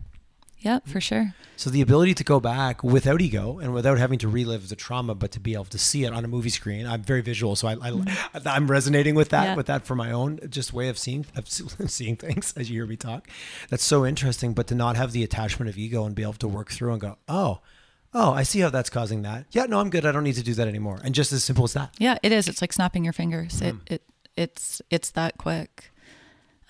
Yeah, 0.58 0.78
for 0.86 0.98
mm. 0.98 1.02
sure. 1.02 1.34
So 1.56 1.70
the 1.70 1.80
ability 1.80 2.14
to 2.14 2.24
go 2.24 2.38
back 2.38 2.84
without 2.84 3.20
ego 3.20 3.58
and 3.58 3.74
without 3.74 3.98
having 3.98 4.18
to 4.20 4.28
relive 4.28 4.68
the 4.68 4.76
trauma, 4.76 5.14
but 5.14 5.32
to 5.32 5.40
be 5.40 5.54
able 5.54 5.64
to 5.66 5.78
see 5.78 6.04
it 6.04 6.12
on 6.12 6.24
a 6.24 6.28
movie 6.28 6.50
screen. 6.50 6.86
I'm 6.86 7.02
very 7.02 7.20
visual, 7.20 7.56
so 7.56 7.68
I, 7.68 7.72
I 7.72 7.90
mm. 7.90 8.46
am 8.46 8.70
resonating 8.70 9.14
with 9.14 9.30
that. 9.30 9.44
Yeah. 9.44 9.56
with 9.56 9.66
that 9.66 9.84
for 9.84 9.96
my 9.96 10.12
own 10.12 10.38
just 10.48 10.72
way 10.72 10.88
of 10.88 10.98
seeing 10.98 11.26
of 11.36 11.48
seeing 11.90 12.16
things 12.16 12.54
as 12.56 12.70
you 12.70 12.76
hear 12.78 12.86
me 12.86 12.96
talk. 12.96 13.28
That's 13.68 13.84
so 13.84 14.06
interesting. 14.06 14.54
But 14.54 14.68
to 14.68 14.74
not 14.74 14.96
have 14.96 15.12
the 15.12 15.24
attachment 15.24 15.68
of 15.68 15.76
ego 15.76 16.04
and 16.04 16.14
be 16.14 16.22
able 16.22 16.34
to 16.34 16.48
work 16.48 16.70
through 16.70 16.92
and 16.92 17.00
go, 17.00 17.18
oh, 17.28 17.60
oh, 18.14 18.32
I 18.32 18.44
see 18.44 18.60
how 18.60 18.70
that's 18.70 18.90
causing 18.90 19.22
that. 19.22 19.46
Yeah, 19.50 19.64
no, 19.64 19.80
I'm 19.80 19.90
good. 19.90 20.06
I 20.06 20.12
don't 20.12 20.24
need 20.24 20.36
to 20.36 20.42
do 20.42 20.54
that 20.54 20.68
anymore. 20.68 21.00
And 21.02 21.14
just 21.14 21.32
as 21.32 21.42
simple 21.42 21.64
as 21.64 21.72
that. 21.72 21.94
Yeah, 21.98 22.18
it 22.22 22.32
is. 22.32 22.48
It's 22.48 22.60
like 22.60 22.72
snapping 22.72 23.04
your 23.04 23.12
fingers. 23.12 23.60
Mm. 23.60 23.80
It 23.86 23.94
it 23.94 24.02
it's 24.36 24.82
it's 24.90 25.10
that 25.10 25.38
quick. 25.38 25.91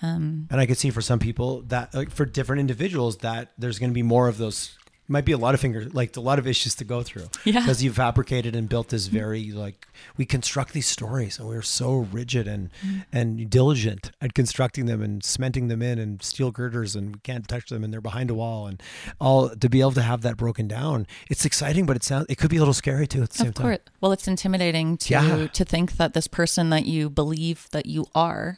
Um, 0.03 0.47
And 0.51 0.59
I 0.59 0.65
could 0.65 0.77
see 0.77 0.89
for 0.91 1.01
some 1.01 1.17
people 1.19 1.61
that, 1.69 1.93
like 1.95 2.11
for 2.11 2.25
different 2.25 2.59
individuals, 2.59 3.17
that 3.19 3.51
there's 3.57 3.79
going 3.79 3.89
to 3.91 3.95
be 3.95 4.03
more 4.03 4.27
of 4.27 4.37
those. 4.37 4.77
Might 5.09 5.25
be 5.25 5.33
a 5.33 5.37
lot 5.37 5.53
of 5.53 5.59
fingers, 5.59 5.93
like 5.93 6.15
a 6.15 6.21
lot 6.21 6.39
of 6.39 6.47
issues 6.47 6.75
to 6.75 6.85
go 6.85 7.03
through. 7.03 7.27
Yeah. 7.43 7.59
Because 7.59 7.83
you've 7.83 7.97
fabricated 7.97 8.55
and 8.55 8.69
built 8.69 8.87
this 8.87 9.07
very 9.07 9.51
like 9.51 9.85
we 10.15 10.25
construct 10.25 10.71
these 10.71 10.87
stories, 10.87 11.37
and 11.39 11.47
we're 11.47 11.61
so 11.61 12.07
rigid 12.11 12.47
and 12.47 12.69
and 13.11 13.49
diligent 13.49 14.11
at 14.21 14.33
constructing 14.33 14.85
them 14.85 15.01
and 15.01 15.21
cementing 15.21 15.67
them 15.67 15.81
in 15.81 15.99
and 15.99 16.23
steel 16.23 16.51
girders, 16.51 16.95
and 16.95 17.15
we 17.15 17.19
can't 17.21 17.47
touch 17.49 17.67
them, 17.69 17.83
and 17.83 17.91
they're 17.93 17.99
behind 18.11 18.29
a 18.29 18.33
wall, 18.33 18.65
and 18.65 18.81
all 19.19 19.49
to 19.49 19.67
be 19.69 19.81
able 19.81 19.91
to 19.91 20.01
have 20.01 20.21
that 20.21 20.37
broken 20.37 20.69
down. 20.69 21.05
It's 21.29 21.43
exciting, 21.43 21.85
but 21.85 21.97
it 21.97 22.03
sounds 22.03 22.25
it 22.29 22.37
could 22.37 22.49
be 22.49 22.55
a 22.57 22.59
little 22.61 22.73
scary 22.73 23.05
too 23.05 23.23
at 23.23 23.31
the 23.31 23.37
same 23.39 23.47
of 23.49 23.55
time. 23.55 23.65
course. 23.65 23.79
Well, 23.99 24.13
it's 24.13 24.27
intimidating 24.27 24.95
to 24.97 25.11
Yeah. 25.13 25.47
to 25.47 25.65
think 25.65 25.97
that 25.97 26.13
this 26.13 26.27
person 26.27 26.69
that 26.69 26.85
you 26.85 27.09
believe 27.09 27.67
that 27.71 27.85
you 27.87 28.05
are 28.15 28.57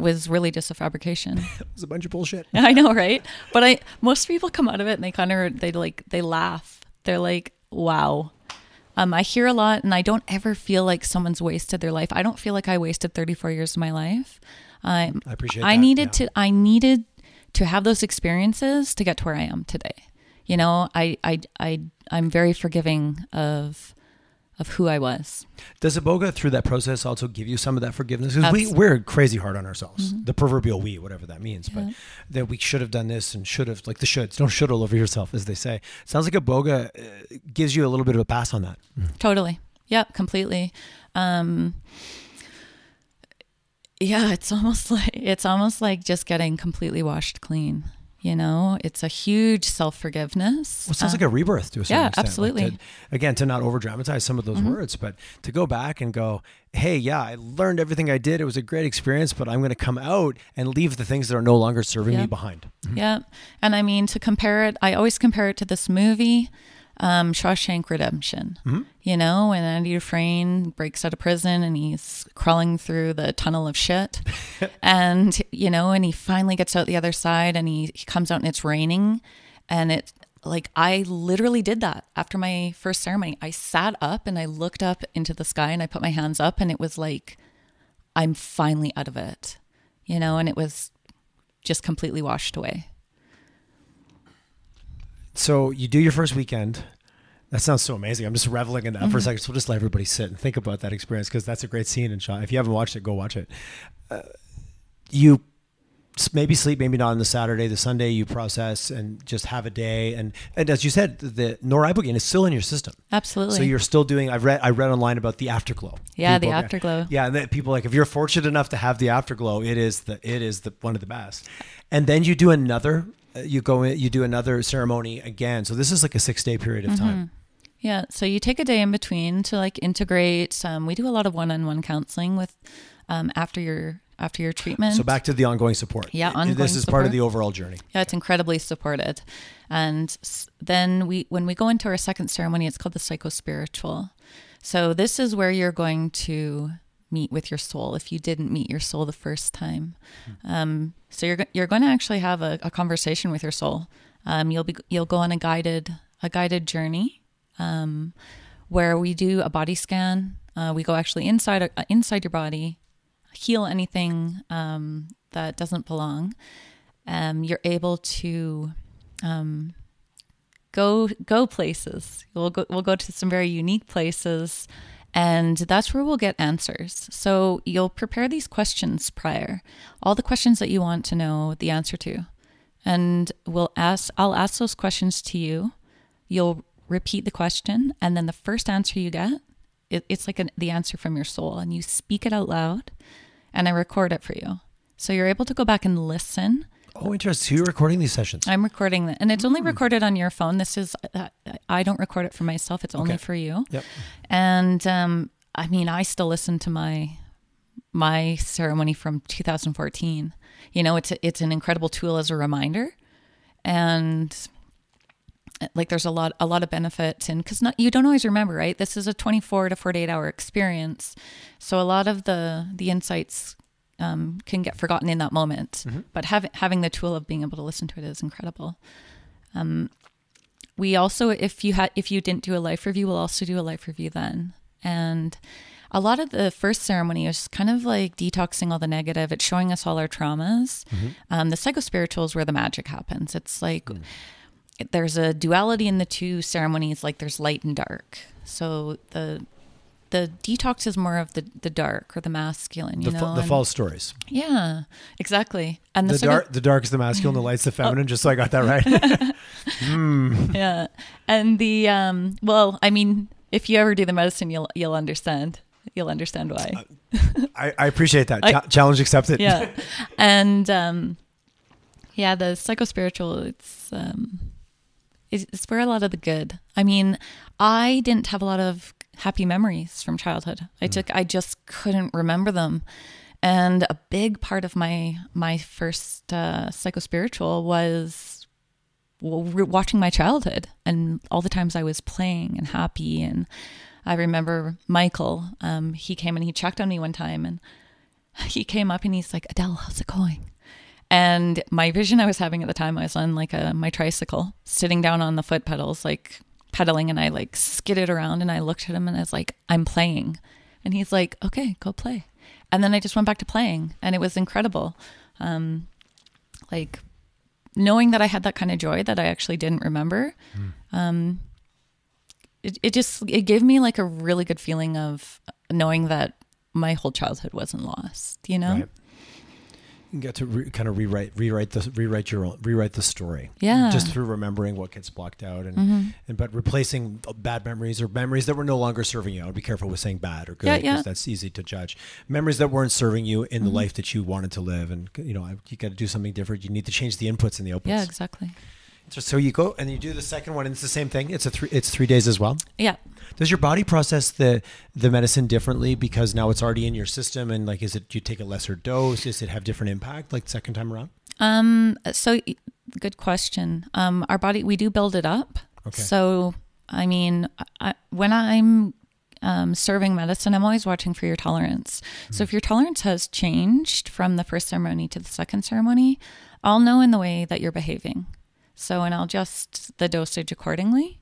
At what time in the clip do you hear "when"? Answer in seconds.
69.48-69.62, 141.28-141.46, 368.10-368.32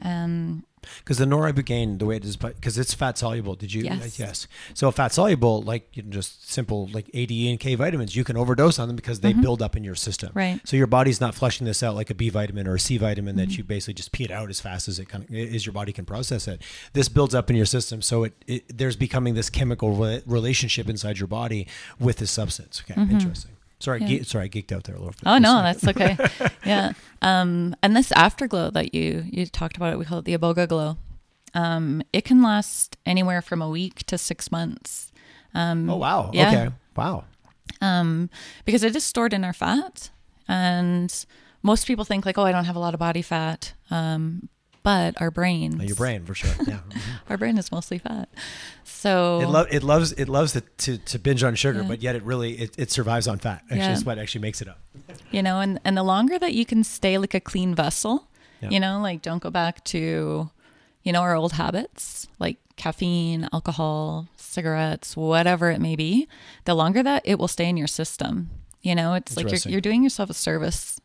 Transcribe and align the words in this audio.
Um. 0.00 0.64
Because 1.00 1.18
the 1.18 1.26
noribogaine, 1.26 1.98
the 1.98 2.06
way 2.06 2.16
it 2.16 2.24
is, 2.24 2.38
because 2.38 2.78
it's 2.78 2.94
fat 2.94 3.18
soluble. 3.18 3.54
Did 3.54 3.74
you? 3.74 3.82
Yes. 3.82 4.18
yes. 4.18 4.48
So 4.72 4.90
fat 4.90 5.12
soluble, 5.12 5.60
like 5.60 5.94
you 5.94 6.02
know, 6.02 6.08
just 6.08 6.50
simple 6.50 6.88
like 6.88 7.10
A, 7.12 7.26
D, 7.26 7.48
E, 7.48 7.50
and 7.50 7.60
K 7.60 7.74
vitamins, 7.74 8.16
you 8.16 8.24
can 8.24 8.38
overdose 8.38 8.78
on 8.78 8.88
them 8.88 8.96
because 8.96 9.20
they 9.20 9.34
build 9.34 9.60
up 9.60 9.76
in 9.76 9.84
your 9.84 9.94
system. 9.94 10.30
Mm-hmm. 10.30 10.38
Right. 10.38 10.56
Mm-hmm. 10.56 10.66
So 10.66 10.76
your 10.78 10.86
body's 10.86 11.20
not 11.20 11.34
flushing 11.34 11.66
this 11.66 11.82
out 11.82 11.96
like 11.96 12.08
a 12.08 12.14
B 12.14 12.30
vitamin 12.30 12.66
or 12.66 12.76
a 12.76 12.80
C 12.80 12.96
vitamin 12.96 13.36
that 13.36 13.58
you 13.58 13.64
basically 13.64 13.92
just 13.92 14.10
pee 14.10 14.24
it 14.24 14.30
out 14.30 14.48
as 14.48 14.58
fast 14.58 14.88
as 14.88 14.98
it 14.98 15.06
kind 15.06 15.22
of 15.24 15.30
is 15.30 15.66
your 15.66 15.74
body 15.74 15.92
can 15.92 16.06
process 16.06 16.48
it. 16.48 16.62
This 16.94 17.10
builds 17.10 17.34
up 17.34 17.50
in 17.50 17.56
your 17.56 17.66
system, 17.66 18.00
so 18.00 18.24
it, 18.24 18.32
it 18.46 18.78
there's 18.78 18.96
becoming 18.96 19.34
this 19.34 19.50
chemical 19.50 19.92
re- 19.92 20.22
relationship 20.24 20.88
inside 20.88 21.18
your 21.18 21.28
body 21.28 21.66
with 21.98 22.16
this 22.16 22.30
substance. 22.30 22.82
Okay, 22.90 22.98
interesting. 22.98 23.52
Sorry. 23.80 24.00
Yeah. 24.02 24.18
ge- 24.22 24.26
sorry, 24.26 24.44
I 24.44 24.48
geeked 24.48 24.72
out 24.72 24.84
there 24.84 24.94
a 24.94 24.98
little 24.98 25.12
bit. 25.12 25.22
Oh 25.26 25.38
no, 25.38 25.62
that's 25.62 25.86
okay. 25.88 26.16
yeah. 26.64 26.92
Um, 27.22 27.74
and 27.82 27.96
this 27.96 28.12
afterglow 28.12 28.70
that 28.70 28.94
you 28.94 29.24
you 29.30 29.46
talked 29.46 29.76
about 29.76 29.92
it, 29.92 29.98
we 29.98 30.04
call 30.04 30.18
it 30.18 30.24
the 30.26 30.36
iboga 30.36 30.68
glow. 30.68 30.98
Um, 31.54 32.02
it 32.12 32.24
can 32.24 32.42
last 32.42 32.96
anywhere 33.04 33.42
from 33.42 33.60
a 33.62 33.68
week 33.68 34.04
to 34.06 34.16
six 34.18 34.52
months. 34.52 35.10
Um, 35.54 35.90
Oh 35.90 35.96
wow. 35.96 36.30
Yeah. 36.32 36.48
Okay. 36.48 36.74
Wow. 36.94 37.24
um, 37.80 38.30
because 38.64 38.82
it 38.82 38.94
is 38.94 39.02
stored 39.04 39.32
in 39.32 39.44
our 39.44 39.52
fat, 39.54 40.10
and 40.46 41.24
most 41.62 41.86
people 41.86 42.04
think 42.04 42.24
like, 42.26 42.36
oh, 42.38 42.44
I 42.44 42.52
don't 42.52 42.64
have 42.66 42.76
a 42.76 42.80
lot 42.80 42.94
of 42.94 43.00
body 43.00 43.22
fat. 43.22 43.72
Um, 43.90 44.48
but 44.82 45.20
our 45.20 45.30
brain, 45.30 45.80
Uh, 45.80 45.84
Your 45.84 45.96
brain 45.96 46.24
for 46.24 46.34
sure. 46.34 46.50
Yeah. 46.66 46.80
our 47.28 47.36
brain 47.36 47.58
is 47.58 47.70
mostly 47.70 47.98
fat. 47.98 48.28
So 48.84 49.40
It, 49.40 49.46
lo- 49.48 49.66
it 49.70 49.82
loves 49.82 50.12
it 50.12 50.28
loves 50.28 50.52
to, 50.52 50.60
to, 50.60 50.98
to 50.98 51.18
binge 51.18 51.42
on 51.42 51.54
sugar, 51.54 51.82
Yeah. 51.82 51.88
but 51.88 52.02
yet 52.02 52.16
it 52.16 52.22
really 52.22 52.52
it, 52.58 52.74
it 52.78 52.90
survives 52.90 53.26
on 53.28 53.38
fat. 53.38 53.62
Actually, 53.70 53.78
Yeah. 53.78 54.00
what 54.00 54.18
actually 54.18 54.40
makes 54.42 54.60
it 54.62 54.68
up. 54.68 54.78
you 55.30 55.42
know 55.42 55.60
and 55.60 55.78
and 55.84 55.96
the 55.96 56.02
longer 56.02 56.38
that 56.38 56.52
you 56.54 56.64
can 56.66 56.82
stay 56.84 57.18
like 57.18 57.34
a 57.34 57.40
clean 57.40 57.74
vessel 57.74 58.28
Yeah. 58.62 58.70
you 58.70 58.80
know 58.80 59.00
like 59.00 59.22
don't 59.22 59.42
go 59.42 59.50
back 59.50 59.84
to 59.92 60.50
you 61.04 61.12
know 61.12 61.20
our 61.22 61.34
old 61.34 61.52
habits 61.52 62.26
like 62.38 62.58
caffeine 62.76 63.48
alcohol 63.52 64.28
cigarettes 64.36 65.16
whatever 65.16 65.70
it 65.70 65.80
may 65.80 65.96
be 65.96 66.26
the 66.64 66.74
longer 66.74 67.02
that 67.02 67.22
it 67.24 67.38
will 67.38 67.48
stay 67.48 67.68
in 67.68 67.76
your 67.76 67.86
system 67.88 68.50
you 68.82 68.94
know 68.94 69.14
it's 69.14 69.36
like 69.36 69.48
you're, 69.50 69.72
you're 69.72 69.80
doing 69.80 70.02
yourself 70.02 70.28
a 70.30 70.34
service 70.34 71.00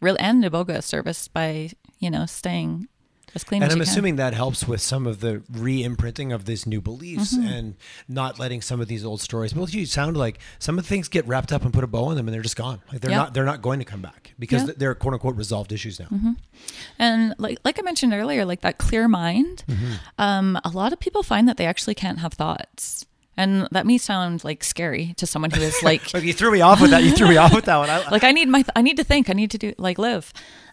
real 0.00 0.16
and 0.18 0.44
a 0.44 0.82
service 0.82 1.28
by 1.28 1.70
you 1.98 2.10
know 2.10 2.26
staying 2.26 2.88
as 3.34 3.44
clean 3.44 3.62
And 3.62 3.68
as 3.70 3.74
I'm 3.74 3.78
you 3.80 3.84
can. 3.84 3.92
assuming 3.92 4.16
that 4.16 4.34
helps 4.34 4.66
with 4.66 4.80
some 4.80 5.06
of 5.06 5.20
the 5.20 5.42
re-imprinting 5.50 6.32
of 6.32 6.44
these 6.46 6.66
new 6.66 6.80
beliefs 6.80 7.36
Mm-hmm. 7.36 7.46
and 7.46 7.74
not 8.08 8.38
letting 8.38 8.60
some 8.62 8.80
of 8.80 8.88
these 8.88 9.04
old 9.04 9.20
stories. 9.20 9.54
Well, 9.54 9.68
you 9.68 9.86
sound 9.86 10.16
like 10.16 10.38
some 10.58 10.78
of 10.78 10.84
the 10.84 10.88
things 10.88 11.08
get 11.08 11.26
wrapped 11.26 11.52
up 11.52 11.62
and 11.64 11.72
put 11.72 11.84
a 11.84 11.86
bow 11.86 12.06
on 12.06 12.16
them, 12.16 12.26
and 12.28 12.34
they're 12.34 12.42
just 12.42 12.56
gone. 12.56 12.80
Like 12.90 13.00
they're 13.00 13.10
Yeah. 13.10 13.16
not 13.18 13.34
they're 13.34 13.44
not 13.44 13.62
going 13.62 13.78
to 13.80 13.84
come 13.84 14.00
back 14.02 14.34
because 14.38 14.66
Yeah. 14.66 14.74
they're 14.76 14.94
quote 14.94 15.14
unquote 15.14 15.36
resolved 15.36 15.72
issues 15.72 16.00
now. 16.00 16.08
And 16.98 17.34
like 17.38 17.58
like 17.64 17.78
I 17.78 17.82
mentioned 17.82 18.12
earlier, 18.12 18.44
like 18.44 18.60
that 18.62 18.78
clear 18.78 19.08
mind, 19.08 19.64
Mm-hmm. 19.68 19.92
um, 20.18 20.58
a 20.64 20.70
lot 20.70 20.92
of 20.92 21.00
people 21.00 21.22
find 21.22 21.48
that 21.48 21.56
they 21.56 21.66
actually 21.66 21.94
can't 21.94 22.18
have 22.20 22.32
thoughts. 22.34 23.04
And 23.38 23.68
that 23.70 23.86
may 23.86 23.98
sound 23.98 24.42
like 24.42 24.64
scary 24.64 25.14
to 25.16 25.24
someone 25.26 25.52
who 25.52 25.60
is 25.62 25.80
like 25.90 26.12
you 26.12 26.32
threw 26.34 26.50
me 26.50 26.60
off 26.60 26.80
with 26.82 26.90
that. 26.90 27.04
You 27.04 27.12
threw 27.12 27.28
me 27.28 27.36
off 27.36 27.54
with 27.54 27.66
that 27.66 27.76
one. 27.78 27.88
I, 27.88 28.06
like 28.10 28.24
I 28.24 28.32
need 28.32 28.48
my 28.48 28.64
I 28.76 28.82
need 28.82 28.96
to 28.96 29.04
think, 29.04 29.30
I 29.30 29.32
need 29.32 29.52
to 29.52 29.58
do 29.58 29.72
like 29.78 29.96
live. 29.96 30.32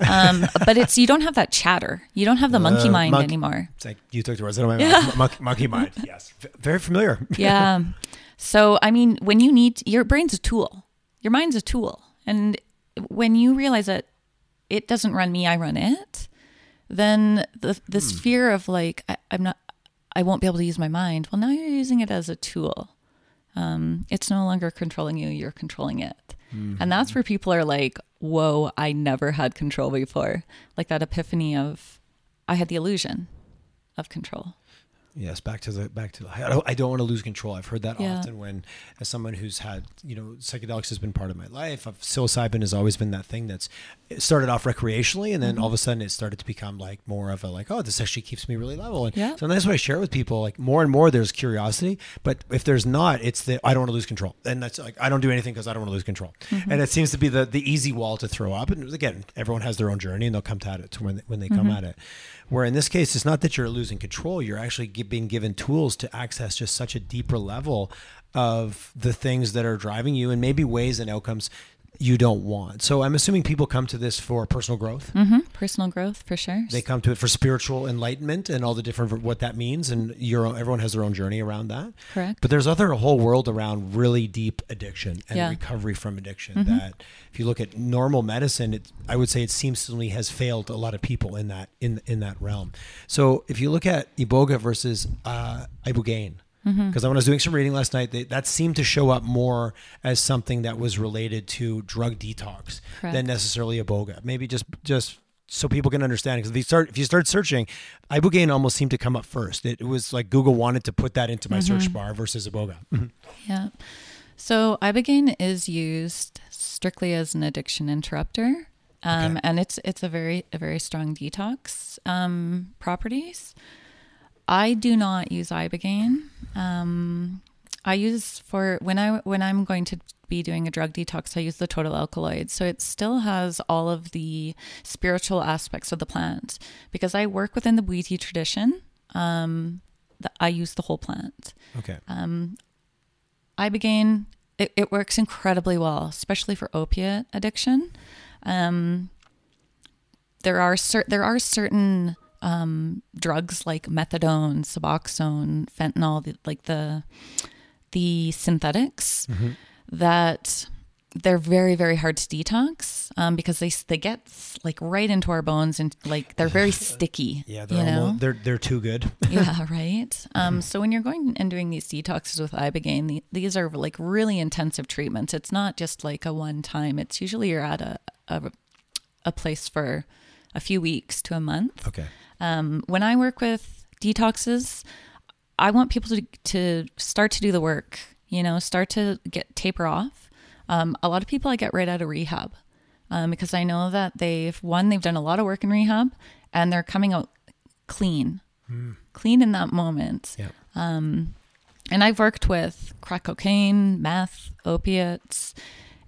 Um, 0.09 0.45
but 0.65 0.75
it's 0.75 0.97
you 0.97 1.05
don't 1.05 1.21
have 1.21 1.35
that 1.35 1.51
chatter. 1.51 2.01
You 2.15 2.25
don't 2.25 2.37
have 2.37 2.51
the 2.51 2.59
monkey 2.59 2.89
Uh, 2.89 2.91
mind 2.91 3.11
monk- 3.11 3.23
anymore. 3.25 3.69
it's 3.75 3.85
like 3.85 3.97
you 4.11 4.23
took 4.23 4.37
the 4.37 4.43
words 4.43 4.57
out 4.59 4.63
of 4.63 4.69
my 4.69 4.77
mouth. 4.91 5.15
Monkey, 5.15 5.43
monkey 5.43 5.67
mind. 5.67 5.91
Yes, 6.03 6.33
V- 6.39 6.49
very 6.59 6.79
familiar. 6.79 7.19
Yeah. 7.37 7.83
So 8.37 8.79
I 8.81 8.89
mean, 8.91 9.19
when 9.21 9.39
you 9.39 9.51
need 9.51 9.81
your 9.87 10.03
brain's 10.03 10.33
a 10.33 10.39
tool. 10.39 10.85
Your 11.21 11.31
mind's 11.31 11.55
a 11.55 11.61
tool. 11.61 12.01
And 12.25 12.59
when 13.09 13.35
you 13.35 13.53
realize 13.55 13.85
that 13.85 14.05
it 14.69 14.87
doesn't 14.87 15.13
run 15.13 15.31
me, 15.31 15.45
I 15.45 15.55
run 15.57 15.77
it, 15.77 16.27
then 16.89 17.45
the 17.59 17.79
this 17.87 18.11
fear 18.11 18.51
of 18.51 18.67
like 18.67 19.03
I, 19.09 19.17
I'm 19.31 19.43
not 19.43 19.57
I 20.15 20.23
won't 20.23 20.41
be 20.41 20.47
able 20.47 20.57
to 20.57 20.65
use 20.65 20.79
my 20.79 20.87
mind. 20.87 21.27
Well, 21.31 21.39
now 21.39 21.49
you're 21.49 21.67
using 21.67 21.99
it 21.99 22.09
as 22.11 22.29
a 22.29 22.35
tool. 22.35 22.89
Um, 23.55 24.05
it's 24.09 24.29
no 24.29 24.43
longer 24.45 24.71
controlling 24.71 25.17
you, 25.17 25.29
you're 25.29 25.51
controlling 25.51 25.99
it. 25.99 26.15
And 26.79 26.89
that's 26.89 27.13
where 27.13 27.23
people 27.23 27.51
are 27.53 27.65
like, 27.65 27.97
whoa, 28.19 28.71
I 28.77 28.93
never 28.93 29.31
had 29.33 29.55
control 29.55 29.91
before. 29.91 30.43
Like 30.77 30.87
that 30.87 31.01
epiphany 31.01 31.55
of 31.55 31.99
I 32.47 32.55
had 32.55 32.69
the 32.69 32.75
illusion 32.77 33.27
of 33.97 34.07
control. 34.07 34.53
Yes, 35.17 35.39
back 35.39 35.61
to 35.61 35.71
the 35.71 35.87
back 35.87 36.11
to 36.13 36.23
the. 36.23 36.29
I 36.29 36.49
don't, 36.49 36.63
I 36.67 36.73
don't 36.73 36.89
want 36.89 36.99
to 36.99 37.05
lose 37.05 37.21
control. 37.21 37.53
I've 37.55 37.67
heard 37.67 37.83
that 37.83 38.01
Yeah. 38.01 38.17
often 38.19 38.37
when, 38.37 38.65
as 38.99 39.07
someone 39.07 39.35
who's 39.35 39.59
had, 39.59 39.85
you 40.03 40.13
know, 40.13 40.35
psychedelics 40.39 40.89
has 40.89 40.97
been 40.99 41.13
part 41.13 41.31
of 41.31 41.37
my 41.37 41.47
life. 41.47 41.87
I've, 41.87 41.97
psilocybin 42.01 42.59
has 42.59 42.73
always 42.73 42.97
been 42.97 43.11
that 43.11 43.25
thing 43.25 43.47
that's 43.47 43.69
it 44.09 44.21
started 44.21 44.49
off 44.49 44.65
recreationally, 44.65 45.33
and 45.33 45.41
then 45.41 45.55
Mm-hmm. 45.55 45.61
all 45.63 45.67
of 45.67 45.73
a 45.73 45.77
sudden 45.77 46.01
it 46.01 46.11
started 46.11 46.37
to 46.39 46.45
become 46.45 46.77
like 46.77 46.99
more 47.07 47.31
of 47.31 47.45
a 47.45 47.47
like, 47.47 47.71
oh, 47.71 47.81
this 47.81 48.01
actually 48.01 48.23
keeps 48.23 48.49
me 48.49 48.57
really 48.57 48.75
level. 48.75 49.05
And 49.05 49.15
Yeah. 49.15 49.37
so 49.37 49.47
that's 49.47 49.65
what 49.65 49.71
I 49.71 49.77
share 49.77 49.99
with 49.99 50.11
people. 50.11 50.41
Like 50.41 50.59
more 50.59 50.81
and 50.81 50.91
more, 50.91 51.09
there's 51.09 51.31
curiosity, 51.31 51.97
but 52.23 52.43
if 52.51 52.65
there's 52.65 52.85
not, 52.85 53.21
it's 53.23 53.41
the 53.41 53.57
I 53.65 53.73
don't 53.73 53.81
want 53.83 53.89
to 53.91 53.93
lose 53.93 54.05
control, 54.05 54.35
and 54.43 54.61
that's 54.61 54.79
like 54.79 54.97
I 54.99 55.07
don't 55.07 55.21
do 55.21 55.31
anything 55.31 55.53
because 55.53 55.65
I 55.67 55.71
don't 55.71 55.81
want 55.83 55.91
to 55.91 55.93
lose 55.93 56.03
control, 56.03 56.33
Mm-hmm. 56.49 56.71
and 56.73 56.81
it 56.81 56.89
seems 56.89 57.11
to 57.11 57.17
be 57.17 57.29
the 57.29 57.45
the 57.45 57.71
easy 57.71 57.93
wall 57.93 58.17
to 58.17 58.27
throw 58.27 58.51
up. 58.51 58.69
And 58.69 58.93
again, 58.93 59.23
everyone 59.37 59.61
has 59.61 59.77
their 59.77 59.89
own 59.89 59.99
journey, 59.99 60.25
and 60.25 60.35
they'll 60.35 60.41
come 60.41 60.59
to 60.59 60.73
it 60.73 60.91
to 60.91 61.03
when 61.05 61.15
they, 61.15 61.21
when 61.27 61.39
they 61.39 61.47
come 61.47 61.67
Mm-hmm. 61.67 61.77
at 61.77 61.83
it. 61.85 61.97
Where 62.49 62.65
in 62.65 62.73
this 62.73 62.89
case, 62.89 63.15
it's 63.15 63.25
not 63.25 63.41
that 63.41 63.57
you're 63.57 63.69
losing 63.69 63.97
control; 63.97 64.41
you're 64.41 64.57
actually 64.57 64.87
being 64.87 65.27
given 65.27 65.53
tools 65.53 65.95
to 65.97 66.15
access 66.15 66.55
just 66.55 66.75
such 66.75 66.95
a 66.95 66.99
deeper 66.99 67.37
level 67.37 67.91
of 68.33 68.91
the 68.95 69.13
things 69.13 69.53
that 69.53 69.65
are 69.65 69.77
driving 69.77 70.13
you, 70.15 70.29
and 70.29 70.39
maybe 70.39 70.63
ways 70.63 70.99
and 70.99 71.09
outcomes 71.09 71.49
you 71.99 72.17
don't 72.17 72.43
want. 72.43 72.81
So 72.81 73.01
I'm 73.03 73.15
assuming 73.15 73.43
people 73.43 73.65
come 73.67 73.87
to 73.87 73.97
this 73.97 74.19
for 74.19 74.45
personal 74.45 74.77
growth. 74.77 75.09
hmm 75.11 75.39
Personal 75.53 75.89
growth 75.89 76.23
for 76.25 76.35
sure. 76.37 76.65
They 76.71 76.81
come 76.81 77.01
to 77.01 77.11
it 77.11 77.17
for 77.17 77.27
spiritual 77.27 77.87
enlightenment 77.87 78.49
and 78.49 78.63
all 78.65 78.73
the 78.73 78.83
different 78.83 79.21
what 79.23 79.39
that 79.39 79.55
means, 79.55 79.89
and 79.89 80.15
your 80.17 80.45
own, 80.45 80.57
everyone 80.57 80.79
has 80.79 80.93
their 80.93 81.03
own 81.03 81.13
journey 81.13 81.41
around 81.41 81.67
that. 81.69 81.93
Correct. 82.13 82.39
But 82.41 82.49
there's 82.51 82.67
other 82.67 82.91
a 82.91 82.97
whole 82.97 83.19
world 83.19 83.47
around 83.47 83.95
really 83.95 84.27
deep 84.27 84.61
addiction 84.69 85.21
and 85.29 85.37
Yeah. 85.37 85.49
recovery 85.49 85.93
from 85.93 86.17
addiction. 86.17 86.63
That 86.65 87.03
if 87.31 87.39
you 87.39 87.45
look 87.45 87.59
at 87.59 87.77
normal 87.77 88.21
medicine, 88.23 88.73
it 88.73 88.91
I 89.07 89.15
would 89.15 89.29
say 89.29 89.43
it 89.43 89.51
seemingly 89.51 90.09
has 90.09 90.29
failed 90.29 90.69
a 90.69 90.75
lot 90.75 90.93
of 90.93 91.01
people 91.01 91.35
in 91.35 91.47
that 91.49 91.69
in 91.79 92.01
in 92.05 92.19
that 92.21 92.41
realm. 92.41 92.71
So 93.07 93.43
if 93.47 93.59
you 93.59 93.69
look 93.71 93.85
at 93.85 94.15
iboga 94.17 94.59
versus 94.59 95.07
uh, 95.25 95.65
ibogaine. 95.85 96.35
Because 96.65 97.03
when 97.03 97.11
I 97.11 97.15
was 97.15 97.25
doing 97.25 97.37
some 97.39 97.53
reading 97.53 97.73
last 97.73 97.93
night, 97.93 98.09
they, 98.11 98.23
that 98.23 98.47
seemed 98.47 98.75
to 98.77 98.83
show 98.83 99.11
up 99.11 99.21
more 99.23 99.75
as 100.03 100.19
something 100.19 100.63
that 100.63 100.79
was 100.79 100.97
related 100.97 101.47
to 101.49 101.83
drug 101.83 102.17
detox 102.17 102.81
Correct. 102.99 103.13
than 103.13 103.27
necessarily 103.27 103.79
iboga. 103.81 104.25
Maybe 104.25 104.47
just 104.47 104.65
just 104.83 105.19
so 105.47 105.67
people 105.67 105.91
can 105.91 106.01
understand. 106.01 106.39
Because 106.39 106.49
if 106.49 106.57
you 106.57 106.63
start 106.63 106.89
if 106.89 106.97
you 106.97 107.05
start 107.05 107.27
searching, 107.27 107.67
ibogaine 108.09 108.51
almost 108.51 108.75
seemed 108.77 108.89
to 108.91 108.97
come 108.97 109.15
up 109.15 109.25
first. 109.25 109.63
It, 109.63 109.79
it 109.79 109.85
was 109.85 110.11
like 110.11 110.31
Google 110.31 110.55
wanted 110.55 110.83
to 110.85 110.91
put 110.91 111.13
that 111.13 111.29
into 111.29 111.51
my 111.51 111.59
search 111.59 111.93
bar 111.93 112.13
versus 112.15 112.47
iboga. 112.49 112.77
Yeah. 113.47 113.69
So 114.37 114.77
ibogaine 114.81 115.35
is 115.39 115.69
used 115.69 116.41
strictly 116.49 117.13
as 117.13 117.35
an 117.35 117.43
addiction 117.43 117.89
interrupter, 117.89 118.67
um, 119.03 119.31
Okay. 119.37 119.39
and 119.43 119.59
it's 119.59 119.79
it's 119.85 120.01
a 120.01 120.09
very 120.09 120.45
a 120.51 120.57
very 120.57 120.79
strong 120.79 121.13
detox 121.15 121.99
um, 122.07 122.73
properties. 122.79 123.53
I 124.47 124.73
do 124.75 124.95
not 124.95 125.31
use 125.31 125.49
ibogaine. 125.49 126.27
Um, 126.55 127.41
I 127.83 127.93
use 127.93 128.39
for 128.39 128.79
when 128.81 128.97
I 128.97 129.17
when 129.19 129.41
I'm 129.41 129.63
going 129.65 129.85
to 129.85 129.99
be 130.27 130.41
doing 130.41 130.67
a 130.67 130.71
drug 130.71 130.91
detox, 130.93 131.37
I 131.37 131.41
use 131.41 131.57
the 131.57 131.67
total 131.67 131.95
alkaloid. 131.95 132.49
So 132.49 132.65
it 132.65 132.81
still 132.81 133.19
has 133.19 133.61
all 133.69 133.89
of 133.89 134.11
the 134.11 134.55
spiritual 134.81 135.43
aspects 135.43 135.91
of 135.91 135.99
the 135.99 136.05
plant 136.07 136.57
because 136.91 137.13
I 137.13 137.27
work 137.27 137.53
within 137.53 137.75
the 137.75 137.83
Bwiti 137.83 138.19
tradition. 138.19 138.81
Um, 139.13 139.81
the, 140.19 140.31
I 140.39 140.47
use 140.47 140.73
the 140.73 140.81
whole 140.83 140.97
plant 140.97 141.53
Okay. 141.77 141.97
um, 142.07 142.55
ibogaine 143.57 144.25
it, 144.57 144.71
it 144.75 144.91
works 144.91 145.17
incredibly 145.17 145.77
well 145.77 146.05
especially 146.07 146.55
for 146.55 146.69
opiate 146.73 147.25
addiction 147.33 147.91
um, 148.43 149.09
there 150.43 150.59
are 150.61 150.77
cer- 150.77 151.03
there 151.07 151.23
are 151.23 151.39
certain 151.39 152.15
um, 152.45 153.01
drugs 153.19 153.65
like 153.65 153.87
methadone 153.87 154.63
suboxone 154.63 155.65
fentanyl 155.77 156.23
the, 156.23 156.35
like 156.45 156.63
the 156.63 157.03
the 157.91 158.31
synthetics 158.31 159.27
that 159.91 160.67
they're 161.23 161.37
very 161.39 161.75
very 161.75 161.95
hard 161.95 162.17
to 162.17 162.27
detox 162.27 163.09
um, 163.17 163.35
because 163.35 163.57
they 163.59 163.71
they 163.87 163.97
get 163.97 164.19
like 164.63 164.77
right 164.79 165.09
into 165.09 165.31
our 165.31 165.41
bones 165.41 165.79
and 165.79 165.95
like 166.05 166.35
they're 166.35 166.47
very 166.47 166.71
sticky 166.71 167.43
Yeah, 167.47 167.65
they're 167.65 167.85
know 167.85 168.01
almost, 168.01 168.19
they're 168.19 168.37
they're 168.43 168.57
too 168.59 168.79
good. 168.79 169.11
yeah, 169.29 169.65
right. 169.71 170.13
Um, 170.35 170.61
so 170.61 170.79
when 170.81 170.91
you're 170.91 171.01
going 171.01 171.33
and 171.37 171.49
doing 171.49 171.69
these 171.71 171.87
detoxes 171.87 172.39
with 172.39 172.51
ibogaine, 172.51 173.07
the, 173.07 173.23
these 173.31 173.57
are 173.57 173.69
like 173.69 173.95
really 173.97 174.37
intensive 174.39 174.87
treatments. 174.87 175.33
It's 175.33 175.51
not 175.51 175.77
just 175.77 176.03
like 176.03 176.25
a 176.25 176.33
one 176.33 176.61
time. 176.61 176.99
It's 176.99 177.21
usually 177.21 177.49
you're 177.49 177.63
at 177.63 177.81
a 177.81 177.97
a, 178.27 178.51
a 179.23 179.31
place 179.31 179.69
for 179.69 180.05
a 180.53 180.59
few 180.59 180.81
weeks 180.81 181.21
to 181.23 181.35
a 181.35 181.39
month. 181.39 181.87
Okay. 181.87 182.05
Um, 182.39 182.83
when 182.87 183.03
I 183.03 183.15
work 183.15 183.41
with 183.41 183.85
detoxes, 184.01 184.83
I 185.57 185.71
want 185.71 185.91
people 185.91 186.15
to 186.15 186.21
to 186.21 186.85
start 186.97 187.31
to 187.31 187.41
do 187.41 187.51
the 187.51 187.61
work. 187.61 187.99
You 188.27 188.43
know, 188.43 188.59
start 188.59 188.89
to 188.91 189.19
get 189.29 189.55
taper 189.55 189.85
off. 189.85 190.29
Um, 190.67 190.97
a 191.03 191.09
lot 191.09 191.21
of 191.21 191.27
people 191.27 191.51
I 191.51 191.55
get 191.55 191.73
right 191.73 191.87
out 191.87 192.01
of 192.01 192.09
rehab 192.09 192.53
um, 193.11 193.29
because 193.29 193.53
I 193.53 193.63
know 193.63 193.89
that 193.91 194.17
they've 194.17 194.57
one 194.63 194.89
they've 194.89 195.01
done 195.01 195.15
a 195.15 195.21
lot 195.21 195.39
of 195.39 195.45
work 195.45 195.63
in 195.63 195.69
rehab 195.69 196.11
and 196.51 196.71
they're 196.73 196.83
coming 196.83 197.13
out 197.13 197.29
clean, 197.87 198.41
clean 199.13 199.41
in 199.41 199.51
that 199.51 199.71
moment. 199.71 200.35
Yeah. 200.39 200.49
And 201.91 202.03
I've 202.03 202.17
worked 202.17 202.49
with 202.49 202.93
crack 203.01 203.23
cocaine, 203.23 204.01
meth, 204.01 204.49
opiates, 204.65 205.53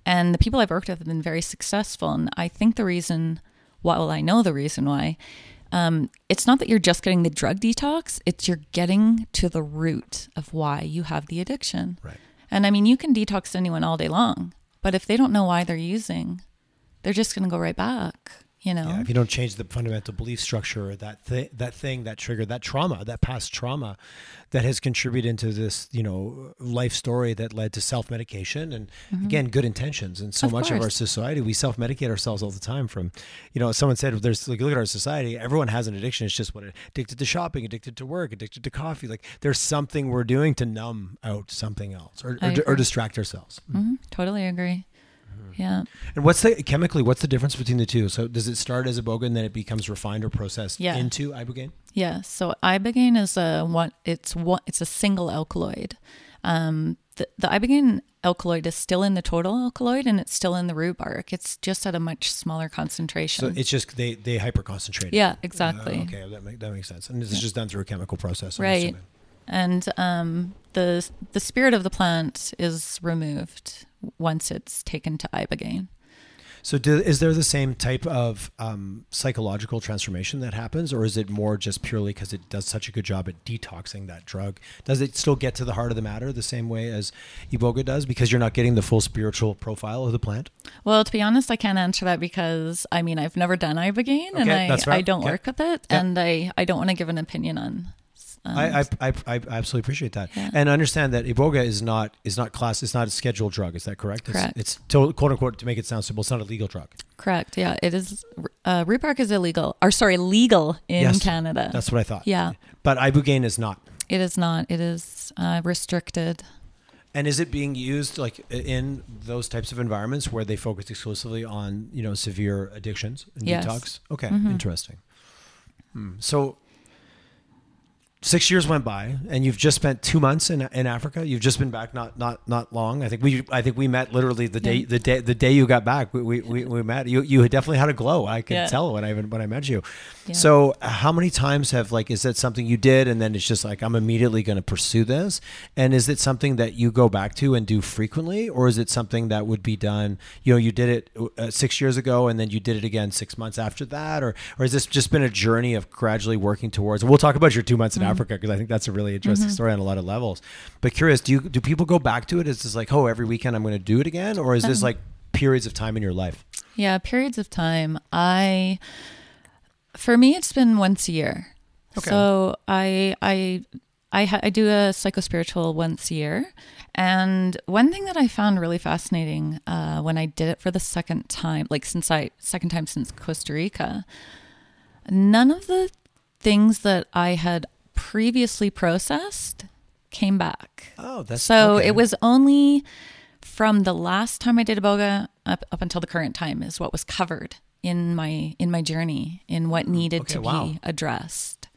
and 0.06 0.34
the 0.34 0.40
people 0.40 0.60
I've 0.60 0.72
worked 0.72 0.90
with 0.90 0.98
have 0.98 1.08
been 1.08 1.22
very 1.22 1.42
successful. 1.42 2.10
And 2.12 2.30
I 2.36 2.48
think 2.48 2.76
the 2.76 2.86
reason, 2.86 3.42
well, 3.84 4.10
I 4.10 4.22
know 4.22 4.42
the 4.42 4.54
reason 4.54 4.86
why, 4.86 5.18
um, 5.72 6.10
it's 6.30 6.48
not 6.48 6.60
that 6.60 6.70
you're 6.70 6.80
just 6.80 7.04
getting 7.04 7.24
the 7.24 7.30
drug 7.30 7.60
detox, 7.60 8.20
it's 8.26 8.48
you're 8.48 8.62
getting 8.72 9.28
to 9.34 9.50
the 9.50 9.64
root 9.64 10.28
of 10.36 10.54
why 10.54 10.82
you 10.82 11.04
have 11.04 11.28
the 11.28 11.40
addiction. 11.40 12.00
Right. 12.04 12.18
And 12.50 12.66
I 12.66 12.72
mean, 12.72 12.86
you 12.86 12.98
can 12.98 13.14
detox 13.14 13.56
anyone 13.56 13.84
all 13.84 13.98
day 13.98 14.08
long, 14.08 14.54
but 14.82 14.96
if 14.96 15.06
they 15.06 15.18
don't 15.18 15.34
know 15.34 15.44
why 15.44 15.64
they're 15.64 15.76
using, 15.76 16.42
they're 17.04 17.14
just 17.14 17.36
going 17.36 17.44
to 17.44 17.50
go 17.50 17.58
right 17.58 17.76
back, 17.76 18.32
you 18.68 18.74
know? 18.74 18.88
Yeah, 18.90 19.02
if 19.02 19.08
you 19.10 19.16
don't 19.16 19.30
change 19.30 19.56
the 19.56 19.64
fundamental 19.64 20.14
belief 20.14 20.40
structure, 20.40 20.96
that 20.96 21.24
thi- 21.26 21.50
that 21.54 21.74
thing 21.74 22.04
that 22.04 22.18
triggered 22.18 22.50
that 22.50 22.62
trauma, 22.62 23.04
that 23.06 23.22
past 23.22 23.54
trauma, 23.54 23.98
that 24.52 24.64
has 24.64 24.80
contributed 24.80 25.30
into 25.30 25.48
this, 25.52 25.88
you 25.92 26.04
know, 26.04 26.54
life 26.60 26.94
story 26.94 27.34
that 27.34 27.54
led 27.54 27.74
to 27.74 27.82
self 27.82 28.10
medication 28.12 28.72
and 28.74 28.92
again, 29.26 29.46
good 29.50 29.66
intentions. 29.66 30.22
And 30.22 30.34
so 30.34 30.48
Mm-hmm. 30.48 30.56
Of 30.56 30.62
much 30.62 30.72
of 30.72 30.82
our 30.82 30.90
society, 30.90 31.42
we 31.42 31.54
self 31.54 31.78
medicate 31.78 32.10
ourselves 32.10 32.42
all 32.44 32.52
the 32.52 32.60
time. 32.60 32.88
From, 32.88 33.12
you 33.54 33.60
know, 33.60 33.72
someone 33.72 33.96
said, 33.96 34.14
"There's 34.22 34.48
like 34.48 34.62
look 34.62 34.72
at 34.72 34.78
our 34.78 34.86
society. 34.86 35.38
Everyone 35.38 35.68
has 35.70 35.88
an 35.88 35.96
addiction. 35.96 36.26
It's 36.26 36.36
just 36.36 36.54
what 36.56 36.64
addicted 36.64 37.18
to 37.20 37.26
shopping, 37.26 37.66
addicted 37.66 37.98
to 37.98 38.06
work, 38.06 38.32
addicted 38.32 38.64
to 38.64 38.70
coffee. 38.70 39.08
Like 39.08 39.24
there's 39.42 39.60
something 39.60 40.10
we're 40.10 40.24
doing 40.24 40.56
to 40.56 40.66
numb 40.66 41.18
out 41.24 41.52
something 41.52 41.94
else 41.94 42.24
or 42.24 42.38
or, 42.42 42.54
or 42.68 42.76
distract 42.76 43.18
ourselves." 43.18 43.60
hmm 43.72 43.96
totally 44.12 44.46
agree. 44.46 44.86
Mm-hmm. 45.38 45.62
Yeah. 45.62 45.84
And 46.16 46.24
what's 46.26 46.42
the 46.42 46.56
chemically? 46.64 47.02
What's 47.02 47.22
the 47.22 47.28
difference 47.28 47.56
between 47.56 47.78
the 47.78 47.86
two? 47.86 48.10
So 48.10 48.28
does 48.28 48.48
it 48.48 48.56
start 48.58 48.88
as 48.88 49.00
iboga 49.00 49.26
and 49.26 49.36
then 49.36 49.46
it 49.46 49.54
becomes 49.54 49.90
refined 49.90 50.24
or 50.26 50.30
processed 50.30 50.80
Yeah. 50.80 50.96
into 50.96 51.32
ibogaine? 51.32 51.72
Yeah, 51.94 52.22
so 52.22 52.54
ibogaine 52.64 53.18
is 53.18 53.38
a 53.38 53.64
one. 53.66 53.92
It's 54.06 54.36
one. 54.36 54.60
It's 54.68 54.82
a 54.82 54.86
single 54.86 55.32
alkaloid. 55.32 55.98
Um, 56.44 56.98
the, 57.16 57.28
the 57.40 57.48
ibogaine 57.48 58.02
alkaloid 58.24 58.68
is 58.68 58.76
still 58.76 59.02
in 59.04 59.16
the 59.16 59.22
total 59.24 59.56
alkaloid, 59.58 60.06
and 60.06 60.20
it's 60.20 60.34
still 60.34 60.56
in 60.56 60.68
the 60.68 60.76
root 60.76 60.98
bark. 60.98 61.34
It's 61.34 61.58
just 61.58 61.88
at 61.88 61.96
a 61.96 62.00
much 62.00 62.32
smaller 62.32 62.70
concentration. 62.70 63.42
So 63.54 63.60
it's 63.60 63.70
just 63.70 63.98
they 63.98 64.14
they 64.14 64.38
hyper 64.38 64.62
concentrate. 64.62 65.14
yeah, 65.14 65.36
exactly. 65.42 66.02
okay, 66.08 66.30
that 66.30 66.44
make, 66.44 66.60
that 66.60 66.72
makes 66.72 66.88
sense. 66.88 67.10
And 67.10 67.20
this 67.22 67.32
is 67.32 67.40
just 67.42 67.56
done 67.56 67.68
through 67.68 67.82
a 67.82 67.86
chemical 67.86 68.18
process. 68.18 68.60
I'm 68.60 68.64
Right. 68.64 68.84
assuming. 68.84 69.02
And 69.48 69.88
um, 69.98 70.54
the 70.78 71.10
the 71.32 71.40
spirit 71.40 71.74
of 71.74 71.82
the 71.84 71.90
plant 71.90 72.54
is 72.60 73.00
removed 73.02 73.86
once 74.20 74.52
it's 74.52 74.84
taken 74.84 75.18
to 75.18 75.28
ibogaine. 75.34 75.88
So 76.62 76.78
do, 76.78 76.98
is 77.00 77.20
there 77.20 77.34
the 77.34 77.44
same 77.44 77.76
type 77.76 78.06
of 78.06 78.52
um, 78.60 79.06
psychological 79.10 79.80
transformation 79.80 80.42
that 80.42 80.54
happens, 80.54 80.92
or 80.92 81.06
is 81.06 81.16
it 81.16 81.30
more 81.30 81.56
just 81.56 81.82
purely 81.82 82.12
because 82.14 82.34
it 82.34 82.50
does 82.50 82.66
such 82.66 82.90
a 82.90 82.92
good 82.92 83.06
job 83.06 83.30
at 83.30 83.44
detoxing 83.46 84.08
that 84.08 84.26
drug? 84.26 84.60
Does 84.84 85.00
it 85.00 85.16
still 85.16 85.38
get 85.38 85.56
to 85.56 85.66
the 85.66 85.74
heart 85.76 85.92
of 85.92 85.96
the 85.96 86.02
matter 86.02 86.34
the 86.34 86.42
same 86.42 86.68
way 86.68 86.90
as 86.90 87.12
iboga 87.54 87.86
does 87.86 88.06
because 88.06 88.32
you're 88.34 88.40
not 88.40 88.54
getting 88.54 88.76
the 88.76 88.82
full 88.82 89.00
spiritual 89.02 89.56
profile 89.56 90.06
of 90.06 90.12
the 90.12 90.20
plant? 90.20 90.50
Well, 90.84 91.04
to 91.06 91.12
be 91.12 91.22
honest, 91.22 91.50
I 91.50 91.56
can't 91.56 91.78
answer 91.78 92.04
that 92.06 92.20
because 92.20 92.86
I 92.92 93.02
mean 93.02 93.18
I've 93.18 93.38
never 93.38 93.56
done 93.56 93.78
ibogaine, 93.78 94.34
and 94.36 94.52
I 94.52 94.70
right. 94.70 94.88
I 94.88 95.02
don't 95.02 95.22
Okay. 95.22 95.32
work 95.32 95.46
with 95.48 95.60
it, 95.62 95.88
Yeah. 95.90 96.00
and 96.02 96.20
I 96.20 96.52
I 96.58 96.66
don't 96.66 96.78
want 96.80 96.90
to 96.90 96.96
give 96.96 97.10
an 97.10 97.18
opinion 97.18 97.58
on. 97.58 97.88
Um, 98.46 98.58
I, 98.58 98.80
I, 98.80 98.86
I, 99.02 99.14
I 99.28 99.36
absolutely 99.50 99.80
appreciate 99.82 100.14
that, 100.14 100.30
Yeah. 100.36 100.50
and 100.54 100.70
understand 100.70 101.14
that 101.14 101.26
iboga 101.26 101.64
is 101.66 101.82
not 101.82 102.16
is 102.24 102.38
not 102.38 102.52
class. 102.54 102.82
It's 102.84 102.94
not 102.94 103.08
a 103.08 103.12
scheduled 103.12 103.52
drug. 103.54 103.76
Is 103.76 103.84
that 103.86 103.98
correct? 103.98 104.30
It's- 104.30 104.42
Correct. 104.44 104.58
It's, 104.58 104.80
to, 104.90 105.12
quote 105.14 105.32
unquote 105.32 105.58
to 105.60 105.66
make 105.66 105.78
it 105.78 105.86
sound 105.86 106.06
simple. 106.06 106.22
It's 106.22 106.32
not 106.32 106.42
a 106.42 106.46
legal 106.46 106.68
drug. 106.68 106.90
Correct. 107.18 107.58
Yeah, 107.58 107.78
it 107.84 107.94
is. 107.94 108.24
Uh, 108.64 108.84
root 108.88 109.02
bark 109.02 109.20
is 109.20 109.32
illegal, 109.32 109.76
or 109.82 109.92
sorry, 109.92 110.18
legal 110.18 110.78
in 110.88 111.02
Yes, 111.04 111.22
Canada. 111.24 111.70
That's 111.74 111.92
what 111.92 112.00
I 112.00 112.04
thought. 112.04 112.26
yeah, 112.26 112.54
But 112.84 112.98
ibogaine 112.98 113.44
is 113.44 113.58
not. 113.60 113.82
it 114.10 114.22
is 114.22 114.38
not. 114.38 114.66
It 114.70 114.80
is 114.80 115.34
uh, 115.38 115.62
restricted. 115.64 116.44
And 117.14 117.26
is 117.28 117.40
it 117.40 117.50
being 117.50 117.74
used 117.74 118.18
like 118.20 118.46
in 118.52 119.04
those 119.26 119.50
types 119.50 119.72
of 119.72 119.80
environments 119.80 120.32
where 120.32 120.46
they 120.46 120.56
focus 120.56 120.90
exclusively 120.92 121.44
on 121.44 121.90
you 121.92 122.04
know 122.04 122.14
severe 122.14 122.70
addictions 122.76 123.26
and 123.36 123.48
Yes. 123.50 123.66
detox? 123.66 124.00
Okay, 124.12 124.28
Mhm. 124.30 124.52
interesting. 124.52 124.98
Hmm. 125.94 126.12
So 126.20 126.58
six 128.24 128.50
years 128.50 128.68
went 128.68 128.84
by 128.84 129.16
and 129.30 129.46
you've 129.46 129.58
just 129.58 129.76
spent 129.76 130.02
two 130.02 130.20
months 130.20 130.50
in, 130.50 130.62
in 130.74 130.88
Africa. 130.88 131.26
You've 131.26 131.40
just 131.40 131.60
been 131.60 131.70
back 131.70 131.94
not 131.94 132.18
not 132.18 132.46
not 132.48 132.74
long. 132.74 133.04
I 133.04 133.10
think 133.10 133.22
we 133.22 133.44
I 133.52 133.62
think 133.62 133.78
we 133.78 133.88
met 133.88 134.12
literally 134.12 134.48
the 134.48 134.60
day 134.60 134.84
the 134.84 134.98
day 135.00 135.20
the 135.20 135.36
day 135.36 135.52
you 135.52 135.68
got 135.68 135.86
back. 135.86 136.14
We 136.14 136.22
we, 136.24 136.42
we, 136.42 136.66
we 136.66 136.84
met. 136.84 137.08
You 137.08 137.22
you 137.22 137.48
definitely 137.48 137.78
had 137.78 137.90
a 137.90 137.94
glow. 137.94 138.26
I 138.26 138.42
could 138.42 138.56
Yeah. 138.56 138.66
tell 138.68 138.92
when 138.94 139.06
I 139.06 139.14
when 139.14 139.42
I 139.42 139.46
met 139.46 139.70
you. 139.70 139.84
Yeah. 140.26 140.34
So 140.34 140.74
how 140.82 141.12
many 141.12 141.30
times 141.30 141.72
have 141.72 141.92
like 141.92 142.10
is 142.10 142.24
that 142.24 142.38
something 142.38 142.66
you 142.66 142.76
did 142.76 143.08
and 143.08 143.22
then 143.22 143.36
it's 143.36 143.46
just 143.46 143.64
like 143.64 143.82
I'm 143.84 143.96
immediately 143.96 144.42
going 144.42 144.58
to 144.58 144.64
pursue 144.64 145.04
this? 145.04 145.40
And 145.76 145.94
is 145.94 146.10
it 146.10 146.18
something 146.20 146.56
that 146.56 146.74
you 146.74 146.92
go 146.92 147.10
back 147.10 147.36
to 147.36 147.54
and 147.54 147.68
do 147.68 147.82
frequently, 147.82 148.50
or 148.50 148.68
is 148.68 148.78
it 148.80 148.90
something 148.90 149.28
that 149.30 149.46
would 149.46 149.62
be 149.62 149.76
done? 149.78 150.18
You 150.44 150.54
know, 150.54 150.58
you 150.58 150.72
did 150.72 150.90
it 150.90 151.10
uh, 151.38 151.52
six 151.52 151.80
years 151.80 151.98
ago 151.98 152.28
and 152.28 152.40
then 152.40 152.50
you 152.50 152.60
did 152.60 152.78
it 152.78 152.84
again 152.84 153.12
six 153.12 153.38
months 153.38 153.60
after 153.60 153.86
that, 153.86 154.24
or 154.24 154.34
or 154.58 154.64
has 154.64 154.72
this 154.72 154.88
just 154.88 155.12
been 155.12 155.22
a 155.22 155.30
journey 155.30 155.76
of 155.76 155.90
gradually 155.92 156.36
working 156.38 156.72
towards? 156.72 157.06
We'll 157.06 157.20
talk 157.20 157.36
about 157.36 157.54
your 157.54 157.64
two 157.64 157.78
months 157.78 157.96
in 157.96 158.07
Mm-hmm. 158.08 158.22
Africa 158.22 158.34
because 158.36 158.50
I 158.50 158.58
think 158.58 158.70
that's 158.70 158.88
a 158.88 158.92
really 158.92 159.16
interesting 159.16 159.48
mm-hmm. 159.48 159.54
story 159.54 159.72
on 159.72 159.80
a 159.80 159.84
lot 159.84 159.98
of 159.98 160.06
levels. 160.06 160.42
But 160.82 160.94
curious, 160.94 161.22
do 161.22 161.32
you 161.34 161.42
do 161.42 161.62
people 161.62 161.86
go 161.86 162.00
back 162.00 162.26
to 162.28 162.40
it? 162.40 162.48
Is 162.48 162.64
this 162.64 162.76
like 162.76 162.92
oh 162.92 163.08
every 163.08 163.26
weekend 163.26 163.56
I'm 163.56 163.64
going 163.64 163.74
to 163.74 163.80
do 163.80 164.00
it 164.00 164.08
again, 164.08 164.38
or 164.38 164.56
is 164.56 164.64
this 164.64 164.82
um, 164.82 164.86
like 164.86 164.98
periods 165.32 165.66
of 165.66 165.74
time 165.74 165.98
in 165.98 166.04
your 166.04 166.14
life? 166.14 166.46
Yeah, 166.76 166.98
periods 166.98 167.38
of 167.38 167.50
time. 167.50 168.00
I 168.12 168.80
for 169.96 170.18
me 170.18 170.36
it's 170.36 170.54
been 170.54 170.78
once 170.78 171.08
a 171.08 171.12
year. 171.12 171.48
Okay. 171.98 172.10
So 172.10 172.56
I 172.68 173.16
I 173.22 173.66
I 174.12 174.26
ha- 174.26 174.40
I 174.42 174.50
do 174.50 174.68
a 174.68 174.92
psychospiritual 174.92 175.76
once 175.76 176.12
a 176.12 176.16
year. 176.16 176.54
And 176.96 177.58
one 177.66 177.92
thing 177.92 178.06
that 178.06 178.18
I 178.18 178.28
found 178.28 178.60
really 178.60 178.78
fascinating 178.78 179.60
uh, 179.68 180.02
when 180.02 180.18
I 180.18 180.26
did 180.26 180.50
it 180.50 180.60
for 180.60 180.72
the 180.72 180.80
second 180.80 181.30
time, 181.30 181.68
like 181.70 181.86
since 181.86 182.10
I 182.10 182.32
second 182.40 182.70
time 182.70 182.88
since 182.88 183.12
Costa 183.12 183.54
Rica, 183.54 184.06
none 185.10 185.52
of 185.52 185.68
the 185.68 185.92
things 186.40 186.80
that 186.80 187.08
I 187.14 187.32
had 187.32 187.66
previously 187.98 188.70
processed 188.70 189.66
came 190.12 190.38
back. 190.38 190.94
Oh, 190.98 191.24
that's 191.24 191.44
So 191.44 191.78
okay. 191.78 191.88
it 191.88 191.96
was 191.96 192.16
only 192.22 192.86
from 193.42 193.82
the 193.82 193.94
last 193.94 194.40
time 194.40 194.58
I 194.58 194.64
did 194.64 194.78
Iboga 194.78 195.28
up, 195.46 195.66
up 195.72 195.82
until 195.82 196.00
the 196.00 196.08
current 196.08 196.34
time 196.36 196.64
is 196.64 196.80
what 196.80 196.92
was 196.94 197.04
covered 197.04 197.58
in 197.84 198.16
my 198.16 198.56
in 198.60 198.72
my 198.72 198.82
journey 198.82 199.44
in 199.48 199.70
what 199.70 199.88
needed 199.88 200.22
Okay, 200.22 200.34
to 200.36 200.42
wow. 200.42 200.64
be 200.66 200.80
addressed. 200.84 201.68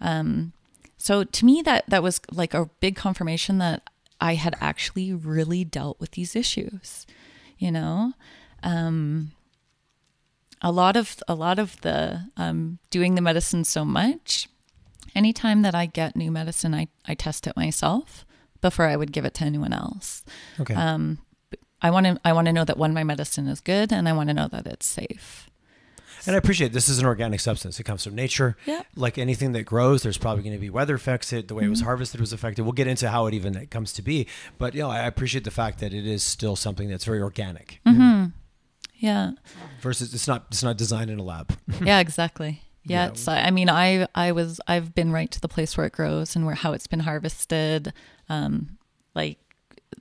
Um, 0.00 0.52
so 0.98 1.24
to 1.24 1.44
me 1.44 1.62
that 1.62 1.84
that 1.88 2.02
was 2.02 2.20
like 2.30 2.54
a 2.54 2.70
big 2.80 2.94
confirmation 2.94 3.58
that 3.58 3.82
I 4.20 4.34
had 4.34 4.54
actually 4.60 5.12
really 5.12 5.64
dealt 5.64 5.98
with 5.98 6.12
these 6.12 6.36
issues. 6.36 7.06
You 7.58 7.72
know, 7.72 8.12
um, 8.62 9.32
a 10.60 10.70
lot 10.70 10.96
of 10.96 11.16
a 11.26 11.34
lot 11.34 11.58
of 11.58 11.80
the 11.80 12.26
um, 12.36 12.78
doing 12.90 13.14
the 13.14 13.20
medicine 13.20 13.64
so 13.64 13.84
much. 13.84 14.48
Anytime 15.14 15.62
that 15.62 15.74
I 15.74 15.86
get 15.86 16.16
new 16.16 16.30
medicine, 16.30 16.74
I, 16.74 16.88
I 17.06 17.14
test 17.14 17.46
it 17.46 17.56
myself 17.56 18.24
before 18.60 18.86
I 18.86 18.96
would 18.96 19.12
give 19.12 19.24
it 19.24 19.34
to 19.34 19.44
anyone 19.44 19.72
else. 19.72 20.24
okay. 20.60 20.74
Um, 20.74 21.18
I 21.84 21.90
want 21.90 22.06
to 22.06 22.20
I 22.24 22.32
want 22.32 22.46
to 22.46 22.52
know 22.52 22.64
that 22.64 22.76
one 22.78 22.94
my 22.94 23.02
medicine 23.04 23.48
is 23.48 23.60
good, 23.60 23.92
and 23.92 24.08
I 24.08 24.12
want 24.12 24.28
to 24.28 24.34
know 24.34 24.46
that 24.48 24.66
it's 24.68 24.86
safe. 24.86 25.48
And 26.24 26.36
I 26.36 26.38
appreciate 26.38 26.72
this 26.72 26.88
is 26.88 27.00
an 27.00 27.04
organic 27.04 27.40
substance. 27.40 27.80
It 27.80 27.82
comes 27.82 28.04
from 28.04 28.14
nature. 28.14 28.56
Yeah. 28.64 28.82
Like 28.94 29.18
anything 29.18 29.50
that 29.52 29.64
grows, 29.64 30.04
there's 30.04 30.16
probably 30.18 30.44
going 30.44 30.54
to 30.54 30.60
be 30.60 30.70
weather 30.70 30.94
affects 30.94 31.32
it. 31.32 31.48
The 31.48 31.54
way 31.56 31.64
it 31.64 31.68
was 31.68 31.80
harvested 31.80 32.20
was 32.20 32.32
affected. 32.32 32.62
We'll 32.62 32.70
get 32.70 32.86
into 32.86 33.10
how 33.10 33.26
it 33.26 33.34
even 33.34 33.66
comes 33.66 33.92
to 33.94 34.02
be. 34.02 34.28
But 34.56 34.74
you 34.76 34.82
know, 34.82 34.90
I 34.90 35.00
appreciate 35.00 35.42
the 35.42 35.50
fact 35.50 35.80
that 35.80 35.92
it 35.92 36.06
is 36.06 36.22
still 36.22 36.54
something 36.54 36.88
that's 36.88 37.04
very 37.04 37.20
organic 37.20 37.80
Hmm. 37.84 38.26
Yeah, 38.94 39.32
versus 39.80 40.14
it's 40.14 40.28
not 40.28 40.44
it's 40.52 40.62
not 40.62 40.76
designed 40.78 41.10
in 41.10 41.18
a 41.18 41.24
lab. 41.24 41.58
yeah, 41.84 41.98
exactly. 41.98 42.62
Yeah, 42.84 43.04
Yeah. 43.04 43.08
it's, 43.10 43.28
I 43.28 43.50
mean, 43.50 43.70
I 43.70 44.06
I 44.14 44.32
was 44.32 44.60
I've 44.66 44.94
been 44.94 45.12
right 45.12 45.30
to 45.30 45.40
the 45.40 45.48
place 45.48 45.76
where 45.76 45.86
it 45.86 45.92
grows 45.92 46.34
and 46.36 46.44
where 46.46 46.54
how 46.54 46.72
it's 46.72 46.86
been 46.86 47.00
harvested. 47.00 47.92
Um, 48.28 48.78
like 49.14 49.38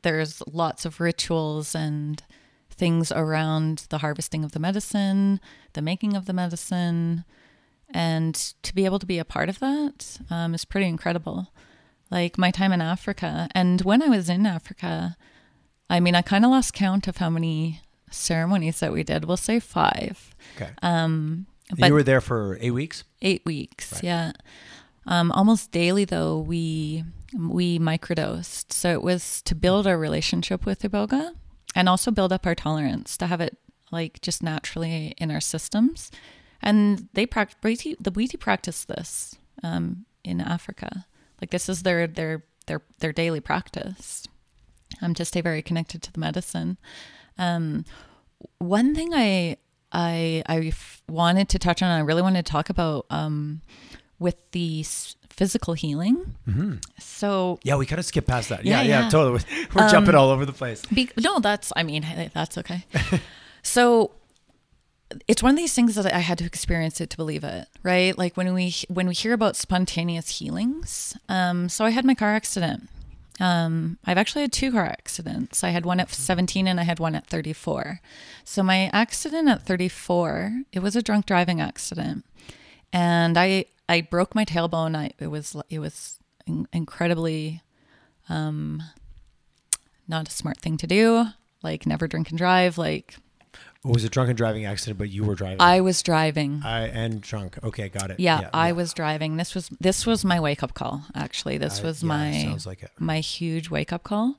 there's 0.03 0.41
lots 0.51 0.85
of 0.85 0.99
rituals 0.99 1.75
and 1.75 2.23
things 2.69 3.11
around 3.11 3.85
the 3.89 3.99
harvesting 3.99 4.43
of 4.43 4.53
the 4.53 4.59
medicine, 4.59 5.39
the 5.73 5.81
making 5.81 6.15
of 6.15 6.25
the 6.25 6.33
medicine, 6.33 7.23
and 7.93 8.33
to 8.63 8.73
be 8.73 8.85
able 8.85 8.97
to 8.99 9.05
be 9.05 9.19
a 9.19 9.25
part 9.25 9.49
of 9.49 9.59
that 9.59 10.17
um, 10.29 10.53
is 10.55 10.65
pretty 10.65 10.87
incredible. 10.87 11.51
Like 12.09 12.37
my 12.37 12.51
time 12.51 12.71
in 12.73 12.81
Africa, 12.81 13.47
and 13.53 13.81
when 13.81 14.01
I 14.01 14.07
was 14.07 14.27
in 14.29 14.45
Africa, 14.45 15.15
I 15.89 15.99
mean, 15.99 16.15
I 16.15 16.21
kind 16.21 16.43
of 16.43 16.51
lost 16.51 16.73
count 16.73 17.07
of 17.07 17.17
how 17.17 17.29
many 17.29 17.81
ceremonies 18.09 18.79
that 18.79 18.91
we 18.91 19.03
did. 19.03 19.25
We'll 19.25 19.37
say 19.37 19.59
five. 19.59 20.35
Okay. 20.55 20.71
Um, 20.81 21.45
but 21.79 21.87
you 21.87 21.93
were 21.93 22.03
there 22.03 22.21
for 22.21 22.57
eight 22.61 22.71
weeks. 22.71 23.03
eight 23.21 23.43
weeks 23.45 23.93
Right. 23.93 24.03
yeah. 24.03 24.31
Um, 25.07 25.31
almost 25.31 25.71
daily 25.71 26.05
though 26.05 26.39
we 26.39 27.03
we 27.37 27.79
microdosed. 27.79 28.71
So 28.71 28.91
it 28.93 29.01
was 29.01 29.41
to 29.43 29.55
build 29.55 29.87
our 29.87 29.97
relationship 29.97 30.65
with 30.65 30.81
iboga 30.83 31.31
and 31.75 31.87
also 31.89 32.11
build 32.11 32.33
up 32.33 32.45
our 32.45 32.55
tolerance 32.55 33.17
to 33.17 33.27
have 33.27 33.41
it 33.41 33.57
like 33.91 34.21
just 34.21 34.43
naturally 34.43 35.13
in 35.17 35.31
our 35.31 35.41
systems. 35.41 36.11
And 36.61 37.07
they 37.13 37.25
practice 37.25 37.57
the 37.99 38.11
Bwiti 38.11 38.39
practice 38.39 38.85
this 38.85 39.35
um, 39.63 40.05
in 40.23 40.41
africa. 40.41 41.05
Like 41.39 41.49
this 41.51 41.67
is 41.69 41.83
their 41.83 42.05
their 42.07 42.43
their 42.67 42.81
their 42.99 43.11
daily 43.13 43.39
practice 43.39 44.27
um, 45.01 45.13
to 45.15 45.25
stay 45.25 45.41
very 45.41 45.61
connected 45.61 46.01
to 46.03 46.13
the 46.13 46.19
medicine. 46.19 46.77
Um, 47.37 47.85
one 48.59 48.93
thing 48.93 49.13
I 49.13 49.57
I 49.93 50.43
I 50.47 50.57
f- 50.67 51.01
wanted 51.09 51.49
to 51.49 51.59
touch 51.59 51.81
on, 51.81 51.89
I 51.89 51.99
really 51.99 52.21
wanted 52.21 52.45
to 52.45 52.51
talk 52.51 52.69
about 52.69 53.05
um, 53.09 53.61
with 54.19 54.35
the 54.51 54.81
s- 54.81 55.15
physical 55.29 55.73
healing. 55.73 56.35
So 56.99 57.59
Yeah, 57.63 57.75
we 57.77 57.85
kind 57.85 57.99
of 57.99 58.05
skipped 58.05 58.27
past 58.27 58.49
that. 58.49 58.65
Yeah, 58.65 58.81
Yeah, 58.81 58.87
yeah, 58.87 58.99
yeah. 58.99 59.05
Um, 59.05 59.11
totally. 59.11 59.43
We're 59.73 59.89
jumping 59.95 60.15
all 60.15 60.29
over 60.29 60.45
the 60.45 60.53
place. 60.53 60.83
be- 60.85 61.09
no, 61.17 61.39
that's 61.39 61.71
I 61.75 61.83
mean 61.83 62.05
that's 62.33 62.57
okay. 62.57 62.85
so 63.63 64.11
it's 65.27 65.43
one 65.43 65.51
of 65.51 65.57
these 65.57 65.73
things 65.73 65.95
that 65.95 66.13
I 66.13 66.19
had 66.19 66.37
to 66.37 66.45
experience 66.45 67.01
it 67.01 67.09
to 67.09 67.17
believe 67.17 67.43
it, 67.43 67.67
right? 67.83 68.17
Like 68.17 68.37
when 68.37 68.53
we 68.53 68.73
when 68.87 69.07
we 69.07 69.13
hear 69.13 69.33
about 69.33 69.55
spontaneous 69.57 70.39
healings. 70.39 71.17
Um, 71.27 71.67
so 71.69 71.83
I 71.83 71.89
had 71.89 72.05
my 72.05 72.15
car 72.15 72.33
accident. 72.33 72.87
Um, 73.39 73.97
I've 74.05 74.17
actually 74.17 74.43
had 74.43 74.51
two 74.51 74.71
car 74.71 74.85
accidents. 74.85 75.63
I 75.63 75.69
had 75.69 75.85
one 75.85 75.99
at 75.99 76.11
17 76.11 76.67
and 76.67 76.79
I 76.79 76.83
had 76.83 76.99
one 76.99 77.15
at 77.15 77.27
34. 77.27 77.99
So 78.43 78.61
my 78.61 78.89
accident 78.93 79.49
at 79.49 79.63
34, 79.63 80.63
it 80.71 80.79
was 80.79 80.95
a 80.95 81.01
drunk 81.01 81.25
driving 81.25 81.61
accident, 81.61 82.25
and 82.91 83.37
I 83.37 83.65
I 83.89 84.01
broke 84.01 84.35
my 84.35 84.45
tailbone. 84.45 84.95
I 84.95 85.11
it 85.19 85.27
was 85.27 85.55
it 85.69 85.79
was 85.79 86.19
in- 86.45 86.67
incredibly 86.73 87.61
um, 88.29 88.83
not 90.07 90.27
a 90.27 90.31
smart 90.31 90.59
thing 90.59 90.77
to 90.77 90.87
do. 90.87 91.25
Like 91.63 91.85
never 91.85 92.07
drink 92.07 92.29
and 92.29 92.37
drive. 92.37 92.77
Like 92.77 93.15
It 93.83 93.91
was 93.91 94.03
a 94.03 94.09
drunken 94.09 94.35
driving 94.35 94.65
accident, 94.65 94.99
but 94.99 95.09
you 95.09 95.23
were 95.23 95.33
driving. 95.33 95.59
I 95.59 95.81
was 95.81 96.03
driving. 96.03 96.61
I 96.63 96.87
and 96.87 97.19
drunk. 97.19 97.57
Okay, 97.63 97.89
got 97.89 98.11
it. 98.11 98.19
Yeah, 98.19 98.49
I 98.53 98.73
was 98.73 98.93
driving. 98.93 99.37
This 99.37 99.55
was 99.55 99.69
this 99.79 100.05
was 100.05 100.23
my 100.23 100.39
wake 100.39 100.61
up 100.61 100.75
call. 100.75 101.03
Actually, 101.15 101.57
this 101.57 101.81
was 101.81 102.03
yeah, 102.03 102.07
my 102.07 102.43
sounds 102.43 102.67
like 102.67 102.83
it. 102.83 102.91
my 102.99 103.19
huge 103.19 103.71
wake 103.71 103.91
up 103.91 104.03
call. 104.03 104.35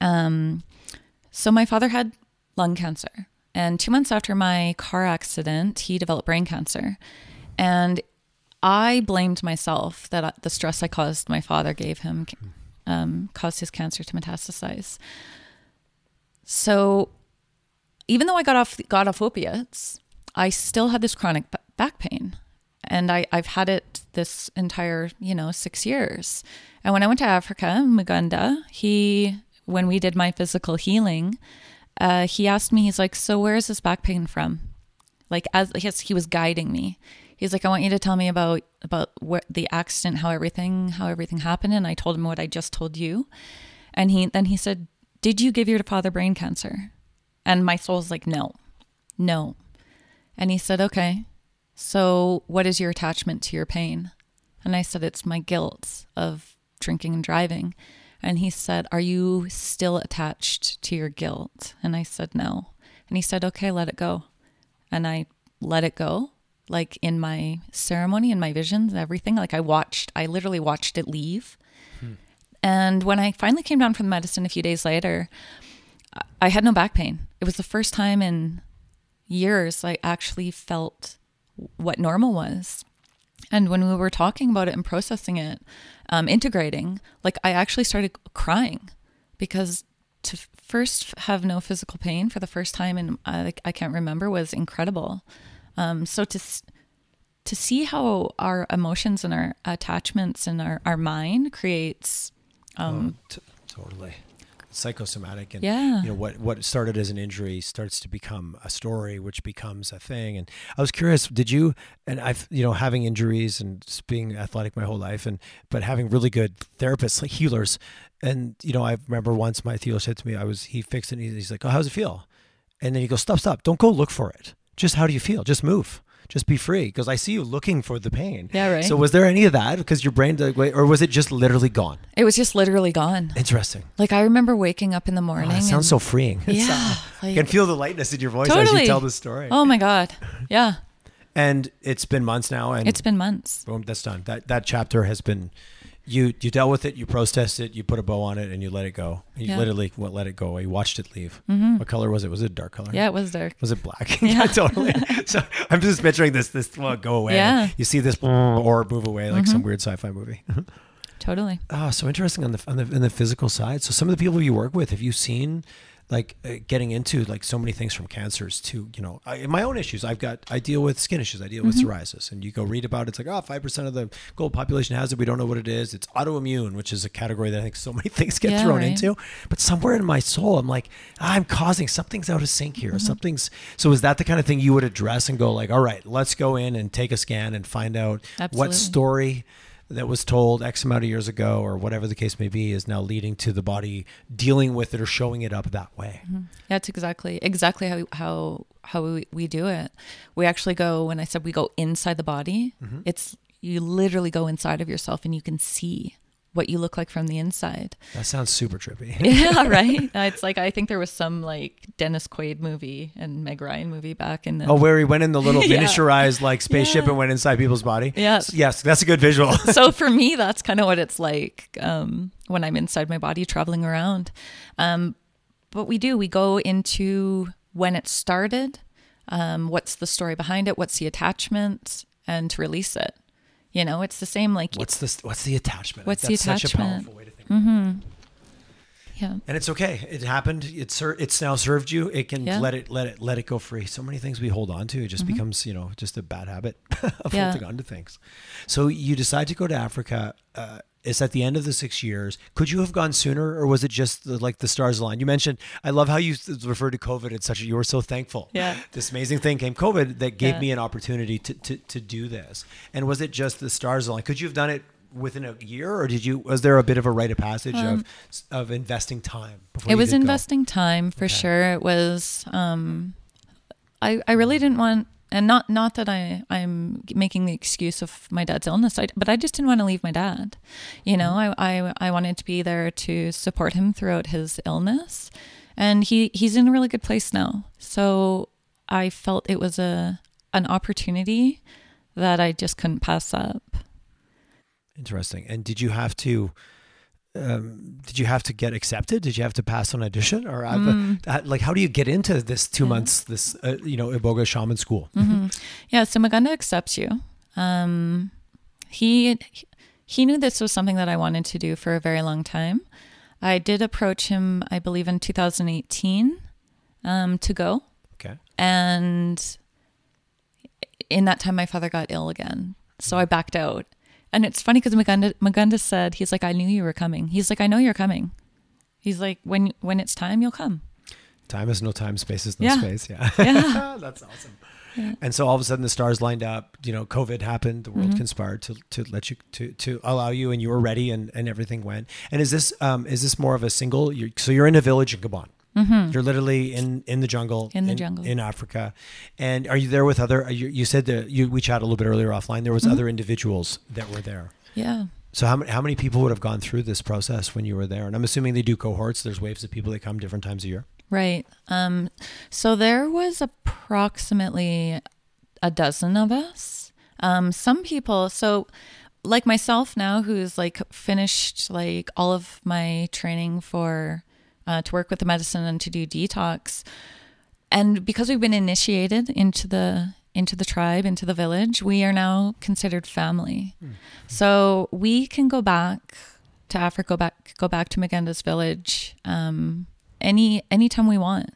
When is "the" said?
10.42-10.50, 39.50-39.68, 74.06-74.10, 77.56-77.62, 92.40-92.46, 127.98-128.10, 135.14-135.20, 137.66-137.76, 139.00-139.10, 162.52-162.62, 162.76-162.82, 163.02-163.10, 164.16-164.22, 173.94-174.08, 184.18-184.24, 192.06-192.14, 193.52-193.62, 202.16-202.24, 207.26-207.38, 214.58-214.66, 215.32-215.42, 229.96-230.06, 230.98-231.06, 234.20-234.26, 234.98-235.26, 235.44-235.54, 236.22-236.28, 251.32-251.42, 251.64-251.72, 254.24-254.38, 254.58-254.68, 263.60-263.70, 277.44-277.52, 335.82-335.88, 337.84-337.90, 347.20-347.26, 347.86-347.94, 375.18-375.24, 379.68-380.14, 380.54-380.66, 381.24-381.32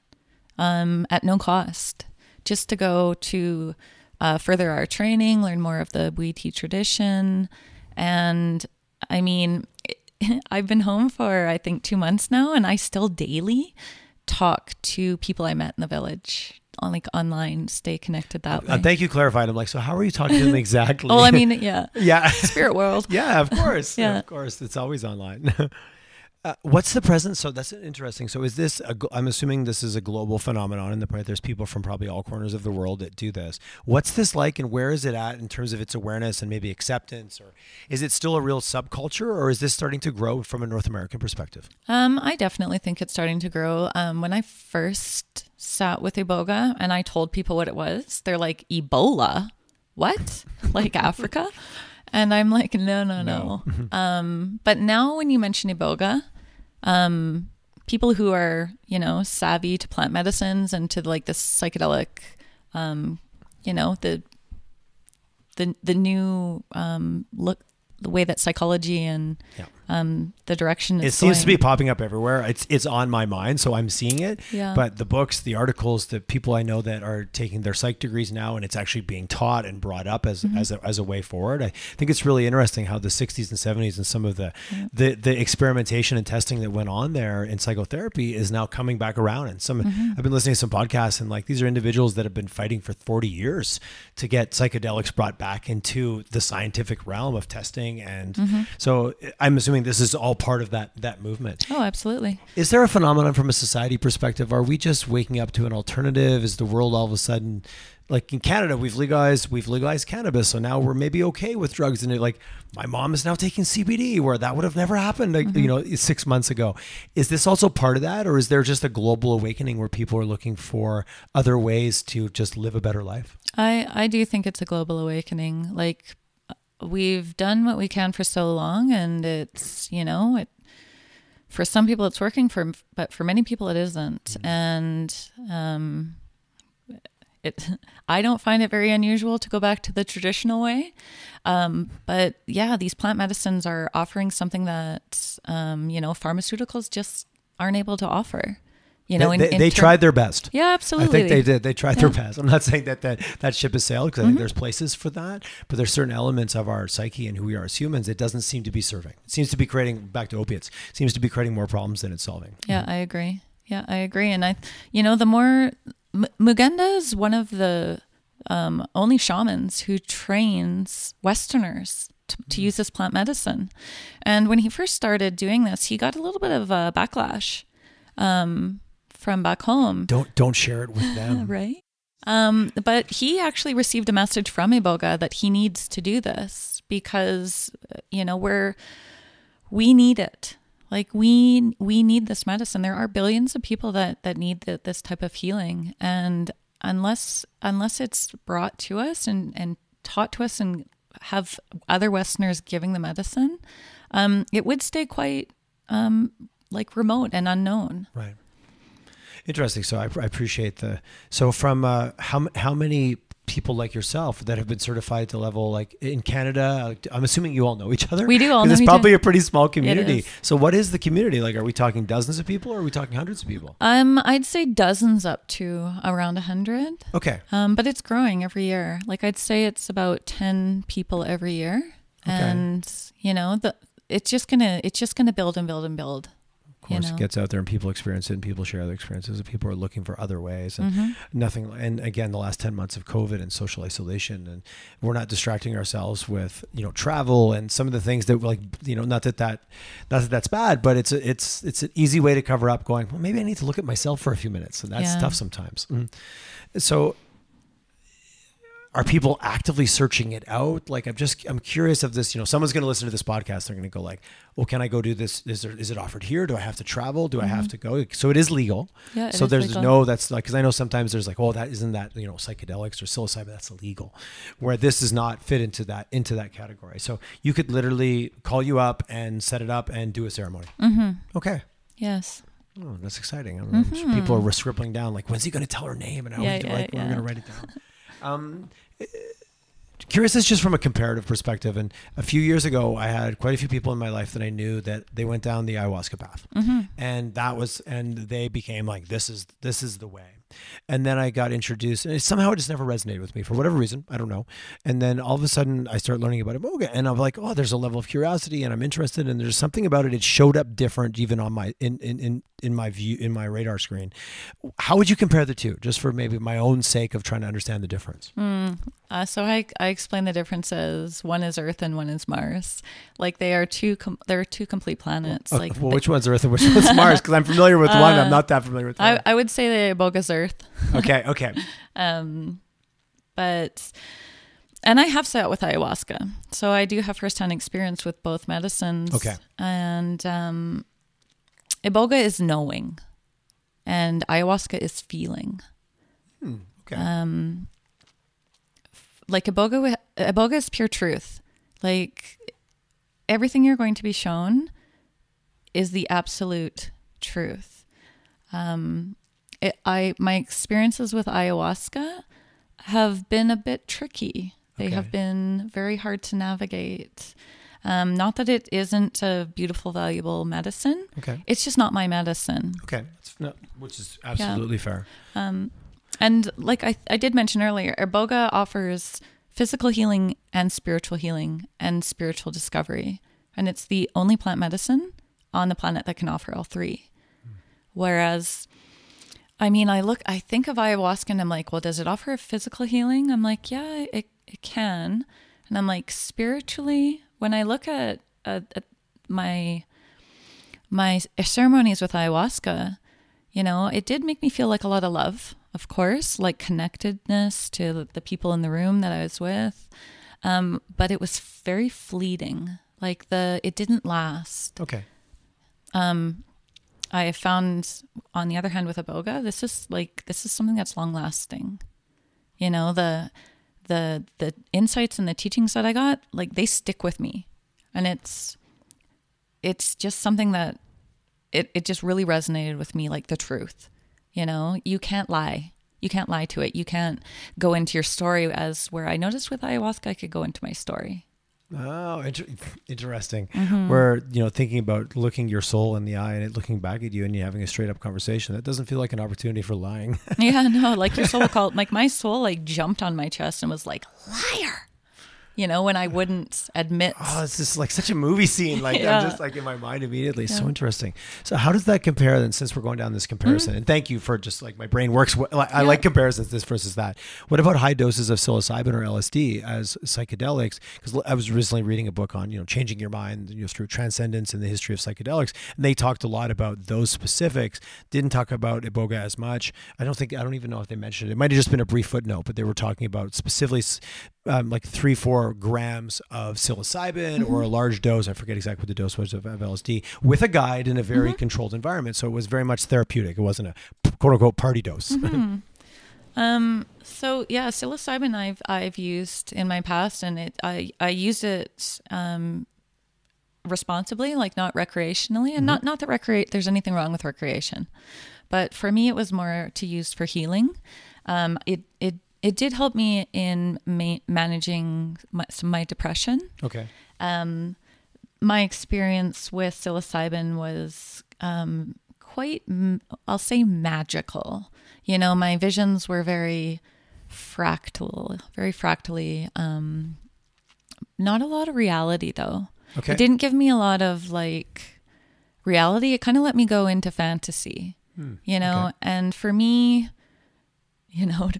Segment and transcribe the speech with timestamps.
[0.58, 2.06] um, at no cost,
[2.44, 3.74] just to go to
[4.20, 7.48] uh, further our training, learn more of the Bwiti tradition,
[7.96, 8.66] and
[9.08, 9.64] I mean,
[10.50, 13.74] I've been home for I think two months now, and I still daily
[14.26, 18.76] talk to people I met in the village on like online, stay connected that uh,
[18.76, 18.82] way.
[18.82, 19.48] Thank you, clarified.
[19.48, 21.10] I'm like, so how are you talking to them exactly?
[21.10, 23.06] oh, I mean, yeah, yeah, spirit world.
[23.10, 25.52] yeah, of course, yeah, of course, it's always online.
[26.42, 27.38] Uh, what's the presence?
[27.38, 28.26] So that's interesting.
[28.26, 28.80] So is this?
[28.80, 32.08] i am assuming this is a global phenomenon, and the point there's people from probably
[32.08, 33.58] all corners of the world that do this.
[33.84, 36.70] What's this like, and where is it at in terms of its awareness and maybe
[36.70, 37.52] acceptance, or
[37.90, 40.86] is it still a real subculture, or is this starting to grow from a North
[40.86, 41.68] American perspective?
[41.88, 43.90] Um, I definitely think it's starting to grow.
[43.94, 48.38] Um, when I first sat with Iboga and I told people what it was, they're
[48.38, 49.50] like Ebola,
[49.94, 50.46] what?
[50.72, 51.48] like Africa?
[52.12, 53.62] And I'm like, no, no, no.
[53.66, 53.88] no.
[53.96, 56.22] um, but now when you mention iboga,
[56.82, 57.50] um,
[57.86, 62.06] people who are, you know, savvy to plant medicines and to like this psychedelic,
[62.74, 63.18] um,
[63.62, 64.22] you know, the
[65.56, 67.60] the the new um, look,
[68.00, 71.40] the way that psychology and yeah um, the direction it seems going.
[71.40, 72.44] to be popping up everywhere.
[72.46, 74.40] It's it's on my mind, so I'm seeing it.
[74.52, 74.74] Yeah.
[74.74, 78.32] But the books, the articles, the people I know that are taking their psych degrees
[78.32, 80.58] now, and it's actually being taught and brought up as mm-hmm.
[80.58, 81.62] as, a, as a way forward.
[81.62, 84.86] I think it's really interesting how the 60s and 70s and some of the yeah.
[84.92, 89.18] the the experimentation and testing that went on there in psychotherapy is now coming back
[89.18, 89.48] around.
[89.48, 90.12] And some mm-hmm.
[90.16, 92.80] I've been listening to some podcasts, and like these are individuals that have been fighting
[92.80, 93.80] for 40 years
[94.16, 98.00] to get psychedelics brought back into the scientific realm of testing.
[98.00, 98.62] And mm-hmm.
[98.78, 101.66] so I'm assuming this is all part of that that movement.
[101.70, 102.40] Oh, absolutely.
[102.56, 104.52] Is there a phenomenon from a society perspective?
[104.52, 106.44] Are we just waking up to an alternative?
[106.44, 107.62] Is the world all of a sudden
[108.10, 112.02] like in Canada, we've legalized we've legalized cannabis, so now we're maybe okay with drugs.
[112.02, 112.38] And like
[112.74, 115.58] my mom is now taking CBD, where that would have never happened, like, mm-hmm.
[115.58, 116.74] you know, six months ago.
[117.14, 120.18] Is this also part of that, or is there just a global awakening where people
[120.18, 123.38] are looking for other ways to just live a better life?
[123.56, 125.72] I I do think it's a global awakening.
[125.72, 126.16] Like
[126.82, 130.48] we've done what we can for so long and it's you know it
[131.48, 134.24] for some people it's working for but for many people it isn't.
[134.24, 134.46] Mm-hmm.
[134.46, 136.16] and um
[137.42, 137.68] it
[138.08, 140.92] i don't find it very unusual to go back to the traditional way.
[141.44, 147.26] Um but yeah these plant medicines are offering something that um you know pharmaceuticals just
[147.58, 148.58] aren't able to offer
[149.10, 150.50] you know, they, in, they, in they tried their best.
[150.52, 151.08] Yeah, absolutely.
[151.08, 151.64] I think they did.
[151.64, 152.02] They tried yeah.
[152.02, 152.38] their best.
[152.38, 154.30] I'm not saying that that, that ship has sailed because I mm-hmm.
[154.30, 157.56] think there's places for that, but there's certain elements of our psyche and who we
[157.56, 158.08] are as humans.
[158.08, 159.14] It doesn't seem to be serving.
[159.24, 160.70] It seems to be creating back to opiates.
[160.92, 162.54] Seems to be creating more problems than it's solving.
[162.68, 162.90] Yeah, mm-hmm.
[162.90, 163.42] I agree.
[163.66, 164.30] Yeah, I agree.
[164.30, 164.54] And I,
[164.92, 165.72] you know, the more
[166.14, 168.00] M- Moughenda is one of the
[168.48, 172.60] um, only shamans who trains Westerners to, to, mm-hmm.
[172.60, 173.70] use this plant medicine.
[174.22, 177.64] And when he first started doing this, he got a little bit of a backlash.
[178.16, 178.80] Um,
[179.20, 180.06] from back home.
[180.06, 181.46] Don't don't share it with them.
[181.48, 181.82] right.
[182.26, 186.82] Um, but he actually received a message from Iboga that he needs to do this
[186.88, 187.70] because
[188.10, 188.76] you know we're
[189.70, 190.56] we need it.
[190.90, 192.82] Like we we need this medicine.
[192.82, 196.50] There are billions of people that that need the, this type of healing, and
[196.82, 200.86] unless unless it's brought to us and and taught to us and
[201.22, 203.58] have other Westerners giving the medicine,
[204.10, 205.50] um, it would stay quite
[205.88, 206.32] um,
[206.70, 208.08] like remote and unknown.
[208.14, 208.34] Right.
[209.46, 209.82] Interesting.
[209.82, 211.00] So I, I appreciate the.
[211.30, 213.16] So from uh, how how many
[213.50, 216.96] people like yourself that have been certified to level like in Canada?
[217.10, 218.26] I'm assuming you all know each other.
[218.26, 218.72] We do all know.
[218.72, 220.24] It's probably a pretty small community.
[220.40, 221.56] So what is the community like?
[221.56, 223.76] Are we talking dozens of people, or are we talking hundreds of people?
[223.80, 227.04] Um, I'd say dozens up to around a hundred.
[227.12, 227.40] Okay.
[227.50, 229.00] Um, but it's growing every year.
[229.06, 231.82] Like I'd say it's about ten people every year,
[232.26, 232.32] okay.
[232.32, 233.74] and you know the
[234.08, 236.28] it's just gonna it's just gonna build and build and build
[236.90, 237.18] course, you know?
[237.18, 239.74] gets out there and people experience it and people share their experiences and people are
[239.74, 241.10] looking for other ways and mm-hmm.
[241.32, 241.72] nothing.
[241.72, 244.62] And again, the last 10 months of COVID and social isolation and
[245.00, 248.60] we're not distracting ourselves with, you know, travel and some of the things that like,
[248.84, 249.62] you know, not that that,
[250.10, 252.84] not that that's bad, but it's, a, it's, it's an easy way to cover up
[252.84, 254.84] going, well, maybe I need to look at myself for a few minutes.
[254.84, 255.20] And that's yeah.
[255.20, 255.86] tough sometimes.
[255.90, 256.78] Mm-hmm.
[256.78, 257.16] So
[258.92, 260.90] are people actively searching it out?
[260.90, 262.34] Like, I'm just, I'm curious of this.
[262.34, 263.66] You know, someone's going to listen to this podcast.
[263.68, 264.20] They're going to go like,
[264.56, 265.42] "Well, can I go do this?
[265.46, 266.44] Is there, is it offered here?
[266.46, 267.28] Do I have to travel?
[267.28, 268.90] Do I have to go?" So it is legal.
[269.10, 269.18] Mm-hmm.
[269.18, 269.82] Yeah, so there's legal.
[269.82, 272.32] no that's like because I know sometimes there's like, "Oh, that isn't that you know
[272.34, 273.46] psychedelics or psilocybin?
[273.46, 274.12] That's illegal."
[274.58, 276.98] Where this does not fit into that into that category.
[276.98, 280.66] So you could literally call you up and set it up and do a ceremony.
[280.80, 281.10] Mm-hmm.
[281.36, 281.62] Okay.
[281.96, 282.42] Yes.
[282.82, 283.56] Oh, that's exciting.
[283.60, 283.78] I don't know.
[283.80, 286.24] I'm sure People are scribbling down like, when's he going to tell her name?
[286.26, 287.04] And I Yeah, was yeah, like, we're yeah.
[287.06, 287.66] going to write it down.
[288.22, 288.68] Um,
[290.08, 291.76] curious, this just from a comparative perspective.
[291.76, 294.42] And a few years ago, I had quite a few people in my life that
[294.42, 296.80] I knew that they went down the ayahuasca path, Mm-hmm.
[296.98, 300.24] and that was, and they became like, this is this is the way.
[300.88, 303.54] And then I got introduced, and it, somehow it just never resonated with me for
[303.54, 304.04] whatever reason.
[304.08, 304.46] I don't know.
[304.84, 307.54] And then all of a sudden, I start learning about Iboga, and I'm like, oh,
[307.54, 310.14] there's a level of curiosity, and I'm interested, and there's something about it.
[310.14, 313.44] It showed up different, even on my in in in, in my view in my
[313.44, 314.12] radar screen.
[314.78, 317.46] How would you compare the two, just for maybe my own sake of trying to
[317.46, 318.32] understand the difference?
[319.12, 321.24] Uh, so I, I explain the differences.
[321.24, 322.80] One is Earth and one is Mars.
[323.18, 325.52] Like they are two com- they're two complete planets.
[325.52, 327.20] Okay, like well, they- which one's Earth and which one's Mars?
[327.20, 329.20] Because I'm familiar with one, I'm not that familiar with the I.
[329.26, 330.39] I would say the Iboga's Earth.
[330.94, 331.54] Okay, okay,
[331.96, 332.60] Um,
[333.36, 333.92] but
[334.82, 339.14] and I have sat with ayahuasca, so I do have firsthand experience with both medicines.
[339.14, 339.34] Okay.
[339.58, 340.84] and um,
[341.84, 342.98] Iboga is knowing,
[343.86, 345.60] and ayahuasca is feeling.
[346.42, 346.96] okay.
[346.96, 347.68] Um,
[349.28, 351.40] like Iboga, Iboga is pure truth.
[351.82, 352.38] Like
[353.28, 354.70] everything you're going to be shown
[355.72, 356.90] is the absolute
[357.20, 357.84] truth.
[358.52, 359.14] Um,
[359.60, 362.22] it, I my experiences with ayahuasca
[362.84, 364.54] have been a bit tricky.
[364.78, 364.94] They Okay.
[364.94, 367.34] have been very hard to navigate.
[367.84, 371.06] Um, not that it isn't a beautiful, valuable medicine.
[371.18, 372.74] okay, It's just not my medicine.
[372.84, 373.04] okay.
[373.38, 375.06] No, which is absolutely fair.
[375.34, 375.70] Um,
[376.18, 379.20] and like I, I did mention earlier, Iboga offers
[379.50, 383.20] physical healing and spiritual healing and spiritual discovery.
[383.56, 385.12] And it's the only plant medicine
[385.54, 387.10] on the planet that can offer all three.
[387.92, 388.68] Whereas,
[389.60, 392.32] I mean, I look, I think of ayahuasca and I'm like, well, does it offer
[392.32, 393.30] a physical healing?
[393.30, 395.26] I'm like, yeah, it, it can.
[395.68, 398.84] And I'm like, spiritually, when I look at, at, at
[399.28, 399.84] my
[400.92, 402.98] my ceremonies with ayahuasca,
[403.52, 406.58] you know, it did make me feel like a lot of love, of course, like
[406.58, 409.88] connectedness to the people in the room that I was with.
[410.42, 412.78] Um, but it was very fleeting.
[413.00, 414.80] Like the, it didn't last.
[414.80, 415.04] Okay,
[415.94, 416.42] Um,
[417.10, 418.02] I have found,
[418.34, 421.80] on the other hand, with Iboga, this is like this is something that's long lasting.
[422.56, 423.30] You know, the
[423.88, 427.48] the the insights and the teachings that I got, like they stick with me,
[427.92, 428.56] and it's
[429.62, 430.78] it's just something that
[431.52, 433.88] it it just really resonated with me, like the truth.
[434.32, 435.72] You know, you can't lie.
[436.00, 436.74] You can't lie to it.
[436.76, 437.20] You can't
[437.58, 440.72] go into your story as where I noticed with ayahuasca, I could go into my
[440.72, 441.26] story.
[441.76, 442.46] Oh, inter-
[442.88, 443.48] interesting.
[443.48, 443.88] Mm-hmm.
[443.88, 447.02] Where you know thinking about looking your soul in the eye and it looking back
[447.02, 448.54] at you and you having a straight up conversation.
[448.54, 450.18] That doesn't feel like an opportunity for lying.
[450.38, 453.70] Yeah, no, like your soul called, like my soul, like jumped on my chest and
[453.70, 454.88] was like, liar.
[455.60, 457.14] You know, when I wouldn't admit.
[457.20, 458.80] oh, it's just like such a movie scene.
[458.80, 459.18] Like Yeah.
[459.18, 460.46] I'm just like in my mind immediately.
[460.46, 461.12] So interesting.
[461.44, 462.52] So how does that compare then?
[462.52, 465.36] Since we're going down this comparison, and thank you for just like my brain works.
[465.36, 465.76] well- I Mm-hmm.
[465.76, 465.82] Yeah.
[465.82, 467.18] like comparisons, this versus that.
[467.48, 470.78] What about high doses of psilocybin or LSD as psychedelics?
[470.94, 473.66] Because I was recently reading a book on you know changing your mind you know,
[473.66, 477.80] through transcendence and the history of psychedelics, and they talked a lot about those specifics.
[478.10, 479.72] Didn't talk about iboga as much.
[479.98, 481.32] I don't think I don't even know if they mentioned it.
[481.34, 483.82] It might have just been a brief footnote, but they were talking about specifically
[484.50, 488.28] um, like three, four grams of psilocybin or a large dose.
[488.28, 491.02] I forget exactly what the dose was of, of LSD with a guide in a
[491.02, 492.16] very controlled environment.
[492.16, 493.38] So it was very much therapeutic.
[493.38, 493.74] It wasn't a
[494.18, 495.16] quote unquote party dose.
[496.36, 501.42] Um, so yeah, psilocybin I've, I've used in my past and it, I, I used
[501.42, 502.68] it, um,
[503.64, 507.88] responsibly, like not recreationally and not, not that recreate, there's anything wrong with recreation,
[508.48, 510.70] but for me, it was more to use for healing.
[511.26, 516.50] Um, it, it, it did help me in ma- managing my, some my depression.
[516.62, 516.88] okay.
[517.18, 517.76] um,
[518.40, 522.62] my experience with psilocybin was um, quite,
[523.28, 524.72] I'll say, magical.
[525.04, 526.80] You know, my visions were very
[527.30, 529.48] fractal, very fractally.
[529.56, 530.16] Um,
[531.18, 532.68] not a lot of reality, though.
[532.96, 533.12] Okay.
[533.12, 535.00] It didn't give me a lot of like
[535.64, 536.14] reality.
[536.14, 537.96] It kind of let me go into fantasy,
[538.44, 538.72] you know?
[538.72, 538.96] Hmm, okay.
[539.02, 540.08] And for me,
[541.08, 541.50] you know,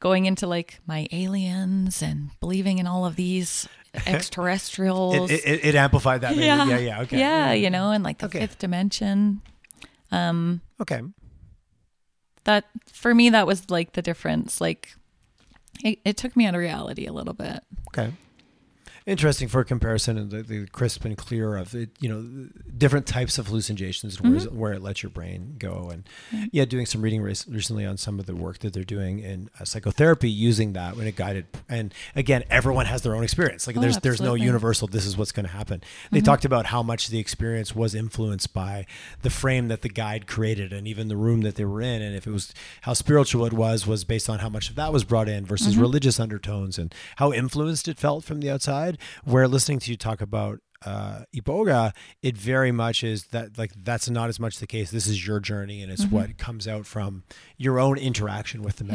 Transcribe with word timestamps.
going 0.00 0.26
into 0.26 0.46
like 0.46 0.80
my 0.86 1.06
aliens 1.12 2.02
and 2.02 2.30
believing 2.40 2.78
in 2.78 2.86
all 2.86 3.04
of 3.04 3.16
these 3.16 3.68
extraterrestrials. 4.06 5.30
It, 5.30 5.40
it, 5.44 5.64
it 5.64 5.74
amplified 5.74 6.20
that. 6.20 6.32
maybe. 6.32 6.46
yeah. 6.46 6.66
Yeah. 6.66 6.78
Yeah. 6.78 7.00
Okay. 7.02 7.18
Yeah, 7.18 7.52
you 7.52 7.70
know, 7.70 7.90
and 7.90 8.04
like 8.04 8.18
the 8.18 8.26
Okay. 8.26 8.40
fifth 8.40 8.58
dimension. 8.58 9.40
Um, 10.10 10.60
Okay. 10.80 11.02
that 12.44 12.64
for 12.92 13.14
me 13.14 13.30
that 13.30 13.46
was 13.46 13.68
like 13.70 13.92
the 13.92 14.02
difference. 14.02 14.60
Like 14.60 14.94
it, 15.84 15.98
it 16.04 16.16
took 16.16 16.36
me 16.36 16.46
out 16.46 16.54
of 16.54 16.60
reality 16.60 17.06
a 17.06 17.12
little 17.12 17.34
bit. 17.34 17.62
Okay. 17.88 18.12
Interesting 19.08 19.48
for 19.48 19.60
a 19.60 19.64
comparison 19.64 20.18
and 20.18 20.30
the, 20.30 20.42
the 20.42 20.66
crisp 20.66 21.02
and 21.06 21.16
clear 21.16 21.56
of 21.56 21.74
it, 21.74 21.88
you 21.98 22.10
know, 22.10 22.48
different 22.76 23.06
types 23.06 23.38
of 23.38 23.46
hallucinations 23.46 24.20
and 24.20 24.30
where, 24.36 24.40
where 24.50 24.72
it 24.74 24.82
lets 24.82 25.02
your 25.02 25.08
brain 25.08 25.54
go. 25.58 25.88
And 25.90 26.04
Yeah. 26.30 26.44
yeah, 26.52 26.64
doing 26.66 26.84
some 26.84 27.00
reading 27.00 27.22
rec- 27.22 27.38
recently 27.48 27.86
on 27.86 27.96
some 27.96 28.20
of 28.20 28.26
the 28.26 28.34
work 28.36 28.58
that 28.58 28.74
they're 28.74 28.84
doing 28.84 29.20
in 29.20 29.48
uh, 29.58 29.64
psychotherapy 29.64 30.28
using 30.28 30.74
that 30.74 30.94
when 30.94 31.06
it 31.06 31.16
guided. 31.16 31.46
And 31.70 31.94
again, 32.14 32.44
everyone 32.50 32.84
has 32.84 33.00
their 33.00 33.16
own 33.16 33.24
experience. 33.24 33.66
Like 33.66 33.78
Oh, 33.78 33.80
there's 33.80 33.96
there's 34.00 34.20
no 34.20 34.34
universal. 34.34 34.86
This 34.86 35.06
is 35.06 35.16
what's 35.16 35.32
going 35.32 35.46
to 35.46 35.52
happen. 35.52 35.82
They 36.12 36.20
Mhm. 36.20 36.24
talked 36.26 36.44
about 36.44 36.66
how 36.66 36.82
much 36.82 37.08
the 37.08 37.18
experience 37.18 37.74
was 37.74 37.94
influenced 37.94 38.52
by 38.52 38.84
the 39.22 39.30
frame 39.30 39.68
that 39.68 39.80
the 39.80 39.88
guide 39.88 40.26
created 40.26 40.70
and 40.70 40.86
even 40.86 41.08
the 41.08 41.16
room 41.16 41.40
that 41.40 41.54
they 41.54 41.64
were 41.64 41.80
in. 41.80 42.02
And 42.02 42.14
if 42.14 42.26
it 42.26 42.30
was 42.30 42.52
how 42.82 42.92
spiritual 42.92 43.46
it 43.46 43.54
was 43.54 43.86
was 43.86 44.04
based 44.04 44.28
on 44.28 44.40
how 44.40 44.50
much 44.50 44.68
of 44.68 44.76
that 44.76 44.92
was 44.92 45.04
brought 45.04 45.30
in 45.30 45.46
versus 45.46 45.76
Mhm. 45.76 45.80
religious 45.80 46.20
undertones 46.20 46.76
and 46.76 46.94
how 47.16 47.32
influenced 47.32 47.88
it 47.88 47.96
felt 47.96 48.22
from 48.22 48.40
the 48.40 48.50
outside. 48.50 48.96
Where 49.24 49.48
listening 49.48 49.78
to 49.80 49.90
you 49.90 49.96
talk 49.96 50.20
about 50.20 50.60
uh, 50.86 51.24
Iboga, 51.34 51.92
it 52.22 52.36
very 52.36 52.70
much 52.70 53.02
is 53.02 53.24
that 53.26 53.58
like 53.58 53.72
that's 53.82 54.08
not 54.08 54.28
as 54.28 54.38
much 54.38 54.58
the 54.60 54.66
case. 54.66 54.90
This 54.92 55.08
is 55.08 55.26
your 55.26 55.40
journey, 55.40 55.82
and 55.82 55.90
it's 55.90 56.04
Mhm. 56.04 56.12
what 56.12 56.38
comes 56.38 56.68
out 56.68 56.86
from 56.86 57.24
your 57.56 57.80
own 57.80 57.98
interaction 57.98 58.62
with 58.62 58.76
the 58.76 58.84
Yeah. 58.84 58.92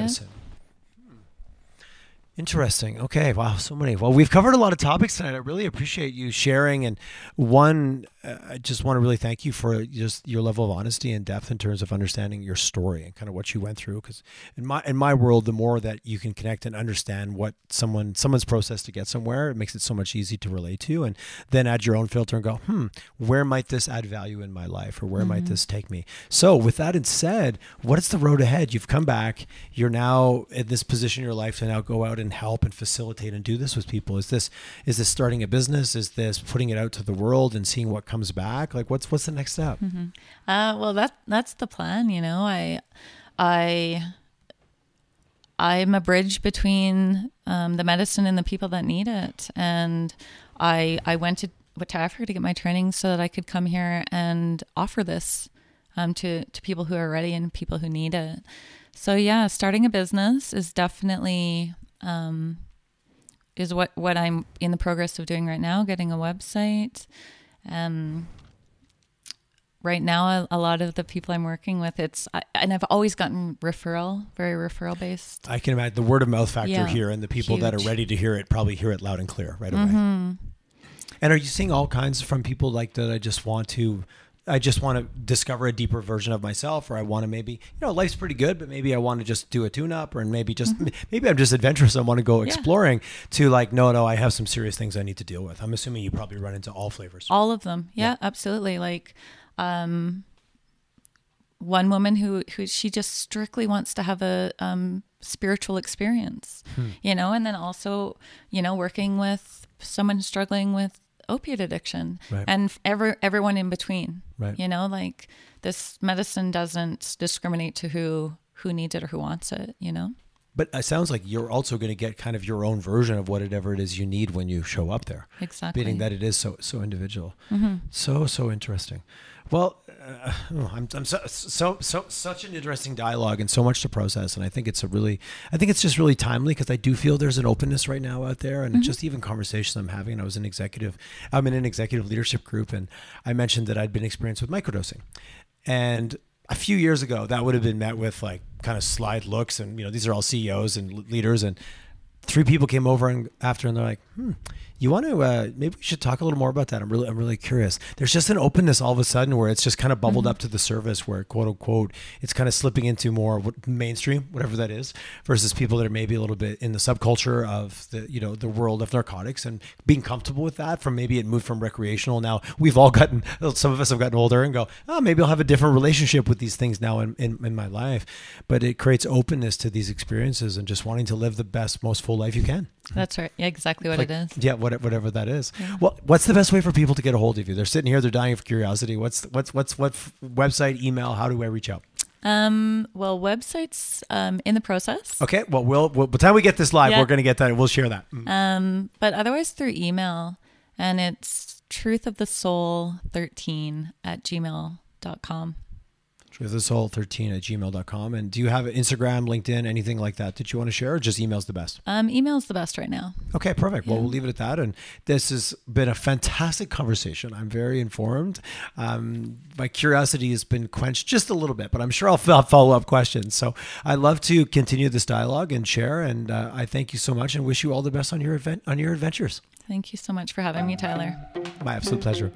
Interesting. 2.35 2.99
Okay. 2.99 3.31
Wow. 3.31 3.57
So 3.57 3.75
many. 3.75 3.95
Well, 3.95 4.11
we've 4.11 4.31
covered 4.31 4.55
a 4.55 4.57
lot 4.57 4.71
of 4.73 4.79
topics 4.79 5.17
tonight. 5.17 5.35
I 5.35 5.37
really 5.37 5.67
appreciate 5.67 6.15
you 6.15 6.31
sharing. 6.31 6.83
And 6.83 6.99
one, 7.35 8.07
uh, 8.23 8.37
I 8.49 8.57
just 8.57 8.83
want 8.83 8.95
to 8.95 9.01
really 9.01 9.17
thank 9.17 9.45
you 9.45 9.51
for 9.51 9.85
just 9.85 10.27
your 10.27 10.41
level 10.41 10.65
of 10.65 10.71
honesty 10.71 11.11
and 11.11 11.23
depth 11.23 11.51
in 11.51 11.59
terms 11.59 11.83
of 11.83 11.93
understanding 11.93 12.41
your 12.41 12.55
story 12.55 13.03
and 13.03 13.13
kind 13.13 13.29
of 13.29 13.35
what 13.35 13.53
you 13.53 13.61
went 13.61 13.77
through. 13.77 14.01
Because 14.01 14.23
in 14.57 14.65
my 14.65 14.81
in 14.83 14.97
my 14.97 15.13
world, 15.13 15.45
the 15.45 15.51
more 15.53 15.79
that 15.79 15.99
you 16.03 16.17
can 16.17 16.33
connect 16.33 16.65
and 16.65 16.75
understand 16.75 17.35
what 17.35 17.53
someone 17.69 18.15
someone's 18.15 18.45
process 18.45 18.81
to 18.81 18.91
get 18.91 19.05
somewhere, 19.05 19.51
it 19.51 19.55
makes 19.55 19.75
it 19.75 19.83
so 19.83 19.93
much 19.93 20.15
easy 20.15 20.35
to 20.37 20.49
relate 20.49 20.79
to. 20.79 21.03
And 21.03 21.15
then 21.51 21.67
add 21.67 21.85
your 21.85 21.95
own 21.95 22.07
filter 22.07 22.35
and 22.37 22.43
go, 22.43 22.55
hmm, 22.65 22.87
where 23.19 23.45
might 23.45 23.67
this 23.67 23.87
add 23.87 24.07
value 24.07 24.41
in 24.41 24.51
my 24.51 24.65
life, 24.65 25.03
or 25.03 25.05
where 25.05 25.23
might 25.23 25.43
Mhm. 25.43 25.49
this 25.49 25.67
take 25.67 25.91
me? 25.91 26.03
So, 26.29 26.55
with 26.55 26.77
that 26.77 26.95
said, 27.05 27.59
what 27.83 27.99
is 27.99 28.07
the 28.07 28.17
road 28.17 28.41
ahead? 28.41 28.73
You've 28.73 28.87
come 28.87 29.05
back. 29.05 29.45
You're 29.71 29.91
now 29.91 30.45
in 30.49 30.65
this 30.65 30.81
position 30.81 31.21
in 31.21 31.25
your 31.25 31.35
life 31.35 31.59
to 31.59 31.67
now 31.67 31.81
go 31.81 32.05
out 32.05 32.17
and 32.23 32.33
help 32.33 32.63
and 32.63 32.73
facilitate 32.73 33.33
and 33.33 33.43
do 33.43 33.57
this 33.57 33.75
with 33.75 33.87
people. 33.87 34.17
Is 34.17 34.29
this 34.31 34.49
is 34.85 34.97
this 34.97 35.09
starting 35.09 35.43
a 35.43 35.47
business? 35.47 35.95
Is 35.95 36.11
this 36.11 36.39
putting 36.39 36.69
it 36.69 36.77
out 36.77 36.91
to 36.93 37.03
the 37.03 37.13
world 37.13 37.53
and 37.55 37.67
seeing 37.67 37.91
what 37.91 38.05
comes 38.05 38.31
back? 38.31 38.73
Like, 38.73 38.89
what's 38.89 39.11
what's 39.11 39.27
the 39.27 39.31
next 39.31 39.53
step? 39.53 39.77
hmm 39.79 40.05
Uh, 40.47 40.75
well, 40.79 40.93
that 40.93 41.11
that's 41.27 41.53
the 41.53 41.67
plan. 41.67 42.09
You 42.09 42.21
know, 42.21 42.39
I, 42.39 42.79
I, 43.37 44.13
I'm 45.59 45.93
a 45.93 46.01
bridge 46.01 46.41
between 46.41 47.29
um, 47.45 47.77
the 47.77 47.83
medicine 47.83 48.25
and 48.25 48.37
the 48.37 48.43
people 48.43 48.69
that 48.69 48.85
need 48.85 49.07
it. 49.07 49.49
And 49.55 50.13
I 50.59 50.99
I 51.05 51.15
went 51.15 51.37
to 51.39 51.49
to 51.87 51.97
Africa 51.97 52.25
to 52.27 52.33
get 52.33 52.41
my 52.41 52.53
training 52.53 52.91
so 52.91 53.09
that 53.09 53.19
I 53.19 53.27
could 53.27 53.47
come 53.47 53.65
here 53.65 54.03
and 54.11 54.63
offer 54.75 55.03
this 55.03 55.49
um, 55.97 56.13
to 56.15 56.45
to 56.45 56.61
people 56.61 56.85
who 56.85 56.95
are 56.95 57.09
ready 57.09 57.33
and 57.33 57.53
people 57.53 57.79
who 57.79 57.89
need 57.89 58.13
it. 58.15 58.39
So 58.95 59.15
yeah, 59.15 59.47
starting 59.47 59.85
a 59.85 59.89
business 59.89 60.53
is 60.53 60.71
definitely 60.71 61.73
um, 62.03 62.57
is 63.55 63.73
what 63.73 63.91
what 63.95 64.17
I'm 64.17 64.45
in 64.59 64.71
the 64.71 64.77
progress 64.77 65.17
of 65.19 65.25
doing 65.25 65.45
right 65.47 65.59
now. 65.61 65.83
Getting 65.83 66.11
a 66.11 66.17
website. 66.17 67.07
Um, 67.69 68.27
right 69.81 70.01
now 70.01 70.25
a, 70.27 70.47
a 70.51 70.57
lot 70.57 70.81
of 70.81 70.95
the 70.95 71.03
people 71.03 71.35
i'm 71.35 71.43
working 71.43 71.79
with 71.81 71.99
it's 71.99 72.25
I, 72.33 72.41
and 72.55 72.73
i've 72.73 72.85
always 72.89 73.15
gotten 73.15 73.55
referral 73.61 74.25
very 74.37 74.53
referral 74.53 74.97
based 74.97 75.49
I 75.49 75.59
can 75.59 75.73
imagine 75.73 75.95
the 75.95 76.01
word 76.09 76.21
of 76.21 76.29
mouth 76.29 76.49
factor 76.49 76.69
Yeah. 76.71 76.87
here, 76.87 77.09
and 77.09 77.21
the 77.21 77.27
people 77.27 77.57
that 77.57 77.73
are 77.73 77.79
ready 77.79 78.05
to 78.05 78.15
hear 78.15 78.35
it 78.35 78.47
probably 78.49 78.75
hear 78.75 78.91
it 78.93 79.01
loud 79.01 79.19
and 79.19 79.27
clear 79.27 79.57
right 79.59 79.73
away. 79.73 79.83
hmm 79.83 80.31
And 81.21 81.33
are 81.33 81.37
you 81.37 81.45
seeing 81.45 81.71
all 81.71 81.87
kinds 81.87 82.21
from 82.21 82.43
people 82.43 82.71
like 82.71 82.93
that? 82.93 83.11
I 83.11 83.17
just 83.17 83.45
want 83.45 83.67
to, 83.69 84.05
I 84.45 84.59
just 84.59 84.81
want 84.81 84.97
to 84.99 85.19
discover 85.19 85.67
a 85.67 85.71
deeper 85.71 86.01
version 86.01 86.33
of 86.33 86.43
myself, 86.43 86.91
or 86.91 86.97
I 86.97 87.01
want 87.01 87.23
to 87.23 87.27
maybe, 87.27 87.53
you 87.53 87.59
know, 87.81 87.91
life's 87.91 88.15
pretty 88.15 88.35
good, 88.35 88.59
but 88.59 88.67
maybe 88.67 88.93
I 88.93 88.97
want 88.97 89.21
to 89.21 89.23
just 89.25 89.49
do 89.49 89.63
a 89.63 89.69
tune-up, 89.69 90.13
or 90.15 90.25
maybe 90.25 90.53
just 90.53 90.75
maybe 91.11 91.29
I'm 91.29 91.37
just 91.37 91.53
adventurous. 91.53 91.95
I 91.95 92.01
want 92.01 92.17
to 92.17 92.23
go 92.23 92.39
Mm-hmm. 92.39 92.47
Yeah. 92.47 92.53
exploring. 92.53 93.01
To 93.31 93.49
like, 93.49 93.71
no, 93.71 93.91
no, 93.93 94.05
I 94.05 94.15
have 94.15 94.33
some 94.33 94.45
serious 94.45 94.77
things 94.77 94.97
I 94.97 95.03
need 95.03 95.15
to 95.17 95.23
deal 95.23 95.43
with. 95.43 95.63
I'm 95.63 95.73
assuming 95.73 96.03
you 96.03 96.11
probably 96.11 96.37
run 96.37 96.55
into 96.55 96.71
all 96.71 96.89
flavors. 96.89 97.27
all 97.29 97.51
of 97.51 97.63
them 97.63 97.89
yeah, 97.93 98.17
absolutely 98.21 98.79
like 98.79 99.13
um 99.57 100.23
one 101.59 101.89
woman 101.89 102.17
who 102.17 102.43
who 102.57 102.67
she 102.67 102.89
just 102.89 103.11
strictly 103.11 103.65
wants 103.65 103.93
to 103.93 104.03
have 104.03 104.21
a 104.21 104.51
um 104.59 105.03
spiritual 105.21 105.77
experience 105.77 106.63
Hmm. 106.75 106.89
you 107.01 107.15
know 107.15 107.31
and 107.31 107.45
then 107.45 107.55
also 107.55 108.17
you 108.49 108.61
know 108.61 108.75
working 108.75 109.17
with 109.17 109.65
someone 109.79 110.21
struggling 110.21 110.73
with 110.73 110.99
opiate 111.29 111.59
addiction 111.59 112.19
Right. 112.31 112.45
and 112.47 112.71
every 112.85 113.15
everyone 113.21 113.57
in 113.57 113.69
between 113.69 114.21
Right. 114.37 114.57
you 114.59 114.67
know 114.67 114.85
like 114.87 115.27
this 115.61 115.97
medicine 116.01 116.51
doesn't 116.51 117.15
discriminate 117.19 117.75
to 117.75 117.89
who 117.89 118.37
who 118.61 118.73
needs 118.73 118.95
it 118.95 119.03
or 119.03 119.07
who 119.07 119.19
wants 119.19 119.51
it 119.51 119.75
you 119.79 119.91
know 119.91 120.11
But 120.55 120.69
it 120.73 120.85
sounds 120.85 121.09
like 121.09 121.23
you're 121.25 121.49
also 121.49 121.77
going 121.77 121.89
to 121.89 121.95
get 122.05 122.17
kind 122.17 122.35
of 122.35 122.45
your 122.45 122.63
own 122.63 122.79
version 122.81 123.17
of 123.17 123.27
whatever 123.27 123.73
it 123.73 123.79
is 123.79 123.97
you 123.97 124.05
need 124.05 124.31
when 124.31 124.49
you 124.49 124.61
show 124.63 124.91
up 124.91 125.05
there. 125.05 125.27
exactly 125.41 125.83
Meaning 125.83 125.97
that 125.99 126.11
it 126.11 126.21
is 126.23 126.37
so 126.37 126.55
so 126.59 126.81
individual. 126.81 127.33
Mhm. 127.49 127.81
So 127.89 128.25
so 128.27 128.51
interesting. 128.51 129.01
Well, 129.51 129.82
uh, 130.25 130.33
I'm, 130.71 130.87
I'm 130.93 131.05
so, 131.05 131.19
so 131.25 131.77
so 131.79 132.05
such 132.07 132.43
an 132.43 132.53
interesting 132.53 132.95
dialogue 132.95 133.39
and 133.39 133.49
so 133.49 133.63
much 133.63 133.81
to 133.81 133.89
process, 133.89 134.35
and 134.35 134.45
I 134.45 134.49
think 134.49 134.67
it's 134.67 134.83
a 134.83 134.87
really, 134.87 135.19
I 135.51 135.57
think 135.57 135.71
it's 135.71 135.81
just 135.81 135.97
really 135.97 136.15
timely 136.15 136.53
because 136.53 136.69
I 136.69 136.75
do 136.75 136.95
feel 136.95 137.17
there's 137.17 137.37
an 137.37 137.45
openness 137.45 137.87
right 137.87 138.01
now 138.01 138.25
out 138.25 138.39
there, 138.39 138.63
and 138.63 138.75
it's 138.75 138.85
just 138.85 139.03
even 139.03 139.21
conversations 139.21 139.75
I'm 139.75 139.89
having. 139.89 140.19
I 140.19 140.23
was 140.23 140.37
an 140.37 140.45
executive, 140.45 140.97
I'm 141.31 141.47
in 141.47 141.53
an 141.53 141.65
executive 141.65 142.07
leadership 142.09 142.43
group, 142.43 142.73
and 142.73 142.87
I 143.25 143.33
mentioned 143.33 143.67
that 143.67 143.77
I'd 143.77 143.93
been 143.93 144.03
experienced 144.03 144.41
with 144.41 144.51
microdosing, 144.51 145.01
and 145.65 146.17
a 146.49 146.55
few 146.55 146.75
years 146.75 147.01
ago 147.01 147.25
that 147.25 147.45
would 147.45 147.53
have 147.53 147.63
been 147.63 147.79
met 147.79 147.97
with 147.97 148.21
like 148.21 148.41
kind 148.61 148.77
of 148.77 148.83
slide 148.83 149.25
looks, 149.25 149.59
and 149.59 149.79
you 149.79 149.85
know 149.85 149.91
these 149.91 150.07
are 150.07 150.13
all 150.13 150.21
CEOs 150.21 150.77
and 150.77 151.09
leaders, 151.09 151.43
and 151.43 151.59
three 152.25 152.43
people 152.43 152.67
came 152.67 152.87
over 152.87 153.09
and 153.09 153.29
after 153.41 153.67
and 153.67 153.77
they're 153.77 153.83
like, 153.83 153.99
hmm, 154.15 154.31
you 154.83 154.89
want 154.89 155.05
to 155.05 155.23
uh, 155.23 155.47
maybe 155.55 155.77
we 155.77 155.83
should 155.83 156.01
talk 156.01 156.19
a 156.19 156.25
little 156.25 156.37
more 156.37 156.49
about 156.49 156.67
that. 156.67 156.81
I'm 156.81 156.89
really 156.89 157.07
I'm 157.07 157.17
really 157.17 157.37
curious. 157.37 157.79
There's 157.95 158.11
just 158.11 158.29
an 158.29 158.37
openness 158.37 158.81
all 158.81 158.91
of 158.91 158.99
a 158.99 159.05
sudden 159.05 159.37
where 159.37 159.49
it's 159.49 159.63
just 159.63 159.77
kind 159.77 159.93
of 159.93 160.01
bubbled 160.01 160.27
up 160.27 160.39
to 160.39 160.47
the 160.49 160.59
surface 160.59 161.07
where 161.07 161.23
quote 161.23 161.47
unquote 161.47 161.93
it's 162.21 162.33
kind 162.33 162.49
of 162.49 162.53
slipping 162.53 162.83
into 162.83 163.11
more 163.11 163.41
mainstream, 163.65 164.27
whatever 164.31 164.57
that 164.57 164.69
is, 164.69 164.93
versus 165.23 165.53
people 165.53 165.77
that 165.77 165.87
are 165.87 165.89
maybe 165.89 166.15
a 166.15 166.21
little 166.21 166.35
bit 166.35 166.61
in 166.61 166.73
the 166.73 166.79
subculture 166.79 167.47
of 167.47 167.89
the 167.91 168.11
you 168.11 168.19
know 168.19 168.35
the 168.35 168.49
world 168.49 168.81
of 168.81 168.91
narcotics 168.91 169.45
and 169.45 169.61
being 169.85 170.01
comfortable 170.01 170.43
with 170.43 170.57
that. 170.57 170.81
From 170.81 170.95
maybe 170.95 171.17
it 171.17 171.25
moved 171.25 171.45
from 171.45 171.61
recreational. 171.61 172.19
Now 172.19 172.41
we've 172.59 172.77
all 172.77 172.91
gotten 172.91 173.23
some 173.53 173.71
of 173.71 173.79
us 173.79 173.89
have 173.89 173.99
gotten 173.99 174.17
older 174.17 174.43
and 174.43 174.53
go, 174.53 174.67
oh 174.89 174.99
maybe 174.99 175.21
I'll 175.21 175.29
have 175.29 175.39
a 175.39 175.45
different 175.45 175.75
relationship 175.75 176.27
with 176.27 176.39
these 176.39 176.57
things 176.57 176.81
now 176.81 176.99
in, 176.99 177.15
in, 177.17 177.39
in 177.45 177.55
my 177.55 177.67
life. 177.67 178.05
But 178.49 178.63
it 178.63 178.77
creates 178.77 179.05
openness 179.05 179.55
to 179.57 179.69
these 179.69 179.89
experiences 179.89 180.57
and 180.57 180.67
just 180.67 180.85
wanting 180.85 181.05
to 181.05 181.15
live 181.15 181.37
the 181.37 181.45
best, 181.45 181.83
most 181.83 182.01
full 182.01 182.17
life 182.17 182.35
you 182.35 182.43
can. 182.43 182.67
That's 182.93 183.17
right 183.17 183.31
yeah, 183.37 183.45
exactly 183.47 183.89
what 183.89 183.97
Like, 183.97 184.09
it 184.09 184.31
is 184.37 184.43
Yeah, 184.43 184.53
what, 184.53 184.81
whatever 184.81 185.09
that 185.11 185.27
is. 185.27 185.51
Yeah. 185.59 185.77
Well, 185.79 185.97
what's 186.03 186.25
the 186.25 186.33
best 186.33 186.51
way 186.51 186.61
for 186.61 186.71
people 186.71 186.95
to 186.95 187.01
get 187.01 187.13
a 187.13 187.17
hold 187.17 187.37
of 187.39 187.47
you? 187.47 187.55
They're 187.55 187.65
sitting 187.65 187.89
here, 187.89 188.01
they're 188.01 188.11
dying 188.11 188.33
of 188.33 188.43
curiosity. 188.43 188.97
What's 188.97 189.23
what's 189.23 189.53
what's 189.53 189.77
what 189.77 189.93
f- 189.93 190.11
website, 190.23 190.81
email? 190.81 191.13
How 191.13 191.29
do 191.29 191.41
I 191.43 191.47
reach 191.47 191.69
out? 191.69 191.83
Um, 192.23 192.87
well, 192.93 193.19
websites 193.19 194.03
um, 194.09 194.39
in 194.45 194.55
the 194.55 194.61
process. 194.61 195.21
Okay, 195.21 195.43
well, 195.49 195.63
we'll, 195.63 195.89
we'll 195.89 196.07
by 196.07 196.13
the 196.13 196.17
time 196.19 196.35
we 196.35 196.41
get 196.41 196.57
this 196.57 196.73
live, 196.73 196.91
Yeah. 196.91 196.99
we're 196.99 197.05
going 197.05 197.17
to 197.17 197.23
get 197.23 197.37
that. 197.37 197.55
We'll 197.55 197.67
share 197.67 197.89
that. 197.89 198.09
Mm. 198.11 198.29
Um, 198.29 198.89
but 198.99 199.13
otherwise 199.13 199.51
through 199.51 199.73
email, 199.75 200.37
and 200.77 200.99
it's 200.99 201.61
truth 206.43 206.51
of 206.51 206.55
the 206.55 206.61
soul 206.61 206.89
13 206.89 207.31
at 207.31 207.41
gmail.com. 207.41 207.83
Truthofsoul13 207.83 208.17
And 208.17 208.31
do 208.31 208.39
you 208.39 208.49
have 208.49 208.65
Instagram, 208.65 209.27
LinkedIn, 209.27 209.65
anything 209.65 209.97
like 209.97 210.15
that 210.17 210.35
that 210.35 210.51
you 210.51 210.59
want 210.59 210.67
to 210.67 210.71
share, 210.71 210.95
or 210.95 210.99
just 210.99 211.19
email's 211.19 211.45
the 211.45 211.53
best? 211.53 211.81
Um, 211.85 212.09
email's 212.09 212.45
the 212.45 212.53
best 212.53 212.77
right 212.77 212.89
now. 212.89 213.13
Okay, 213.35 213.53
perfect. 213.53 213.87
Well, 213.87 213.99
we'll 213.99 214.09
leave 214.09 214.25
it 214.25 214.29
at 214.29 214.37
that. 214.37 214.59
And 214.59 214.75
this 215.05 215.29
has 215.29 215.53
been 215.71 215.89
a 215.89 215.95
fantastic 215.95 216.69
conversation. 216.69 217.33
I'm 217.33 217.49
very 217.49 217.79
informed. 217.79 218.39
Um, 218.77 219.37
my 219.57 219.67
curiosity 219.67 220.31
has 220.31 220.43
been 220.43 220.67
quenched 220.67 221.07
just 221.07 221.29
a 221.29 221.33
little 221.33 221.55
bit, 221.55 221.71
but 221.71 221.81
I'm 221.81 221.91
sure 221.91 222.09
I'll 222.09 222.17
follow 222.17 222.75
up 222.75 222.85
questions. 222.85 223.35
So 223.35 223.55
I'd 223.85 223.99
love 223.99 224.19
to 224.21 224.45
continue 224.45 224.89
this 224.89 225.05
dialogue 225.05 225.51
and 225.51 225.67
share. 225.67 226.01
And 226.01 226.29
uh, 226.29 226.51
I 226.53 226.65
thank 226.65 226.93
you 226.93 226.99
so 226.99 227.13
much 227.13 227.35
and 227.35 227.45
wish 227.45 227.63
you 227.63 227.73
all 227.73 227.81
the 227.81 227.91
best 227.91 228.13
on 228.13 228.21
your 228.21 228.35
event 228.35 228.63
on 228.67 228.79
your 228.79 228.93
adventures. 228.93 229.41
Thank 229.67 229.93
you 229.93 229.97
so 229.97 230.11
much 230.11 230.33
for 230.33 230.41
having 230.41 230.67
me, 230.67 230.75
Tyler. 230.75 231.15
My 231.63 231.75
absolute 231.75 232.01
pleasure. 232.01 232.33